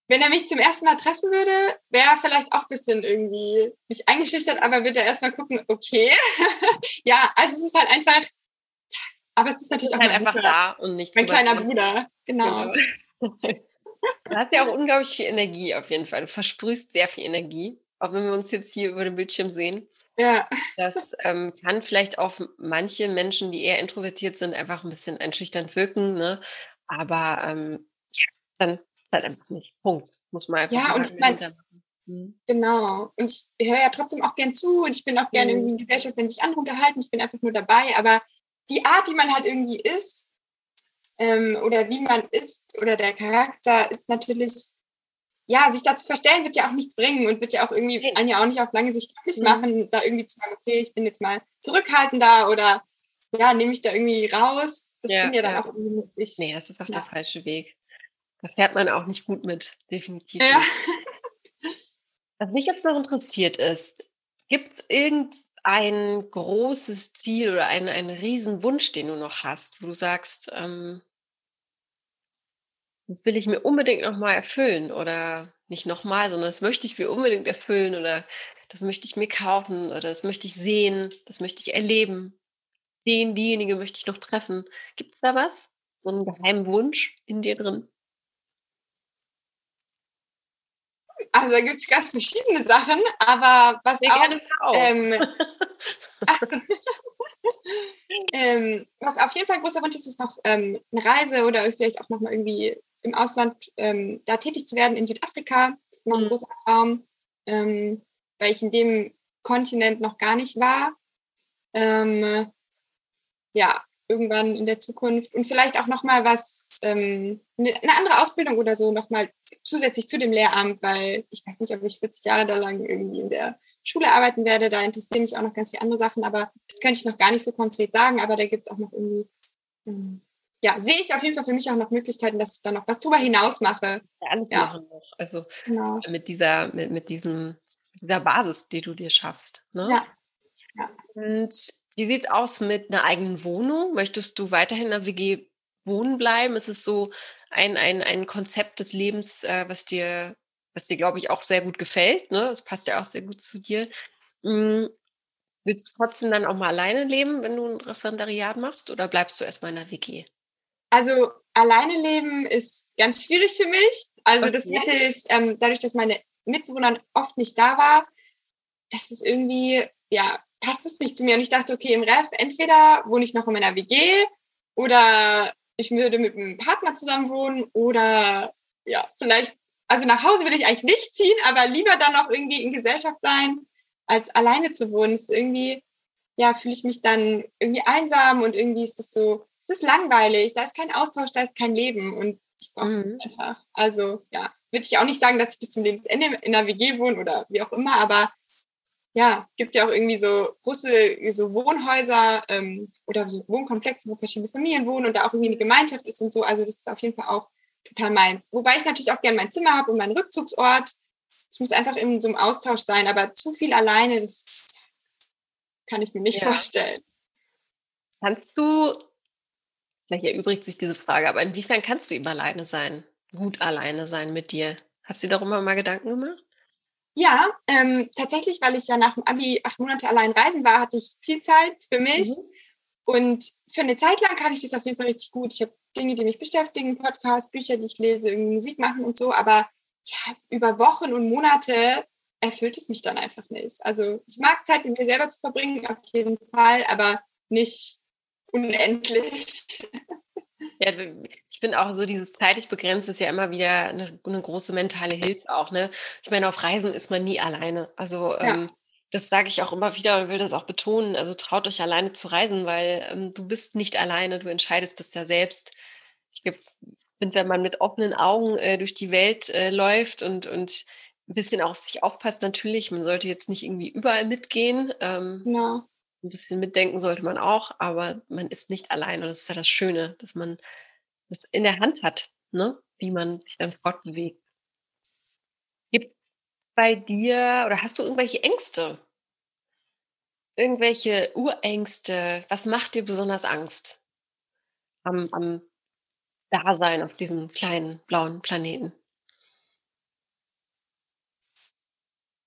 wenn 0.08 0.22
er 0.22 0.30
mich 0.30 0.48
zum 0.48 0.60
ersten 0.60 0.86
Mal 0.86 0.96
treffen 0.96 1.32
würde, 1.32 1.76
wäre 1.90 2.06
er 2.06 2.18
vielleicht 2.18 2.52
auch 2.52 2.64
ein 2.64 2.70
bisschen 2.70 3.04
irgendwie 3.04 3.72
nicht 3.88 4.08
eingeschüchtert, 4.08 4.62
aber 4.62 4.84
würde 4.84 5.00
er 5.00 5.06
erstmal 5.06 5.32
gucken, 5.32 5.64
okay. 5.68 6.10
ja, 7.06 7.32
also 7.36 7.54
es 7.56 7.64
ist 7.64 7.80
halt 7.80 7.90
einfach, 7.92 8.22
aber 9.36 9.50
es 9.50 9.62
ist 9.62 9.72
natürlich 9.72 9.92
ist 9.92 9.98
auch 9.98 10.02
halt 10.02 10.12
einfach 10.12 10.34
Bruder. 10.34 10.50
da 10.50 10.72
und 10.72 10.96
nicht 10.98 11.16
Mein 11.16 11.28
kleiner 11.28 11.56
Bruder, 11.56 12.08
genau. 12.26 12.74
genau. 13.20 13.34
Du 14.26 14.36
hast 14.36 14.52
ja 14.52 14.68
auch 14.68 14.74
unglaublich 14.74 15.10
viel 15.10 15.28
Energie 15.28 15.76
auf 15.76 15.92
jeden 15.92 16.08
Fall. 16.08 16.22
Du 16.22 16.28
versprühst 16.28 16.92
sehr 16.92 17.08
viel 17.08 17.24
Energie, 17.24 17.80
auch 18.02 18.14
wenn 18.14 18.26
wir 18.26 18.34
uns 18.34 18.52
jetzt 18.52 18.74
hier 18.74 18.90
über 18.90 19.04
den 19.04 19.16
Bildschirm 19.16 19.50
sehen. 19.50 19.88
Ja. 20.18 20.48
Das 20.78 21.12
ähm, 21.20 21.54
kann 21.62 21.82
vielleicht 21.82 22.20
auf 22.20 22.44
manche 22.58 23.08
Menschen, 23.08 23.52
die 23.52 23.64
eher 23.64 23.80
introvertiert 23.80 24.36
sind, 24.36 24.54
einfach 24.54 24.84
ein 24.84 24.90
bisschen 24.90 25.18
einschüchternd 25.18 25.76
wirken. 25.76 26.16
Ne? 26.16 26.40
Aber 26.88 27.44
ähm, 27.44 27.90
dann 28.58 28.80
halt 29.12 29.26
einfach 29.26 29.50
nicht. 29.50 29.74
Punkt. 29.82 30.10
Muss 30.32 30.48
man 30.48 30.62
einfach 30.62 30.76
ja, 30.76 30.96
und 30.96 31.10
ich 31.10 31.20
mein, 31.20 31.56
mhm. 32.06 32.40
Genau. 32.48 33.12
Und 33.16 33.54
ich 33.58 33.68
höre 33.68 33.80
ja 33.80 33.90
trotzdem 33.90 34.24
auch 34.24 34.36
gern 34.36 34.54
zu 34.54 34.84
und 34.84 34.96
ich 34.96 35.04
bin 35.04 35.18
auch 35.18 35.30
gern 35.32 35.48
mhm. 35.48 35.54
irgendwie 35.54 35.72
in 35.72 35.78
Gesellschaft, 35.78 36.18
wenn 36.18 36.30
sich 36.30 36.42
andere 36.42 36.60
unterhalten. 36.60 37.02
Ich 37.02 37.12
bin 37.12 37.22
einfach 37.22 37.42
nur 37.42 37.52
dabei. 37.52 37.84
Aber 37.98 38.22
die 38.70 38.86
Art, 38.86 39.08
wie 39.10 39.16
man 39.16 39.34
halt 39.34 39.46
irgendwie 39.46 39.82
ist 39.82 40.34
ähm, 41.20 41.58
oder 41.64 41.90
wie 41.90 42.00
man 42.00 42.24
ist 42.32 42.78
oder 42.82 42.96
der 42.96 43.14
Charakter 43.14 43.92
ist 43.92 44.10
natürlich, 44.10 44.76
ja, 45.52 45.70
sich 45.70 45.84
da 45.84 45.98
zu 45.98 46.06
verstellen 46.06 46.46
wird 46.46 46.56
ja 46.56 46.70
auch 46.70 46.72
nichts 46.72 46.96
bringen 46.96 47.28
und 47.28 47.42
wird 47.42 47.52
ja 47.52 47.68
auch 47.68 47.72
irgendwie 47.72 48.16
einen 48.16 48.30
ja 48.30 48.42
auch 48.42 48.46
nicht 48.46 48.62
auf 48.62 48.72
lange 48.72 48.94
Sicht 48.94 49.14
glücklich 49.14 49.38
mhm. 49.40 49.44
machen, 49.44 49.90
da 49.90 50.02
irgendwie 50.02 50.26
zu 50.26 50.40
sagen, 50.40 50.56
okay, 50.58 50.80
ich 50.80 50.94
bin 50.94 51.06
jetzt 51.06 51.22
mal 51.22 51.42
zurückhaltender 51.60 52.50
oder 52.50 52.82
ja, 53.38 53.54
nehme 53.54 53.74
ich 53.74 53.82
da 53.82 53.92
irgendwie 53.92 54.28
raus. 54.28 54.96
Das 55.02 55.12
ja, 55.12 55.26
bin 55.26 55.34
ja 55.34 55.42
dann 55.42 55.56
ja. 55.56 55.62
auch 55.62 55.66
irgendwie 55.66 55.98
nicht 55.98 56.12
ich. 56.16 56.38
Nee, 56.38 56.54
das 56.54 56.70
ist 56.70 56.80
auch 56.80 56.88
ja. 56.88 56.96
der 56.96 57.04
falsche 57.04 57.44
Weg. 57.44 57.76
Da 58.42 58.48
fährt 58.48 58.76
man 58.76 58.88
auch 58.88 59.06
nicht 59.08 59.26
gut 59.26 59.44
mit, 59.44 59.78
definitiv. 59.92 60.42
Ja. 60.42 60.62
Was 62.40 62.52
mich 62.52 62.66
jetzt 62.66 62.86
noch 62.86 62.96
interessiert 62.96 63.58
ist, 63.58 64.10
gibt 64.48 64.80
es 64.80 64.86
irgendein 64.88 66.32
großes 66.32 67.14
Ziel 67.14 67.52
oder 67.52 67.68
einen, 67.68 67.90
einen 67.90 68.10
riesen 68.10 68.64
Wunsch, 68.64 68.94
den 68.94 69.08
du 69.08 69.16
noch 69.18 69.44
hast, 69.44 69.84
wo 69.84 69.88
du 69.88 69.94
sagst, 69.94 70.50
ähm, 70.54 71.02
das 73.12 73.26
will 73.26 73.36
ich 73.36 73.46
mir 73.46 73.60
unbedingt 73.60 74.04
nochmal 74.04 74.36
erfüllen 74.36 74.90
oder 74.90 75.52
nicht 75.68 75.86
nochmal, 75.86 76.30
sondern 76.30 76.48
das 76.48 76.62
möchte 76.62 76.88
ich 76.88 76.98
mir 76.98 77.12
unbedingt 77.12 77.46
erfüllen 77.46 77.96
oder 77.96 78.26
das 78.70 78.80
möchte 78.80 79.06
ich 79.06 79.18
mir 79.18 79.28
kaufen 79.28 79.88
oder 79.88 80.00
das 80.00 80.24
möchte 80.24 80.48
ich 80.48 80.56
sehen, 80.56 81.10
das 81.26 81.42
möchte 81.42 81.60
ich 81.60 81.74
erleben. 81.74 82.40
Den, 83.06 83.36
diejenige 83.36 83.76
möchte 83.76 84.00
ich 84.00 84.08
noch 84.08 84.18
treffen. 84.18 84.64
Gibt 84.96 85.16
es 85.16 85.20
da 85.20 85.36
was? 85.36 85.70
So 86.04 86.10
einen 86.10 86.26
geheimen 86.26 86.66
Wunsch 86.68 87.18
in 87.26 87.42
dir 87.42 87.56
drin? 87.56 87.90
Also 91.34 91.54
da 91.54 91.60
gibt 91.60 91.76
es 91.76 91.88
ganz 91.88 92.12
verschiedene 92.12 92.64
Sachen, 92.64 93.00
aber 93.20 93.82
was 93.84 94.00
Sehr 94.00 94.14
auch, 94.14 94.74
ähm, 94.74 95.14
ähm, 98.34 98.86
was 99.00 99.18
auf 99.18 99.34
jeden 99.36 99.48
Fall 99.48 99.58
ein 99.58 99.64
großer 99.64 99.82
Wunsch 99.82 99.96
ist, 99.96 100.08
ist 100.08 100.20
noch 100.20 100.38
ähm, 100.46 100.80
eine 100.92 101.06
Reise 101.06 101.46
oder 101.46 101.62
vielleicht 101.72 102.00
auch 102.00 102.10
nochmal 102.10 102.34
irgendwie 102.34 102.78
im 103.04 103.14
Ausland 103.14 103.72
ähm, 103.78 104.22
da 104.26 104.38
tätig 104.38 104.68
zu 104.68 104.76
werden 104.76 104.98
in 104.98 105.08
Südafrika. 105.08 105.78
Das 105.90 106.00
ist 106.00 106.08
noch 106.08 106.18
ein 106.18 106.26
mhm. 106.26 106.30
großer 106.30 106.48
Traum, 106.66 107.08
ähm, 107.46 108.02
weil 108.40 108.52
ich 108.52 108.62
in 108.62 108.72
dem 108.72 109.14
Kontinent 109.44 110.02
noch 110.02 110.18
gar 110.18 110.36
nicht 110.36 110.60
war. 110.60 110.94
Ähm, 111.74 112.52
ja, 113.54 113.82
irgendwann 114.12 114.56
in 114.56 114.66
der 114.66 114.80
Zukunft 114.80 115.34
und 115.34 115.46
vielleicht 115.46 115.80
auch 115.80 115.88
nochmal 115.88 116.26
was, 116.26 116.80
ähm, 116.84 117.40
eine, 117.58 117.74
eine 117.82 117.98
andere 117.98 118.22
Ausbildung 118.22 118.58
oder 118.58 118.76
so 118.76 118.92
nochmal 118.92 119.32
zusätzlich 119.64 120.08
zu 120.08 120.20
dem 120.20 120.32
Lehramt, 120.32 120.84
weil 120.84 121.26
ich 121.30 121.44
weiß 121.46 121.62
nicht, 121.62 121.74
ob 121.74 121.84
ich 121.84 122.00
40 122.00 122.26
Jahre 122.26 122.46
da 122.46 122.56
lang 122.56 122.84
irgendwie 122.84 123.22
in 123.22 123.30
der 123.30 123.58
Schule 123.84 124.12
arbeiten 124.12 124.46
werde. 124.46 124.70
Da 124.70 124.82
interessieren 124.82 125.22
mich 125.22 125.38
auch 125.38 125.42
noch 125.42 125.54
ganz 125.54 125.72
viele 125.72 125.82
andere 125.82 125.98
Sachen, 125.98 126.24
aber 126.24 126.52
das 126.68 126.80
könnte 126.82 127.00
ich 127.00 127.06
noch 127.06 127.18
gar 127.18 127.32
nicht 127.32 127.44
so 127.44 127.52
konkret 127.52 127.94
sagen, 127.94 128.20
aber 128.20 128.36
da 128.36 128.46
gibt 128.46 128.68
es 128.68 128.72
auch 128.72 128.78
noch 128.78 128.92
irgendwie, 128.92 129.28
ähm, 129.88 130.22
ja, 130.64 130.80
sehe 130.80 131.00
ich 131.02 131.14
auf 131.14 131.24
jeden 131.24 131.36
Fall 131.36 131.44
für 131.44 131.54
mich 131.54 131.70
auch 131.72 131.76
noch 131.76 131.90
Möglichkeiten, 131.90 132.38
dass 132.38 132.58
ich 132.58 132.62
da 132.62 132.72
noch 132.72 132.88
was 132.88 133.00
drüber 133.00 133.18
hinaus 133.18 133.62
mache. 133.62 134.02
Ja, 134.22 134.28
alles 134.30 134.50
ja. 134.50 134.60
machen 134.60 134.88
noch. 134.90 135.12
Also 135.18 135.46
genau. 135.66 136.00
mit 136.08 136.28
dieser, 136.28 136.74
mit, 136.74 136.92
mit 136.92 137.10
diesem, 137.10 137.58
dieser 138.00 138.20
Basis, 138.20 138.68
die 138.68 138.82
du 138.82 138.94
dir 138.94 139.10
schaffst. 139.10 139.66
Ne? 139.74 139.88
Ja. 139.90 140.06
ja. 140.76 140.90
Und 141.16 141.56
wie 141.96 142.06
sieht 142.06 142.26
es 142.26 142.30
aus 142.30 142.60
mit 142.60 142.92
einer 142.92 143.04
eigenen 143.04 143.44
Wohnung? 143.44 143.94
Möchtest 143.94 144.38
du 144.38 144.52
weiterhin 144.52 144.86
in 144.86 144.92
der 144.92 145.06
WG 145.06 145.48
wohnen 145.84 146.20
bleiben? 146.20 146.56
Ist 146.56 146.70
es 146.70 146.84
so 146.84 147.12
ein, 147.50 147.76
ein, 147.76 148.04
ein 148.04 148.28
Konzept 148.28 148.80
des 148.80 148.94
Lebens, 148.94 149.44
äh, 149.44 149.66
was 149.68 149.86
dir, 149.86 150.36
was 150.76 150.86
dir, 150.86 150.98
glaube 150.98 151.18
ich, 151.18 151.32
auch 151.32 151.42
sehr 151.42 151.62
gut 151.62 151.80
gefällt? 151.80 152.30
Ne? 152.30 152.50
Es 152.50 152.64
passt 152.64 152.88
ja 152.88 153.02
auch 153.02 153.06
sehr 153.06 153.24
gut 153.24 153.42
zu 153.42 153.60
dir. 153.60 153.90
Mhm. 154.44 154.90
Willst 155.64 155.90
du 155.90 155.94
trotzdem 155.98 156.32
dann 156.32 156.46
auch 156.46 156.56
mal 156.56 156.70
alleine 156.70 157.04
leben, 157.04 157.42
wenn 157.42 157.56
du 157.56 157.66
ein 157.66 157.82
Referendariat 157.82 158.58
machst 158.58 158.90
oder 158.92 159.08
bleibst 159.08 159.42
du 159.42 159.46
erstmal 159.46 159.70
in 159.70 159.78
der 159.78 159.92
WG? 159.92 160.26
Also 160.92 161.32
alleine 161.54 161.98
leben 161.98 162.46
ist 162.46 162.94
ganz 162.98 163.26
schwierig 163.26 163.54
für 163.54 163.68
mich. 163.68 164.12
Also 164.24 164.48
okay. 164.48 164.54
das 164.54 164.70
hätte 164.70 164.92
ich, 164.92 165.24
ähm, 165.30 165.58
dadurch, 165.60 165.80
dass 165.80 165.96
meine 165.96 166.20
Mitbewohner 166.46 167.00
oft 167.14 167.38
nicht 167.38 167.58
da 167.58 167.78
war, 167.78 168.08
das 168.92 169.10
ist 169.10 169.26
irgendwie, 169.26 169.84
ja, 170.10 170.44
passt 170.60 170.86
es 170.86 171.00
nicht 171.00 171.18
zu 171.18 171.24
mir. 171.24 171.36
Und 171.36 171.42
ich 171.42 171.50
dachte, 171.50 171.74
okay, 171.74 171.94
im 171.94 172.04
Ref, 172.04 172.28
entweder 172.34 173.04
wohne 173.08 173.24
ich 173.24 173.34
noch 173.34 173.48
in 173.48 173.54
meiner 173.54 173.76
WG 173.76 173.96
oder 174.76 175.52
ich 175.78 175.92
würde 175.92 176.20
mit 176.20 176.36
einem 176.36 176.58
Partner 176.58 176.94
zusammen 176.94 177.30
wohnen 177.30 177.66
oder 177.74 178.54
ja, 178.86 179.10
vielleicht, 179.18 179.56
also 179.88 180.06
nach 180.06 180.24
Hause 180.24 180.46
will 180.46 180.54
ich 180.54 180.66
eigentlich 180.66 180.84
nicht 180.84 181.16
ziehen, 181.16 181.38
aber 181.46 181.68
lieber 181.68 181.96
dann 181.98 182.16
auch 182.16 182.30
irgendwie 182.30 182.64
in 182.64 182.72
Gesellschaft 182.72 183.18
sein, 183.22 183.66
als 184.08 184.30
alleine 184.30 184.72
zu 184.72 184.92
wohnen. 184.92 185.12
Das 185.12 185.22
ist 185.22 185.30
irgendwie, 185.30 185.84
ja, 186.36 186.54
fühle 186.54 186.74
ich 186.74 186.84
mich 186.84 187.02
dann 187.02 187.44
irgendwie 187.60 187.84
einsam 187.86 188.44
und 188.44 188.56
irgendwie 188.56 188.84
ist 188.84 189.00
es 189.00 189.14
so, 189.14 189.44
ist 189.72 189.84
langweilig, 189.84 190.54
da 190.54 190.64
ist 190.64 190.76
kein 190.76 190.94
Austausch, 190.94 191.32
da 191.34 191.42
ist 191.42 191.58
kein 191.58 191.76
Leben 191.76 192.18
und 192.18 192.40
ich 192.60 192.74
brauche 192.74 192.94
es 192.94 193.08
mhm. 193.08 193.20
einfach. 193.22 193.58
Also 193.74 194.26
ja, 194.32 194.54
würde 194.72 194.86
ich 194.86 194.98
auch 194.98 195.06
nicht 195.06 195.20
sagen, 195.20 195.40
dass 195.40 195.56
ich 195.56 195.60
bis 195.60 195.72
zum 195.72 195.84
Lebensende 195.84 196.38
in 196.42 196.56
einer 196.56 196.68
WG 196.68 197.00
wohne 197.00 197.20
oder 197.20 197.46
wie 197.50 197.62
auch 197.62 197.72
immer, 197.72 197.96
aber 197.98 198.32
ja, 199.14 199.46
gibt 199.58 199.76
ja 199.76 199.86
auch 199.86 199.92
irgendwie 199.92 200.16
so 200.16 200.56
große 200.64 201.18
so 201.32 201.54
Wohnhäuser 201.54 202.44
ähm, 202.48 202.92
oder 203.08 203.28
so 203.28 203.44
Wohnkomplexe, 203.48 204.10
wo 204.10 204.16
verschiedene 204.16 204.48
Familien 204.48 204.88
wohnen 204.88 205.08
und 205.08 205.16
da 205.16 205.26
auch 205.26 205.34
irgendwie 205.34 205.50
eine 205.50 205.58
Gemeinschaft 205.58 206.06
ist 206.06 206.22
und 206.22 206.32
so. 206.32 206.44
Also 206.44 206.64
das 206.64 206.78
ist 206.78 206.90
auf 206.90 207.02
jeden 207.02 207.16
Fall 207.16 207.28
auch 207.28 207.50
total 207.84 208.12
meins. 208.12 208.50
Wobei 208.54 208.72
ich 208.78 208.86
natürlich 208.86 209.12
auch 209.12 209.22
gerne 209.22 209.38
mein 209.38 209.52
Zimmer 209.52 209.74
habe 209.74 209.92
und 209.92 209.98
meinen 209.98 210.18
Rückzugsort. 210.18 210.94
Es 211.52 211.60
muss 211.60 211.74
einfach 211.74 211.98
in 211.98 212.22
so 212.22 212.30
einem 212.30 212.38
Austausch 212.38 212.82
sein, 212.82 213.08
aber 213.08 213.34
zu 213.34 213.52
viel 213.52 213.74
alleine, 213.74 214.22
das 214.22 214.72
kann 215.88 216.02
ich 216.02 216.14
mir 216.14 216.22
nicht 216.22 216.42
ja. 216.42 216.50
vorstellen. 216.50 217.02
Kannst 218.22 218.58
du, 218.58 218.94
vielleicht 220.12 220.36
erübrigt 220.36 220.66
sich 220.66 220.78
diese 220.78 220.96
Frage, 220.96 221.30
aber 221.30 221.42
inwiefern 221.42 221.82
kannst 221.82 222.12
du 222.12 222.16
eben 222.16 222.28
alleine 222.28 222.66
sein? 222.66 223.06
Gut 223.34 223.62
alleine 223.62 224.06
sein 224.06 224.34
mit 224.34 224.52
dir? 224.52 224.76
Hast 225.04 225.24
du 225.24 225.28
dir 225.28 225.38
darüber 225.38 225.62
mal 225.62 225.76
Gedanken 225.76 226.10
gemacht? 226.10 226.44
Ja, 227.16 227.48
ähm, 227.68 228.10
tatsächlich, 228.16 228.60
weil 228.62 228.76
ich 228.76 228.88
ja 228.88 228.98
nach 228.98 229.16
dem 229.16 229.24
Abi 229.24 229.62
acht 229.64 229.80
Monate 229.80 230.10
allein 230.10 230.32
reisen 230.32 230.64
war, 230.66 230.82
hatte 230.82 230.98
ich 230.98 231.16
viel 231.22 231.42
Zeit 231.42 231.86
für 231.88 232.00
mich. 232.00 232.28
Mhm. 232.28 232.44
Und 233.06 233.52
für 233.70 233.82
eine 233.82 233.98
Zeit 233.98 234.20
lang 234.22 234.36
kann 234.36 234.54
ich 234.54 234.62
das 234.62 234.74
auf 234.74 234.86
jeden 234.86 234.98
Fall 234.98 235.08
richtig 235.08 235.32
gut. 235.32 235.54
Ich 235.54 235.62
habe 235.62 235.74
Dinge, 235.98 236.16
die 236.16 236.24
mich 236.24 236.40
beschäftigen, 236.40 236.98
Podcasts, 236.98 237.52
Bücher, 237.52 237.78
die 237.78 237.86
ich 237.86 237.98
lese, 237.98 238.32
irgendwie 238.32 238.56
Musik 238.56 238.80
machen 238.80 239.04
und 239.04 239.18
so. 239.18 239.34
Aber 239.34 239.70
ja, 240.06 240.36
über 240.50 240.78
Wochen 240.80 241.14
und 241.14 241.30
Monate 241.30 241.74
erfüllt 242.42 242.76
es 242.76 242.90
mich 242.90 243.02
dann 243.02 243.18
einfach 243.18 243.50
nicht. 243.50 243.86
Also 243.86 244.22
ich 244.28 244.40
mag 244.40 244.66
Zeit 244.66 244.84
mit 244.84 244.98
mir 244.98 245.08
selber 245.08 245.30
zu 245.30 245.40
verbringen, 245.40 245.86
auf 245.88 245.98
jeden 246.14 246.38
Fall, 246.38 246.84
aber 246.86 247.22
nicht 247.50 248.01
unendlich. 248.52 249.90
Ja, 250.80 250.92
ich 250.92 251.60
finde 251.60 251.80
auch 251.80 251.94
so 251.94 252.06
dieses 252.06 252.34
zeitlich 252.34 252.68
begrenzt 252.68 253.08
ist 253.10 253.20
ja 253.20 253.30
immer 253.30 253.52
wieder 253.52 253.88
eine, 253.90 254.20
eine, 254.26 254.42
große 254.42 254.74
mentale 254.74 255.14
Hilfe 255.14 255.50
auch. 255.50 255.72
Ne? 255.72 255.90
Ich 256.24 256.32
meine, 256.32 256.48
auf 256.48 256.64
Reisen 256.64 256.94
ist 256.94 257.12
man 257.12 257.24
nie 257.24 257.40
alleine. 257.40 257.92
Also 257.96 258.32
ja. 258.32 258.56
ähm, 258.56 258.72
das 259.12 259.30
sage 259.30 259.48
ich 259.48 259.62
auch 259.62 259.74
immer 259.74 259.96
wieder 259.96 260.22
und 260.22 260.30
will 260.30 260.38
das 260.38 260.54
auch 260.54 260.64
betonen. 260.64 261.16
Also 261.16 261.34
traut 261.34 261.68
euch 261.68 261.82
alleine 261.82 262.14
zu 262.14 262.28
reisen, 262.30 262.66
weil 262.66 263.06
ähm, 263.12 263.34
du 263.34 263.48
bist 263.48 263.76
nicht 263.76 264.00
alleine, 264.00 264.40
du 264.40 264.50
entscheidest 264.50 265.00
das 265.00 265.14
ja 265.14 265.26
selbst. 265.26 265.72
Ich 266.34 266.42
finde, 266.42 267.36
wenn 267.36 267.48
man 267.48 267.62
mit 267.62 267.82
offenen 267.82 268.14
Augen 268.14 268.58
äh, 268.58 268.78
durch 268.78 268.94
die 268.94 269.12
Welt 269.12 269.50
äh, 269.50 269.70
läuft 269.70 270.24
und, 270.24 270.48
und 270.48 270.86
ein 271.28 271.34
bisschen 271.34 271.62
auf 271.62 271.78
sich 271.78 272.02
aufpasst, 272.02 272.42
natürlich, 272.42 272.90
man 272.92 273.04
sollte 273.04 273.28
jetzt 273.28 273.50
nicht 273.50 273.64
irgendwie 273.64 273.90
überall 273.90 274.26
mitgehen. 274.26 274.94
Ähm, 275.00 275.44
ja 275.46 275.86
ein 276.24 276.30
bisschen 276.30 276.60
mitdenken 276.60 277.00
sollte 277.00 277.24
man 277.24 277.38
auch, 277.38 277.72
aber 277.80 278.22
man 278.30 278.48
ist 278.48 278.70
nicht 278.70 278.92
allein 278.92 279.22
und 279.22 279.28
das 279.28 279.42
ist 279.42 279.50
ja 279.50 279.56
das 279.56 279.68
Schöne, 279.68 280.16
dass 280.20 280.36
man 280.36 280.58
das 281.30 281.40
in 281.52 281.64
der 281.64 281.80
Hand 281.80 282.04
hat, 282.04 282.30
ne? 282.52 282.82
wie 283.00 283.12
man 283.12 283.42
sich 283.42 283.58
dann 283.58 283.72
fortbewegt. 283.72 284.42
Gibt 285.92 286.12
es 286.12 286.18
bei 286.76 286.96
dir 286.96 287.64
oder 287.66 287.82
hast 287.82 288.00
du 288.00 288.04
irgendwelche 288.04 288.44
Ängste? 288.44 289.00
Irgendwelche 290.56 291.32
Urängste? 291.36 292.46
Was 292.50 292.66
macht 292.66 292.94
dir 292.94 293.04
besonders 293.04 293.46
Angst 293.46 294.06
am, 295.04 295.28
am 295.32 295.62
Dasein 296.52 297.02
auf 297.02 297.14
diesem 297.14 297.48
kleinen 297.50 298.00
blauen 298.08 298.42
Planeten? 298.42 298.94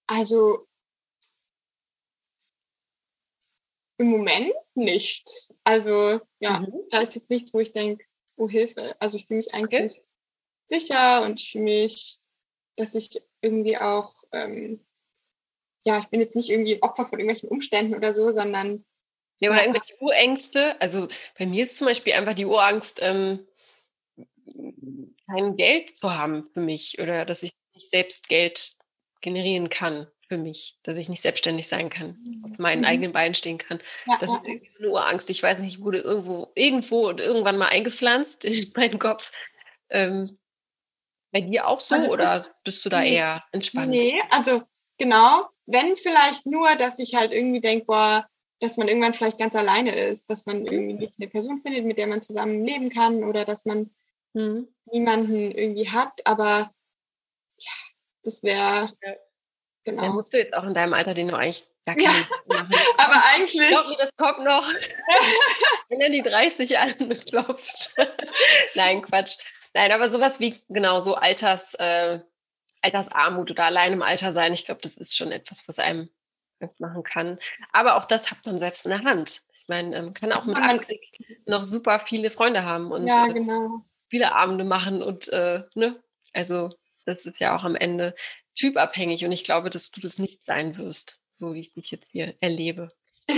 Also 0.07 0.68
Im 3.99 4.09
Moment 4.09 4.53
nichts. 4.75 5.55
Also 5.65 6.21
ja, 6.41 6.61
mhm. 6.61 6.73
da 6.91 7.01
ist 7.01 7.15
jetzt 7.15 7.31
nichts, 7.31 7.55
wo 7.55 7.61
ich 7.61 7.73
denke, 7.73 8.05
oh 8.37 8.49
Hilfe. 8.49 8.97
Also 9.01 9.19
ich 9.19 9.27
fühle 9.27 9.39
mich 9.39 9.55
eigentlich 9.55 9.93
okay. 9.93 10.07
sicher 10.67 11.23
und 11.23 11.41
ich 11.41 11.53
fühle 11.53 11.65
mich, 11.65 12.19
dass 12.77 12.95
ich 12.95 13.23
irgendwie 13.41 13.79
auch, 13.79 14.13
ähm, 14.33 14.85
ja, 15.85 15.99
ich 15.99 16.07
bin 16.07 16.21
jetzt 16.21 16.35
nicht 16.35 16.51
irgendwie 16.51 16.83
Opfer 16.83 17.05
von 17.05 17.19
irgendwelchen 17.19 17.51
Umständen 17.51 17.95
oder 17.95 18.13
so, 18.13 18.31
sondern 18.31 18.85
ja, 19.41 19.51
oder 19.51 19.63
irgendwelche 19.63 20.01
Urängste. 20.01 20.81
Also 20.81 21.09
bei 21.39 21.47
mir 21.47 21.65
ist 21.65 21.77
zum 21.77 21.87
Beispiel 21.87 22.15
einfach 22.15 22.35
die 22.35 22.47
Urangst, 22.47 23.01
ähm, 23.03 23.47
kein 25.27 25.57
Geld 25.57 25.97
zu 25.97 26.15
haben 26.15 26.45
für 26.53 26.61
mich 26.61 26.99
oder 27.01 27.25
dass 27.25 27.43
ich 27.43 27.53
nicht 27.75 27.89
selbst 27.89 28.29
Geld 28.29 28.77
generieren 29.21 29.69
kann 29.69 30.07
für 30.35 30.39
mich, 30.39 30.76
dass 30.82 30.99
ich 30.99 31.09
nicht 31.09 31.22
selbstständig 31.22 31.68
sein 31.68 31.91
kann, 31.91 32.43
auf 32.45 32.59
meinen 32.59 32.80
mhm. 32.80 32.87
eigenen 32.87 33.12
Beinen 33.12 33.35
stehen 33.35 33.59
kann. 33.59 33.78
Ja, 34.07 34.18
das 34.18 34.30
ist 34.30 34.41
irgendwie 34.45 34.68
so 34.68 34.80
eine 34.80 34.91
Urangst. 34.91 35.30
Ich 35.30 35.43
weiß 35.43 35.59
nicht, 35.59 35.80
wurde 35.80 35.99
irgendwo, 35.99 36.51
irgendwo 36.57 37.09
und 37.09 37.20
irgendwann 37.20 37.57
mal 37.57 37.68
eingepflanzt 37.68 38.45
in 38.45 38.72
meinen 38.76 38.99
Kopf. 38.99 39.30
Ähm, 39.91 40.37
bei 41.30 41.41
dir 41.41 41.68
auch 41.68 41.78
so 41.78 41.95
also, 41.95 42.11
oder 42.11 42.47
bist 42.64 42.85
du 42.85 42.89
da 42.89 43.01
nee, 43.01 43.14
eher 43.14 43.45
entspannt? 43.53 43.91
Nee, 43.91 44.20
also 44.30 44.62
genau, 44.99 45.49
wenn 45.66 45.95
vielleicht 45.95 46.47
nur, 46.47 46.74
dass 46.76 46.99
ich 46.99 47.14
halt 47.14 47.32
irgendwie 47.32 47.61
denke, 47.61 47.87
boah, 47.87 48.26
dass 48.59 48.76
man 48.76 48.89
irgendwann 48.89 49.14
vielleicht 49.14 49.39
ganz 49.39 49.55
alleine 49.55 49.95
ist, 49.95 50.30
dass 50.30 50.47
man 50.47 50.66
irgendwie 50.66 50.95
nicht 50.95 51.14
eine 51.18 51.28
Person 51.28 51.59
findet, 51.59 51.85
mit 51.85 51.99
der 51.99 52.09
man 52.09 52.22
zusammen 52.22 52.66
leben 52.66 52.89
kann 52.89 53.22
oder 53.22 53.45
dass 53.45 53.66
man 53.66 53.91
mhm. 54.32 54.66
niemanden 54.87 55.53
irgendwie 55.53 55.89
hat, 55.91 56.26
aber 56.26 56.72
ja, 57.59 57.72
das 58.24 58.43
wäre 58.43 58.93
ja. 59.01 59.14
Genau. 59.85 60.03
Dann 60.03 60.12
musst 60.12 60.32
du 60.32 60.39
jetzt 60.39 60.55
auch 60.55 60.64
in 60.64 60.74
deinem 60.74 60.95
Alter 60.95 61.14
den 61.14 61.26
noch 61.26 61.39
eigentlich 61.39 61.64
gar 61.85 61.99
ja, 62.01 62.11
machen. 62.47 62.68
Aber 62.99 63.22
eigentlich. 63.35 63.55
Ich 63.55 63.68
glaube, 63.68 63.97
das 63.99 64.11
kommt 64.16 64.45
noch, 64.45 64.66
wenn 65.89 66.01
er 66.01 66.11
die 66.11 66.22
30 66.22 66.78
anklopft. 66.78 67.95
Nein, 68.74 69.03
Quatsch. 69.03 69.37
Nein, 69.76 69.91
aber 69.91 70.09
sowas 70.09 70.39
wie, 70.39 70.55
genau, 70.68 71.01
so 71.01 71.16
Alters, 71.16 71.74
äh, 71.74 72.20
Altersarmut 72.80 73.51
oder 73.51 73.64
allein 73.64 73.93
im 73.93 74.03
Alter 74.03 74.30
sein, 74.30 74.53
ich 74.53 74.64
glaube, 74.64 74.80
das 74.82 74.97
ist 74.99 75.16
schon 75.16 75.32
etwas, 75.32 75.66
was 75.66 75.80
einem 75.80 76.11
ganz 76.61 76.78
machen 76.78 77.03
kann. 77.03 77.39
Aber 77.72 77.97
auch 77.97 78.05
das 78.05 78.30
hat 78.30 78.39
man 78.47 78.57
selbst 78.57 78.87
in 78.87 78.93
der 78.93 79.03
Hand. 79.03 79.41
Ich 79.53 79.64
meine, 79.66 79.91
man 79.91 80.07
ähm, 80.07 80.14
kann 80.14 80.32
auch 80.32 80.45
mit 80.45 80.59
80 80.59 81.41
noch 81.47 81.64
super 81.64 81.99
viele 81.99 82.30
Freunde 82.30 82.64
haben 82.64 82.93
und 82.93 83.09
ja, 83.09 83.26
äh, 83.26 83.32
genau. 83.32 83.78
äh, 83.78 83.80
viele 84.11 84.32
Abende 84.32 84.64
machen 84.64 85.03
und, 85.03 85.28
äh, 85.32 85.64
ne, 85.74 86.01
also 86.32 86.70
das 87.05 87.27
ist 87.27 87.41
ja 87.41 87.57
auch 87.57 87.65
am 87.65 87.77
Ende 87.77 88.15
typabhängig 88.55 89.25
und 89.25 89.33
ich 89.33 89.45
glaube, 89.45 89.71
dass 89.71 89.91
du 89.91 90.01
das 90.01 90.19
nicht 90.19 90.45
sein 90.45 90.77
wirst, 90.79 91.19
so 91.39 91.55
wie 91.55 91.61
ich 91.61 91.75
dich 91.75 91.91
jetzt 91.91 92.07
hier 92.11 92.35
erlebe. 92.41 92.89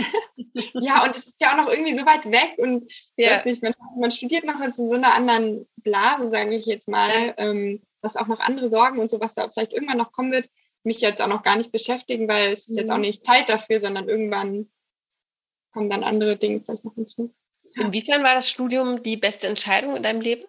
ja, 0.74 1.04
und 1.04 1.10
es 1.10 1.26
ist 1.28 1.40
ja 1.40 1.52
auch 1.52 1.64
noch 1.64 1.70
irgendwie 1.70 1.94
so 1.94 2.04
weit 2.04 2.24
weg 2.26 2.54
und 2.58 2.90
ja. 3.16 3.44
nicht, 3.44 3.62
man, 3.62 3.74
man, 3.96 4.10
studiert 4.10 4.44
noch 4.44 4.60
in 4.60 4.70
so 4.70 4.94
einer 4.94 5.14
anderen 5.14 5.68
Blase, 5.76 6.26
sage 6.26 6.54
ich 6.54 6.66
jetzt 6.66 6.88
mal, 6.88 7.34
ähm, 7.36 7.82
dass 8.02 8.16
auch 8.16 8.26
noch 8.26 8.40
andere 8.40 8.70
Sorgen 8.70 8.98
und 8.98 9.10
so, 9.10 9.20
was 9.20 9.34
da 9.34 9.48
vielleicht 9.48 9.72
irgendwann 9.72 9.98
noch 9.98 10.10
kommen 10.10 10.32
wird, 10.32 10.48
mich 10.82 11.00
jetzt 11.00 11.22
auch 11.22 11.28
noch 11.28 11.42
gar 11.42 11.56
nicht 11.56 11.72
beschäftigen, 11.72 12.28
weil 12.28 12.52
es 12.52 12.68
ist 12.68 12.76
jetzt 12.76 12.90
auch 12.90 12.96
mhm. 12.96 13.02
nicht 13.02 13.24
Zeit 13.24 13.48
dafür, 13.48 13.78
sondern 13.78 14.08
irgendwann 14.08 14.70
kommen 15.72 15.90
dann 15.90 16.04
andere 16.04 16.36
Dinge 16.36 16.60
vielleicht 16.60 16.84
noch 16.84 16.94
hinzu. 16.94 17.34
Inwiefern 17.74 18.22
war 18.22 18.34
das 18.34 18.48
Studium 18.48 19.02
die 19.02 19.16
beste 19.16 19.48
Entscheidung 19.48 19.96
in 19.96 20.02
deinem 20.02 20.20
Leben? 20.20 20.44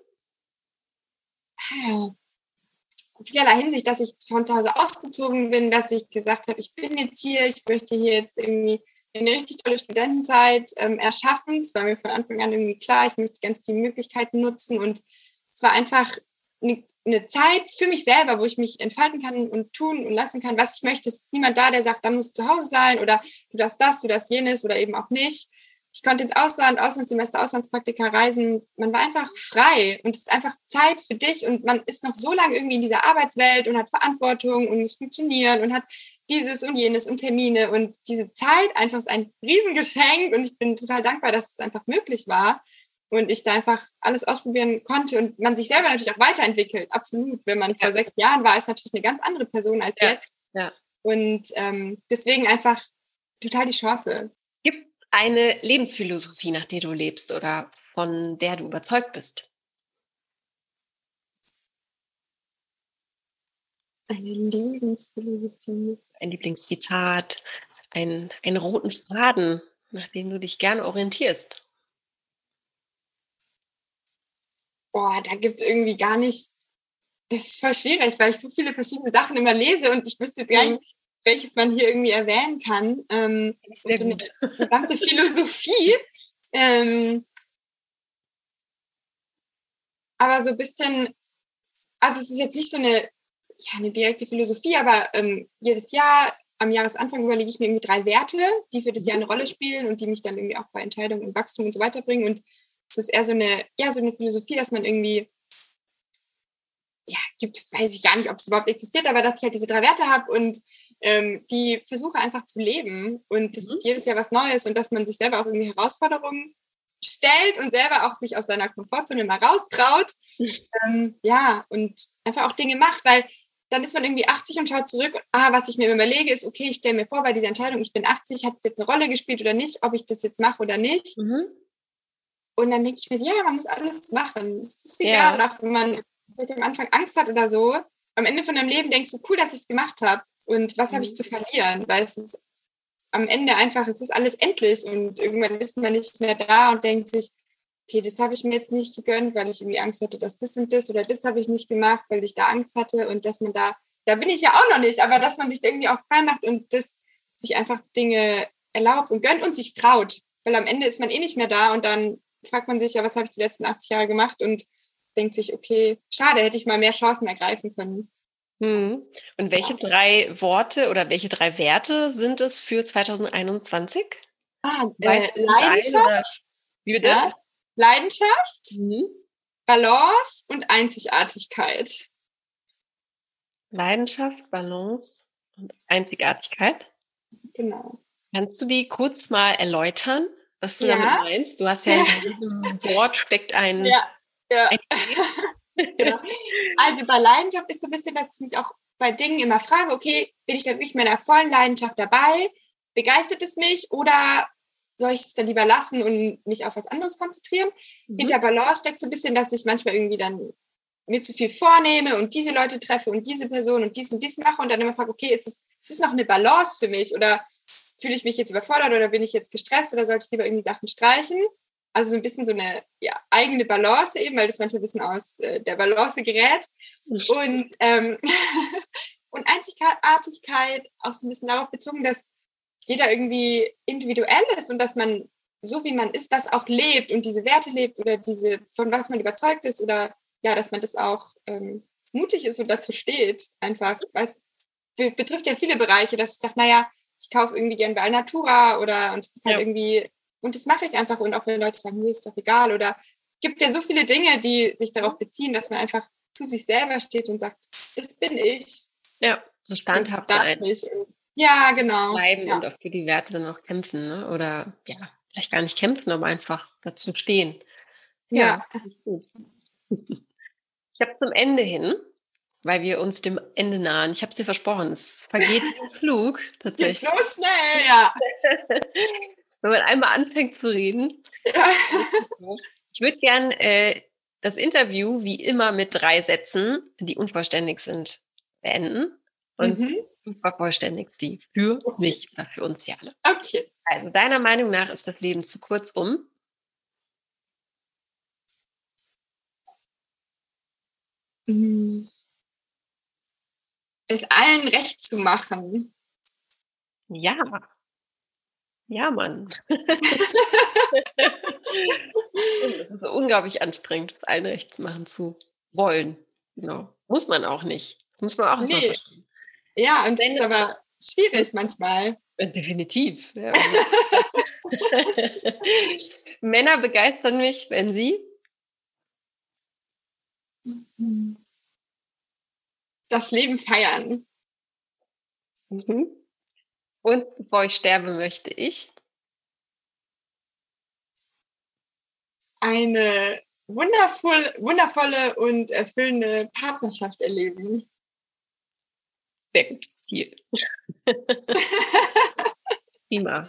Vielerlei 3.25 3.57
Hinsicht, 3.57 3.87
dass 3.87 3.99
ich 3.99 4.13
von 4.27 4.45
zu 4.45 4.55
Hause 4.55 4.75
ausgezogen 4.75 5.49
bin, 5.49 5.71
dass 5.71 5.91
ich 5.91 6.09
gesagt 6.09 6.47
habe, 6.47 6.59
ich 6.59 6.73
bin 6.75 6.97
jetzt 6.97 7.21
hier, 7.21 7.45
ich 7.45 7.63
möchte 7.67 7.95
hier 7.95 8.13
jetzt 8.13 8.37
irgendwie 8.37 8.81
eine 9.15 9.31
richtig 9.31 9.57
tolle 9.57 9.77
Studentenzeit 9.77 10.71
ähm, 10.77 10.99
erschaffen. 10.99 11.61
Es 11.61 11.73
war 11.75 11.83
mir 11.83 11.97
von 11.97 12.11
Anfang 12.11 12.41
an 12.41 12.51
irgendwie 12.51 12.77
klar, 12.77 13.07
ich 13.07 13.17
möchte 13.17 13.39
ganz 13.41 13.61
viele 13.65 13.79
Möglichkeiten 13.79 14.39
nutzen 14.39 14.79
und 14.79 15.01
es 15.51 15.61
war 15.63 15.71
einfach 15.71 16.09
eine, 16.61 16.83
eine 17.05 17.25
Zeit 17.25 17.69
für 17.69 17.87
mich 17.87 18.03
selber, 18.03 18.39
wo 18.39 18.45
ich 18.45 18.57
mich 18.57 18.79
entfalten 18.79 19.21
kann 19.21 19.47
und 19.49 19.73
tun 19.73 20.05
und 20.05 20.13
lassen 20.13 20.41
kann, 20.41 20.57
was 20.57 20.77
ich 20.77 20.83
möchte. 20.83 21.09
Es 21.09 21.23
ist 21.23 21.33
niemand 21.33 21.57
da, 21.57 21.71
der 21.71 21.83
sagt, 21.83 22.05
dann 22.05 22.15
musst 22.15 22.37
du 22.37 22.43
zu 22.43 22.49
Hause 22.49 22.69
sein 22.69 22.99
oder 22.99 23.21
du 23.51 23.57
darfst 23.57 23.81
das, 23.81 24.01
du 24.01 24.07
darfst 24.07 24.29
jenes 24.29 24.63
oder 24.63 24.77
eben 24.77 24.95
auch 24.95 25.09
nicht 25.09 25.49
ich 25.97 26.03
konnte 26.03 26.23
ins 26.23 26.35
Ausland, 26.35 26.79
Auslandssemester, 26.79 27.41
Auslandspraktika 27.41 28.09
reisen. 28.09 28.61
Man 28.75 28.93
war 28.93 28.99
einfach 28.99 29.27
frei 29.35 29.99
und 30.03 30.15
es 30.15 30.27
ist 30.27 30.31
einfach 30.31 30.53
Zeit 30.67 31.01
für 31.01 31.15
dich 31.15 31.47
und 31.47 31.65
man 31.65 31.81
ist 31.87 32.03
noch 32.03 32.13
so 32.13 32.33
lange 32.33 32.55
irgendwie 32.55 32.75
in 32.75 32.81
dieser 32.81 33.03
Arbeitswelt 33.03 33.67
und 33.67 33.75
hat 33.75 33.89
Verantwortung 33.89 34.67
und 34.67 34.79
muss 34.79 34.97
funktionieren 34.97 35.63
und 35.63 35.73
hat 35.73 35.81
dieses 36.29 36.61
und 36.61 36.75
jenes 36.75 37.07
und 37.07 37.17
Termine 37.17 37.71
und 37.71 37.97
diese 38.07 38.31
Zeit 38.31 38.75
einfach 38.75 38.99
ist 38.99 39.09
ein 39.09 39.33
Riesengeschenk 39.43 40.35
und 40.35 40.45
ich 40.45 40.55
bin 40.59 40.75
total 40.75 41.01
dankbar, 41.01 41.31
dass 41.31 41.53
es 41.53 41.59
einfach 41.59 41.81
möglich 41.87 42.25
war 42.27 42.63
und 43.09 43.31
ich 43.31 43.41
da 43.41 43.53
einfach 43.53 43.83
alles 43.99 44.23
ausprobieren 44.23 44.83
konnte 44.83 45.17
und 45.17 45.39
man 45.39 45.55
sich 45.55 45.67
selber 45.67 45.89
natürlich 45.89 46.11
auch 46.11 46.19
weiterentwickelt. 46.19 46.91
Absolut. 46.91 47.41
Wenn 47.47 47.57
man 47.57 47.71
ja. 47.71 47.87
vor 47.87 47.91
sechs 47.91 48.11
Jahren 48.17 48.43
war, 48.43 48.55
ist 48.55 48.67
natürlich 48.67 48.93
eine 48.93 49.01
ganz 49.01 49.21
andere 49.23 49.47
Person 49.47 49.81
als 49.81 49.99
ja. 49.99 50.09
jetzt. 50.11 50.31
Ja. 50.53 50.71
Und 51.01 51.47
ähm, 51.55 52.03
deswegen 52.11 52.45
einfach 52.45 52.79
total 53.39 53.65
die 53.65 53.71
Chance. 53.71 54.29
Eine 55.11 55.59
Lebensphilosophie, 55.61 56.51
nach 56.51 56.65
der 56.65 56.81
du 56.81 56.91
lebst 56.91 57.31
oder 57.31 57.71
von 57.93 58.37
der 58.37 58.57
du 58.57 58.65
überzeugt 58.65 59.13
bist? 59.13 59.51
Eine 64.09 64.33
Lebensphilosophie. 64.33 65.97
Ein 66.21 66.31
Lieblingszitat, 66.31 67.43
ein, 67.91 68.29
einen 68.43 68.57
roten 68.57 68.91
Faden, 68.91 69.61
nach 69.89 70.07
dem 70.09 70.29
du 70.29 70.39
dich 70.39 70.59
gerne 70.59 70.85
orientierst. 70.85 71.67
Boah, 74.93 75.21
da 75.23 75.35
gibt 75.35 75.55
es 75.55 75.61
irgendwie 75.61 75.97
gar 75.97 76.17
nicht. 76.17 76.55
Das 77.29 77.39
ist 77.39 77.59
voll 77.59 77.73
schwierig, 77.73 78.17
weil 78.19 78.29
ich 78.29 78.39
so 78.39 78.49
viele 78.49 78.73
verschiedene 78.73 79.11
Sachen 79.11 79.35
immer 79.35 79.53
lese 79.53 79.91
und 79.91 80.07
ich 80.07 80.19
wüsste 80.19 80.41
jetzt 80.41 80.51
gar 80.51 80.65
nicht, 80.65 80.79
welches 81.27 81.55
man 81.55 81.71
hier 81.71 81.89
irgendwie 81.89 82.11
erwähnen 82.11 82.59
kann. 82.59 83.03
Ähm, 83.09 83.57
Sehr 83.75 83.97
so 83.97 84.05
eine 84.05 84.15
gesamte 84.57 84.97
Philosophie. 84.97 85.93
Ähm, 86.53 87.25
aber 90.17 90.43
so 90.43 90.51
ein 90.51 90.57
bisschen, 90.57 91.13
also 91.99 92.19
es 92.19 92.31
ist 92.31 92.39
jetzt 92.39 92.55
nicht 92.55 92.71
so 92.71 92.77
eine, 92.77 92.93
ja, 92.93 93.77
eine 93.77 93.91
direkte 93.91 94.25
Philosophie, 94.25 94.75
aber 94.77 95.09
ähm, 95.13 95.47
jedes 95.61 95.91
Jahr 95.91 96.33
am 96.59 96.71
Jahresanfang 96.71 97.23
überlege 97.23 97.49
ich 97.49 97.59
mir 97.59 97.67
irgendwie 97.67 97.85
drei 97.85 98.05
Werte, 98.05 98.37
die 98.73 98.81
für 98.81 98.93
das 98.93 99.05
Jahr 99.05 99.17
eine 99.17 99.27
Rolle 99.27 99.47
spielen 99.47 99.87
und 99.87 99.99
die 100.01 100.07
mich 100.07 100.21
dann 100.21 100.37
irgendwie 100.37 100.57
auch 100.57 100.67
bei 100.71 100.81
Entscheidungen 100.81 101.27
und 101.27 101.35
Wachstum 101.35 101.65
und 101.65 101.73
so 101.73 101.79
weiter 101.79 102.01
bringen. 102.01 102.25
Und 102.25 102.41
es 102.89 102.97
ist 102.97 103.13
eher 103.13 103.25
so 103.25 103.33
eine, 103.33 103.65
ja, 103.77 103.91
so 103.91 103.99
eine 103.99 104.13
Philosophie, 104.13 104.55
dass 104.55 104.71
man 104.71 104.85
irgendwie, 104.85 105.29
ja, 107.05 107.19
gibt, 107.39 107.57
weiß 107.73 107.93
ich 107.93 108.01
gar 108.01 108.15
nicht, 108.15 108.29
ob 108.29 108.37
es 108.37 108.47
überhaupt 108.47 108.69
existiert, 108.69 109.05
aber 109.07 109.21
dass 109.21 109.35
ich 109.37 109.43
halt 109.43 109.53
diese 109.53 109.67
drei 109.67 109.81
Werte 109.81 110.07
habe 110.07 110.31
und 110.31 110.59
ähm, 111.01 111.43
die 111.51 111.81
versuche 111.87 112.17
einfach 112.19 112.45
zu 112.45 112.59
leben. 112.59 113.23
Und 113.29 113.55
es 113.55 113.67
Mhm. 113.69 113.75
ist 113.75 113.85
jedes 113.85 114.05
Jahr 114.05 114.15
was 114.17 114.31
Neues 114.31 114.65
und 114.65 114.77
dass 114.77 114.91
man 114.91 115.05
sich 115.05 115.17
selber 115.17 115.39
auch 115.41 115.45
irgendwie 115.45 115.67
Herausforderungen 115.73 116.51
stellt 117.03 117.59
und 117.59 117.71
selber 117.71 118.07
auch 118.07 118.13
sich 118.13 118.35
aus 118.37 118.47
seiner 118.47 118.69
Komfortzone 118.69 119.23
mal 119.23 119.37
raustraut. 119.39 120.11
Ähm, 120.87 121.17
ja, 121.23 121.65
und 121.69 121.99
einfach 122.25 122.45
auch 122.47 122.51
Dinge 122.51 122.75
macht, 122.75 123.03
weil 123.03 123.27
dann 123.69 123.83
ist 123.83 123.95
man 123.95 124.03
irgendwie 124.03 124.27
80 124.27 124.59
und 124.59 124.69
schaut 124.69 124.87
zurück. 124.87 125.13
Ah, 125.31 125.51
was 125.51 125.67
ich 125.67 125.77
mir 125.77 125.91
überlege, 125.91 126.31
ist, 126.31 126.45
okay, 126.45 126.67
ich 126.69 126.77
stelle 126.77 126.93
mir 126.95 127.07
vor, 127.07 127.23
bei 127.23 127.33
dieser 127.33 127.47
Entscheidung, 127.47 127.81
ich 127.81 127.91
bin 127.91 128.05
80, 128.05 128.45
hat 128.45 128.53
es 128.57 128.63
jetzt 128.63 128.79
eine 128.79 128.85
Rolle 128.87 129.09
gespielt 129.09 129.41
oder 129.41 129.53
nicht, 129.55 129.79
ob 129.81 129.93
ich 129.95 130.05
das 130.05 130.21
jetzt 130.21 130.39
mache 130.39 130.61
oder 130.61 130.77
nicht. 130.77 131.17
Mhm. 131.17 131.47
Und 132.55 132.71
dann 132.71 132.83
denke 132.83 132.99
ich 133.03 133.09
mir, 133.09 133.17
ja, 133.17 133.43
man 133.43 133.55
muss 133.55 133.65
alles 133.65 134.11
machen. 134.11 134.59
Es 134.59 134.85
ist 134.85 135.03
Ja. 135.03 135.35
egal, 135.35 135.41
auch 135.49 135.61
wenn 135.61 135.71
man 135.71 136.01
am 136.37 136.63
Anfang 136.63 136.87
Angst 136.91 137.17
hat 137.19 137.27
oder 137.29 137.49
so. 137.49 137.75
Am 138.15 138.25
Ende 138.25 138.43
von 138.43 138.55
deinem 138.55 138.69
Leben 138.69 138.89
denkst 138.91 139.11
du, 139.11 139.19
cool, 139.29 139.37
dass 139.37 139.53
ich 139.53 139.61
es 139.61 139.67
gemacht 139.67 139.99
habe. 140.01 140.21
Und 140.47 140.77
was 140.77 140.93
habe 140.93 141.03
ich 141.03 141.11
Mhm. 141.11 141.15
zu 141.15 141.23
verlieren? 141.23 141.87
Weil 141.87 142.03
es 142.05 142.17
ist 142.17 142.41
am 143.11 143.27
Ende 143.27 143.55
einfach, 143.55 143.87
es 143.87 144.01
ist 144.01 144.13
alles 144.13 144.35
endlich 144.35 144.85
und 144.85 145.19
irgendwann 145.19 145.59
ist 145.59 145.77
man 145.77 145.93
nicht 145.93 146.19
mehr 146.21 146.35
da 146.35 146.71
und 146.71 146.83
denkt 146.83 147.09
sich, 147.09 147.31
okay, 147.83 148.01
das 148.01 148.19
habe 148.19 148.33
ich 148.33 148.43
mir 148.43 148.55
jetzt 148.55 148.71
nicht 148.71 148.95
gegönnt, 148.95 149.35
weil 149.35 149.49
ich 149.49 149.61
irgendwie 149.61 149.79
Angst 149.79 150.01
hatte, 150.01 150.17
dass 150.17 150.37
das 150.37 150.57
und 150.57 150.71
das 150.73 150.89
oder 150.89 151.03
das 151.03 151.23
habe 151.23 151.39
ich 151.39 151.47
nicht 151.47 151.69
gemacht, 151.69 152.03
weil 152.09 152.23
ich 152.23 152.33
da 152.33 152.47
Angst 152.47 152.75
hatte 152.75 153.07
und 153.07 153.25
dass 153.25 153.41
man 153.41 153.53
da, 153.53 153.73
da 154.05 154.15
bin 154.15 154.29
ich 154.29 154.41
ja 154.41 154.49
auch 154.51 154.69
noch 154.71 154.79
nicht, 154.79 155.01
aber 155.01 155.19
dass 155.19 155.37
man 155.37 155.49
sich 155.49 155.61
da 155.61 155.69
irgendwie 155.69 155.89
auch 155.89 155.99
frei 156.07 156.21
macht 156.21 156.43
und 156.43 156.71
das 156.73 157.01
sich 157.35 157.55
einfach 157.55 157.79
Dinge 157.95 158.47
erlaubt 158.73 159.11
und 159.11 159.23
gönnt 159.23 159.45
und 159.45 159.55
sich 159.55 159.73
traut. 159.73 160.21
Weil 160.43 160.55
am 160.55 160.65
Ende 160.65 160.87
ist 160.87 160.99
man 160.99 161.09
eh 161.09 161.19
nicht 161.19 161.37
mehr 161.37 161.47
da 161.47 161.73
und 161.73 161.85
dann 161.85 162.21
fragt 162.45 162.67
man 162.67 162.79
sich 162.79 162.93
ja, 162.93 163.03
was 163.03 163.15
habe 163.15 163.25
ich 163.25 163.31
die 163.31 163.41
letzten 163.41 163.65
80 163.65 163.89
Jahre 163.89 164.07
gemacht 164.07 164.41
und 164.41 164.63
denkt 165.17 165.35
sich, 165.35 165.53
okay, 165.53 165.97
schade, 166.09 166.41
hätte 166.41 166.57
ich 166.57 166.65
mal 166.65 166.77
mehr 166.77 166.91
Chancen 166.91 167.27
ergreifen 167.27 167.75
können. 167.75 168.09
Mhm. 168.59 169.05
Und 169.37 169.51
welche 169.51 169.75
drei 169.75 170.29
Worte 170.41 170.89
oder 170.89 171.09
welche 171.09 171.29
drei 171.29 171.57
Werte 171.57 172.11
sind 172.11 172.41
es 172.41 172.59
für 172.59 172.83
2021? 172.83 174.05
Ah, 174.63 174.87
äh, 174.99 175.27
Leidenschaft, 175.35 176.41
Wie 176.83 176.93
bitte? 176.93 177.07
ja, 177.07 177.33
Leidenschaft, 177.75 178.77
Mhm. 178.79 179.03
Balance 179.67 180.45
und 180.47 180.69
Einzigartigkeit. 180.71 181.89
Leidenschaft, 183.69 184.49
Balance 184.49 185.25
und 185.57 185.73
Einzigartigkeit. 185.87 186.91
Genau. 187.53 187.99
Kannst 188.33 188.61
du 188.61 188.65
die 188.65 188.87
kurz 188.87 189.29
mal 189.29 189.51
erläutern, 189.53 190.27
was 190.61 190.77
du 190.79 190.85
Ja. 190.87 190.95
damit 190.97 191.19
meinst? 191.21 191.59
Du 191.59 191.67
hast 191.67 191.85
ja 191.85 191.95
in 191.95 192.21
diesem 192.21 192.61
Wort 192.95 193.17
steckt 193.17 193.53
ein, 193.53 193.85
ja. 193.85 194.07
ein 194.69 194.79
Genau. 195.97 196.19
Also 196.77 197.05
bei 197.05 197.17
Leidenschaft 197.17 197.69
ist 197.69 197.81
so 197.81 197.87
ein 197.87 197.91
bisschen, 197.91 198.15
dass 198.15 198.35
ich 198.35 198.41
mich 198.41 198.57
auch 198.57 198.71
bei 198.97 199.11
Dingen 199.11 199.39
immer 199.39 199.59
frage, 199.59 199.91
okay, 199.93 200.33
bin 200.45 200.55
ich 200.55 200.63
da 200.63 200.71
wirklich 200.71 200.95
mit 200.95 201.05
meiner 201.05 201.17
vollen 201.17 201.51
Leidenschaft 201.51 201.97
dabei? 201.97 202.49
Begeistert 202.95 203.41
es 203.41 203.57
mich 203.57 203.87
oder 203.91 204.47
soll 204.95 205.11
ich 205.11 205.21
es 205.21 205.35
dann 205.35 205.47
lieber 205.47 205.65
lassen 205.65 206.01
und 206.01 206.45
mich 206.47 206.65
auf 206.65 206.75
was 206.75 206.87
anderes 206.87 207.19
konzentrieren? 207.19 207.69
Mhm. 208.07 208.17
Hinter 208.17 208.39
Balance 208.39 208.79
steckt 208.79 208.99
so 208.99 209.05
ein 209.05 209.11
bisschen, 209.11 209.35
dass 209.35 209.51
ich 209.53 209.65
manchmal 209.65 209.95
irgendwie 209.95 210.17
dann 210.17 210.51
mir 211.05 211.21
zu 211.21 211.31
viel 211.31 211.49
vornehme 211.49 212.17
und 212.17 212.33
diese 212.33 212.51
Leute 212.51 212.79
treffe 212.79 213.11
und 213.11 213.25
diese 213.25 213.47
Person 213.47 213.83
und 213.83 213.95
dies 213.95 214.11
und 214.11 214.21
dies 214.21 214.37
mache 214.37 214.61
und 214.61 214.69
dann 214.69 214.81
immer 214.81 214.93
frage, 214.93 215.11
okay, 215.11 215.33
ist 215.33 215.47
es, 215.47 215.67
ist 215.79 215.91
es 215.91 215.99
noch 215.99 216.11
eine 216.11 216.25
Balance 216.25 216.77
für 216.79 216.89
mich 216.89 217.13
oder 217.13 217.39
fühle 217.99 218.13
ich 218.13 218.23
mich 218.23 218.37
jetzt 218.37 218.49
überfordert 218.49 218.91
oder 218.91 219.07
bin 219.07 219.23
ich 219.23 219.33
jetzt 219.33 219.51
gestresst 219.51 219.93
oder 219.93 220.05
sollte 220.05 220.25
ich 220.25 220.31
lieber 220.31 220.45
irgendwie 220.45 220.63
Sachen 220.63 220.87
streichen? 220.87 221.41
Also 221.97 222.11
so 222.11 222.15
ein 222.17 222.21
bisschen 222.21 222.45
so 222.45 222.51
eine 222.53 222.83
ja, 222.99 223.19
eigene 223.31 223.65
Balance 223.65 224.19
eben, 224.19 224.37
weil 224.37 224.45
das 224.45 224.59
manchmal 224.59 224.79
ein 224.79 224.83
bisschen 224.83 225.01
aus 225.01 225.39
äh, 225.39 225.59
der 225.61 225.75
Balance 225.77 226.21
gerät. 226.21 226.69
Und, 227.27 227.71
ähm, 227.79 228.17
und 229.31 229.47
Einzigartigkeit 229.49 230.87
auch 230.99 231.13
so 231.13 231.25
ein 231.25 231.29
bisschen 231.29 231.47
darauf 231.47 231.71
bezogen, 231.71 232.03
dass 232.03 232.29
jeder 232.85 233.11
irgendwie 233.11 233.67
individuell 233.87 234.43
ist 234.57 234.69
und 234.69 234.79
dass 234.79 234.95
man 234.95 235.27
so 235.61 235.83
wie 235.83 235.93
man 235.93 236.11
ist, 236.11 236.31
das 236.31 236.53
auch 236.53 236.67
lebt 236.67 237.11
und 237.11 237.25
diese 237.25 237.43
Werte 237.43 237.71
lebt 237.71 237.97
oder 237.97 238.17
diese, 238.17 238.59
von 238.71 238.91
was 238.91 239.09
man 239.09 239.19
überzeugt 239.19 239.65
ist 239.65 239.81
oder 239.81 240.15
ja, 240.43 240.53
dass 240.53 240.69
man 240.71 240.81
das 240.81 240.95
auch 240.95 241.25
ähm, 241.47 241.83
mutig 242.13 242.45
ist 242.45 242.59
und 242.59 242.69
dazu 242.69 242.91
steht. 242.93 243.43
Einfach, 243.59 243.99
weil 244.13 244.25
es 244.25 244.43
be- 244.97 245.11
betrifft 245.11 245.47
ja 245.47 245.55
viele 245.55 245.75
Bereiche, 245.77 246.15
dass 246.15 246.35
ich 246.35 246.39
sage, 246.39 246.53
naja, 246.57 246.87
ich 247.19 247.31
kaufe 247.31 247.57
irgendwie 247.57 247.75
gern 247.75 247.95
bei 247.95 248.01
Alnatura 248.01 248.77
oder 248.77 249.13
und 249.13 249.25
es 249.25 249.35
ist 249.35 249.45
halt 249.45 249.55
Ja. 249.55 249.61
irgendwie, 249.61 250.09
und 250.41 250.55
das 250.55 250.65
mache 250.65 250.85
ich 250.85 250.97
einfach 250.97 251.19
und 251.19 251.33
auch 251.33 251.45
wenn 251.47 251.61
Leute 251.61 251.79
sagen, 251.79 251.99
mir 251.99 252.11
ist 252.11 252.25
doch 252.25 252.35
egal 252.37 252.71
oder 252.71 252.95
gibt 253.41 253.61
ja 253.61 253.71
so 253.71 253.81
viele 253.81 254.05
Dinge, 254.05 254.39
die 254.39 254.75
sich 254.77 254.93
darauf 254.93 255.17
beziehen, 255.17 255.53
dass 255.53 255.69
man 255.69 255.79
einfach 255.79 256.07
zu 256.33 256.43
sich 256.43 256.65
selber 256.65 256.99
steht 256.99 257.29
und 257.29 257.39
sagt, 257.39 257.67
das 257.95 258.15
bin 258.15 258.37
ich. 258.37 258.87
ja, 259.19 259.43
so 259.63 259.75
standhaft 259.75 260.29
sein, 260.29 260.59
ja, 261.35 261.71
genau. 261.75 262.13
bleiben 262.13 262.47
ja. 262.47 262.55
und 262.55 262.65
auch 262.65 262.73
für 262.81 262.89
die 262.89 263.05
Werte 263.05 263.33
dann 263.33 263.45
auch 263.45 263.61
kämpfen, 263.61 264.07
ne? 264.07 264.27
Oder 264.29 264.73
ja, 264.87 264.97
vielleicht 265.31 265.51
gar 265.51 265.61
nicht 265.61 265.77
kämpfen, 265.77 266.11
aber 266.11 266.25
einfach 266.25 266.73
dazu 266.81 267.13
stehen. 267.13 267.59
ja. 268.29 268.65
finde 268.71 268.87
ich 268.89 269.03
gut. 269.03 269.29
Ich 270.99 271.07
habe 271.07 271.15
zum 271.15 271.31
Ende 271.31 271.61
hin, 271.61 271.93
weil 272.63 272.81
wir 272.81 272.99
uns 272.99 273.21
dem 273.21 273.39
Ende 273.53 273.77
nahen, 273.77 274.13
ich 274.13 274.23
habe 274.23 274.31
es 274.31 274.35
dir 274.35 274.45
versprochen, 274.45 274.91
es 274.91 275.19
vergeht 275.29 275.61
im 275.61 275.91
Flug 275.99 276.39
Geht 276.39 276.59
tatsächlich. 276.59 277.07
so 277.07 277.41
schnell, 277.41 277.85
ja. 277.87 278.13
Wenn 279.69 279.79
man 279.79 279.87
einmal 279.89 280.15
anfängt 280.15 280.53
zu 280.55 280.69
reden, 280.69 281.21
ja. 282.39 282.55
Ich 282.93 283.01
würde 283.01 283.17
gern 283.19 283.51
äh, 283.51 284.01
das 284.41 284.57
Interview 284.57 285.23
wie 285.23 285.43
immer 285.43 285.71
mit 285.71 285.89
drei 285.93 286.21
Sätzen, 286.21 286.79
die 286.99 287.15
unvollständig 287.15 287.79
sind, 287.79 288.21
beenden. 288.61 289.11
Und 289.57 289.77
Mhm. 289.79 289.97
du 290.25 290.33
vervollständigst 290.33 291.21
die 291.21 291.39
für 291.53 291.79
mich 291.99 292.29
für 292.53 292.63
uns 292.63 292.85
ja 292.87 292.95
alle. 293.01 293.15
Okay. 293.27 293.63
Also 293.85 294.11
deiner 294.11 294.39
Meinung 294.39 294.69
nach 294.71 294.89
ist 294.89 295.07
das 295.07 295.19
Leben 295.21 295.43
zu 295.43 295.59
kurz 295.59 295.91
um? 295.91 296.27
Mm. 301.49 302.07
Es 304.09 304.23
allen 304.29 304.67
recht 304.69 305.03
zu 305.03 305.17
machen. 305.17 305.93
Ja. 307.09 307.35
Ja, 308.87 309.11
Mann. 309.11 309.47
Es 312.43 312.89
ist 312.91 313.03
unglaublich 313.03 313.61
anstrengend, 313.61 314.13
es 314.13 314.23
allen 314.23 314.45
recht 314.45 314.75
zu 314.75 314.81
machen 314.81 315.05
zu 315.05 315.37
wollen. 315.73 316.17
Genau. 316.55 316.93
Muss 317.07 317.27
man 317.27 317.45
auch 317.45 317.63
nicht. 317.63 317.99
Das 318.13 318.21
muss 318.21 318.37
man 318.37 318.47
auch 318.49 318.57
mal 318.57 318.65
Nee. 318.67 318.87
verstehen. 318.87 319.25
Ja, 319.75 320.05
und 320.07 320.19
das 320.19 320.27
ist 320.27 320.41
aber 320.41 320.77
schwierig 321.01 321.53
manchmal. 321.53 322.17
Äh, 322.37 322.51
Definitiv. 322.51 323.33
Ja. 323.35 323.53
Männer 326.41 326.77
begeistern 326.79 327.37
mich, 327.37 327.67
wenn 327.69 327.91
sie 327.91 328.19
Das 333.09 333.31
Leben 333.31 333.57
feiern. 333.57 334.25
Mhm. 335.69 336.07
Und 337.07 337.25
bevor 337.37 337.63
ich 337.63 337.73
sterbe, 337.73 338.15
möchte 338.15 338.49
ich. 338.49 338.91
Eine 342.59 343.41
wundervoll, 343.67 344.53
wundervolle 344.57 345.35
und 345.35 345.71
erfüllende 345.71 346.49
Partnerschaft 346.59 347.21
erleben. 347.21 347.81
Sehr 349.53 349.63
gutes 349.69 350.01
Ziel. 350.01 350.35
Prima. 353.07 353.47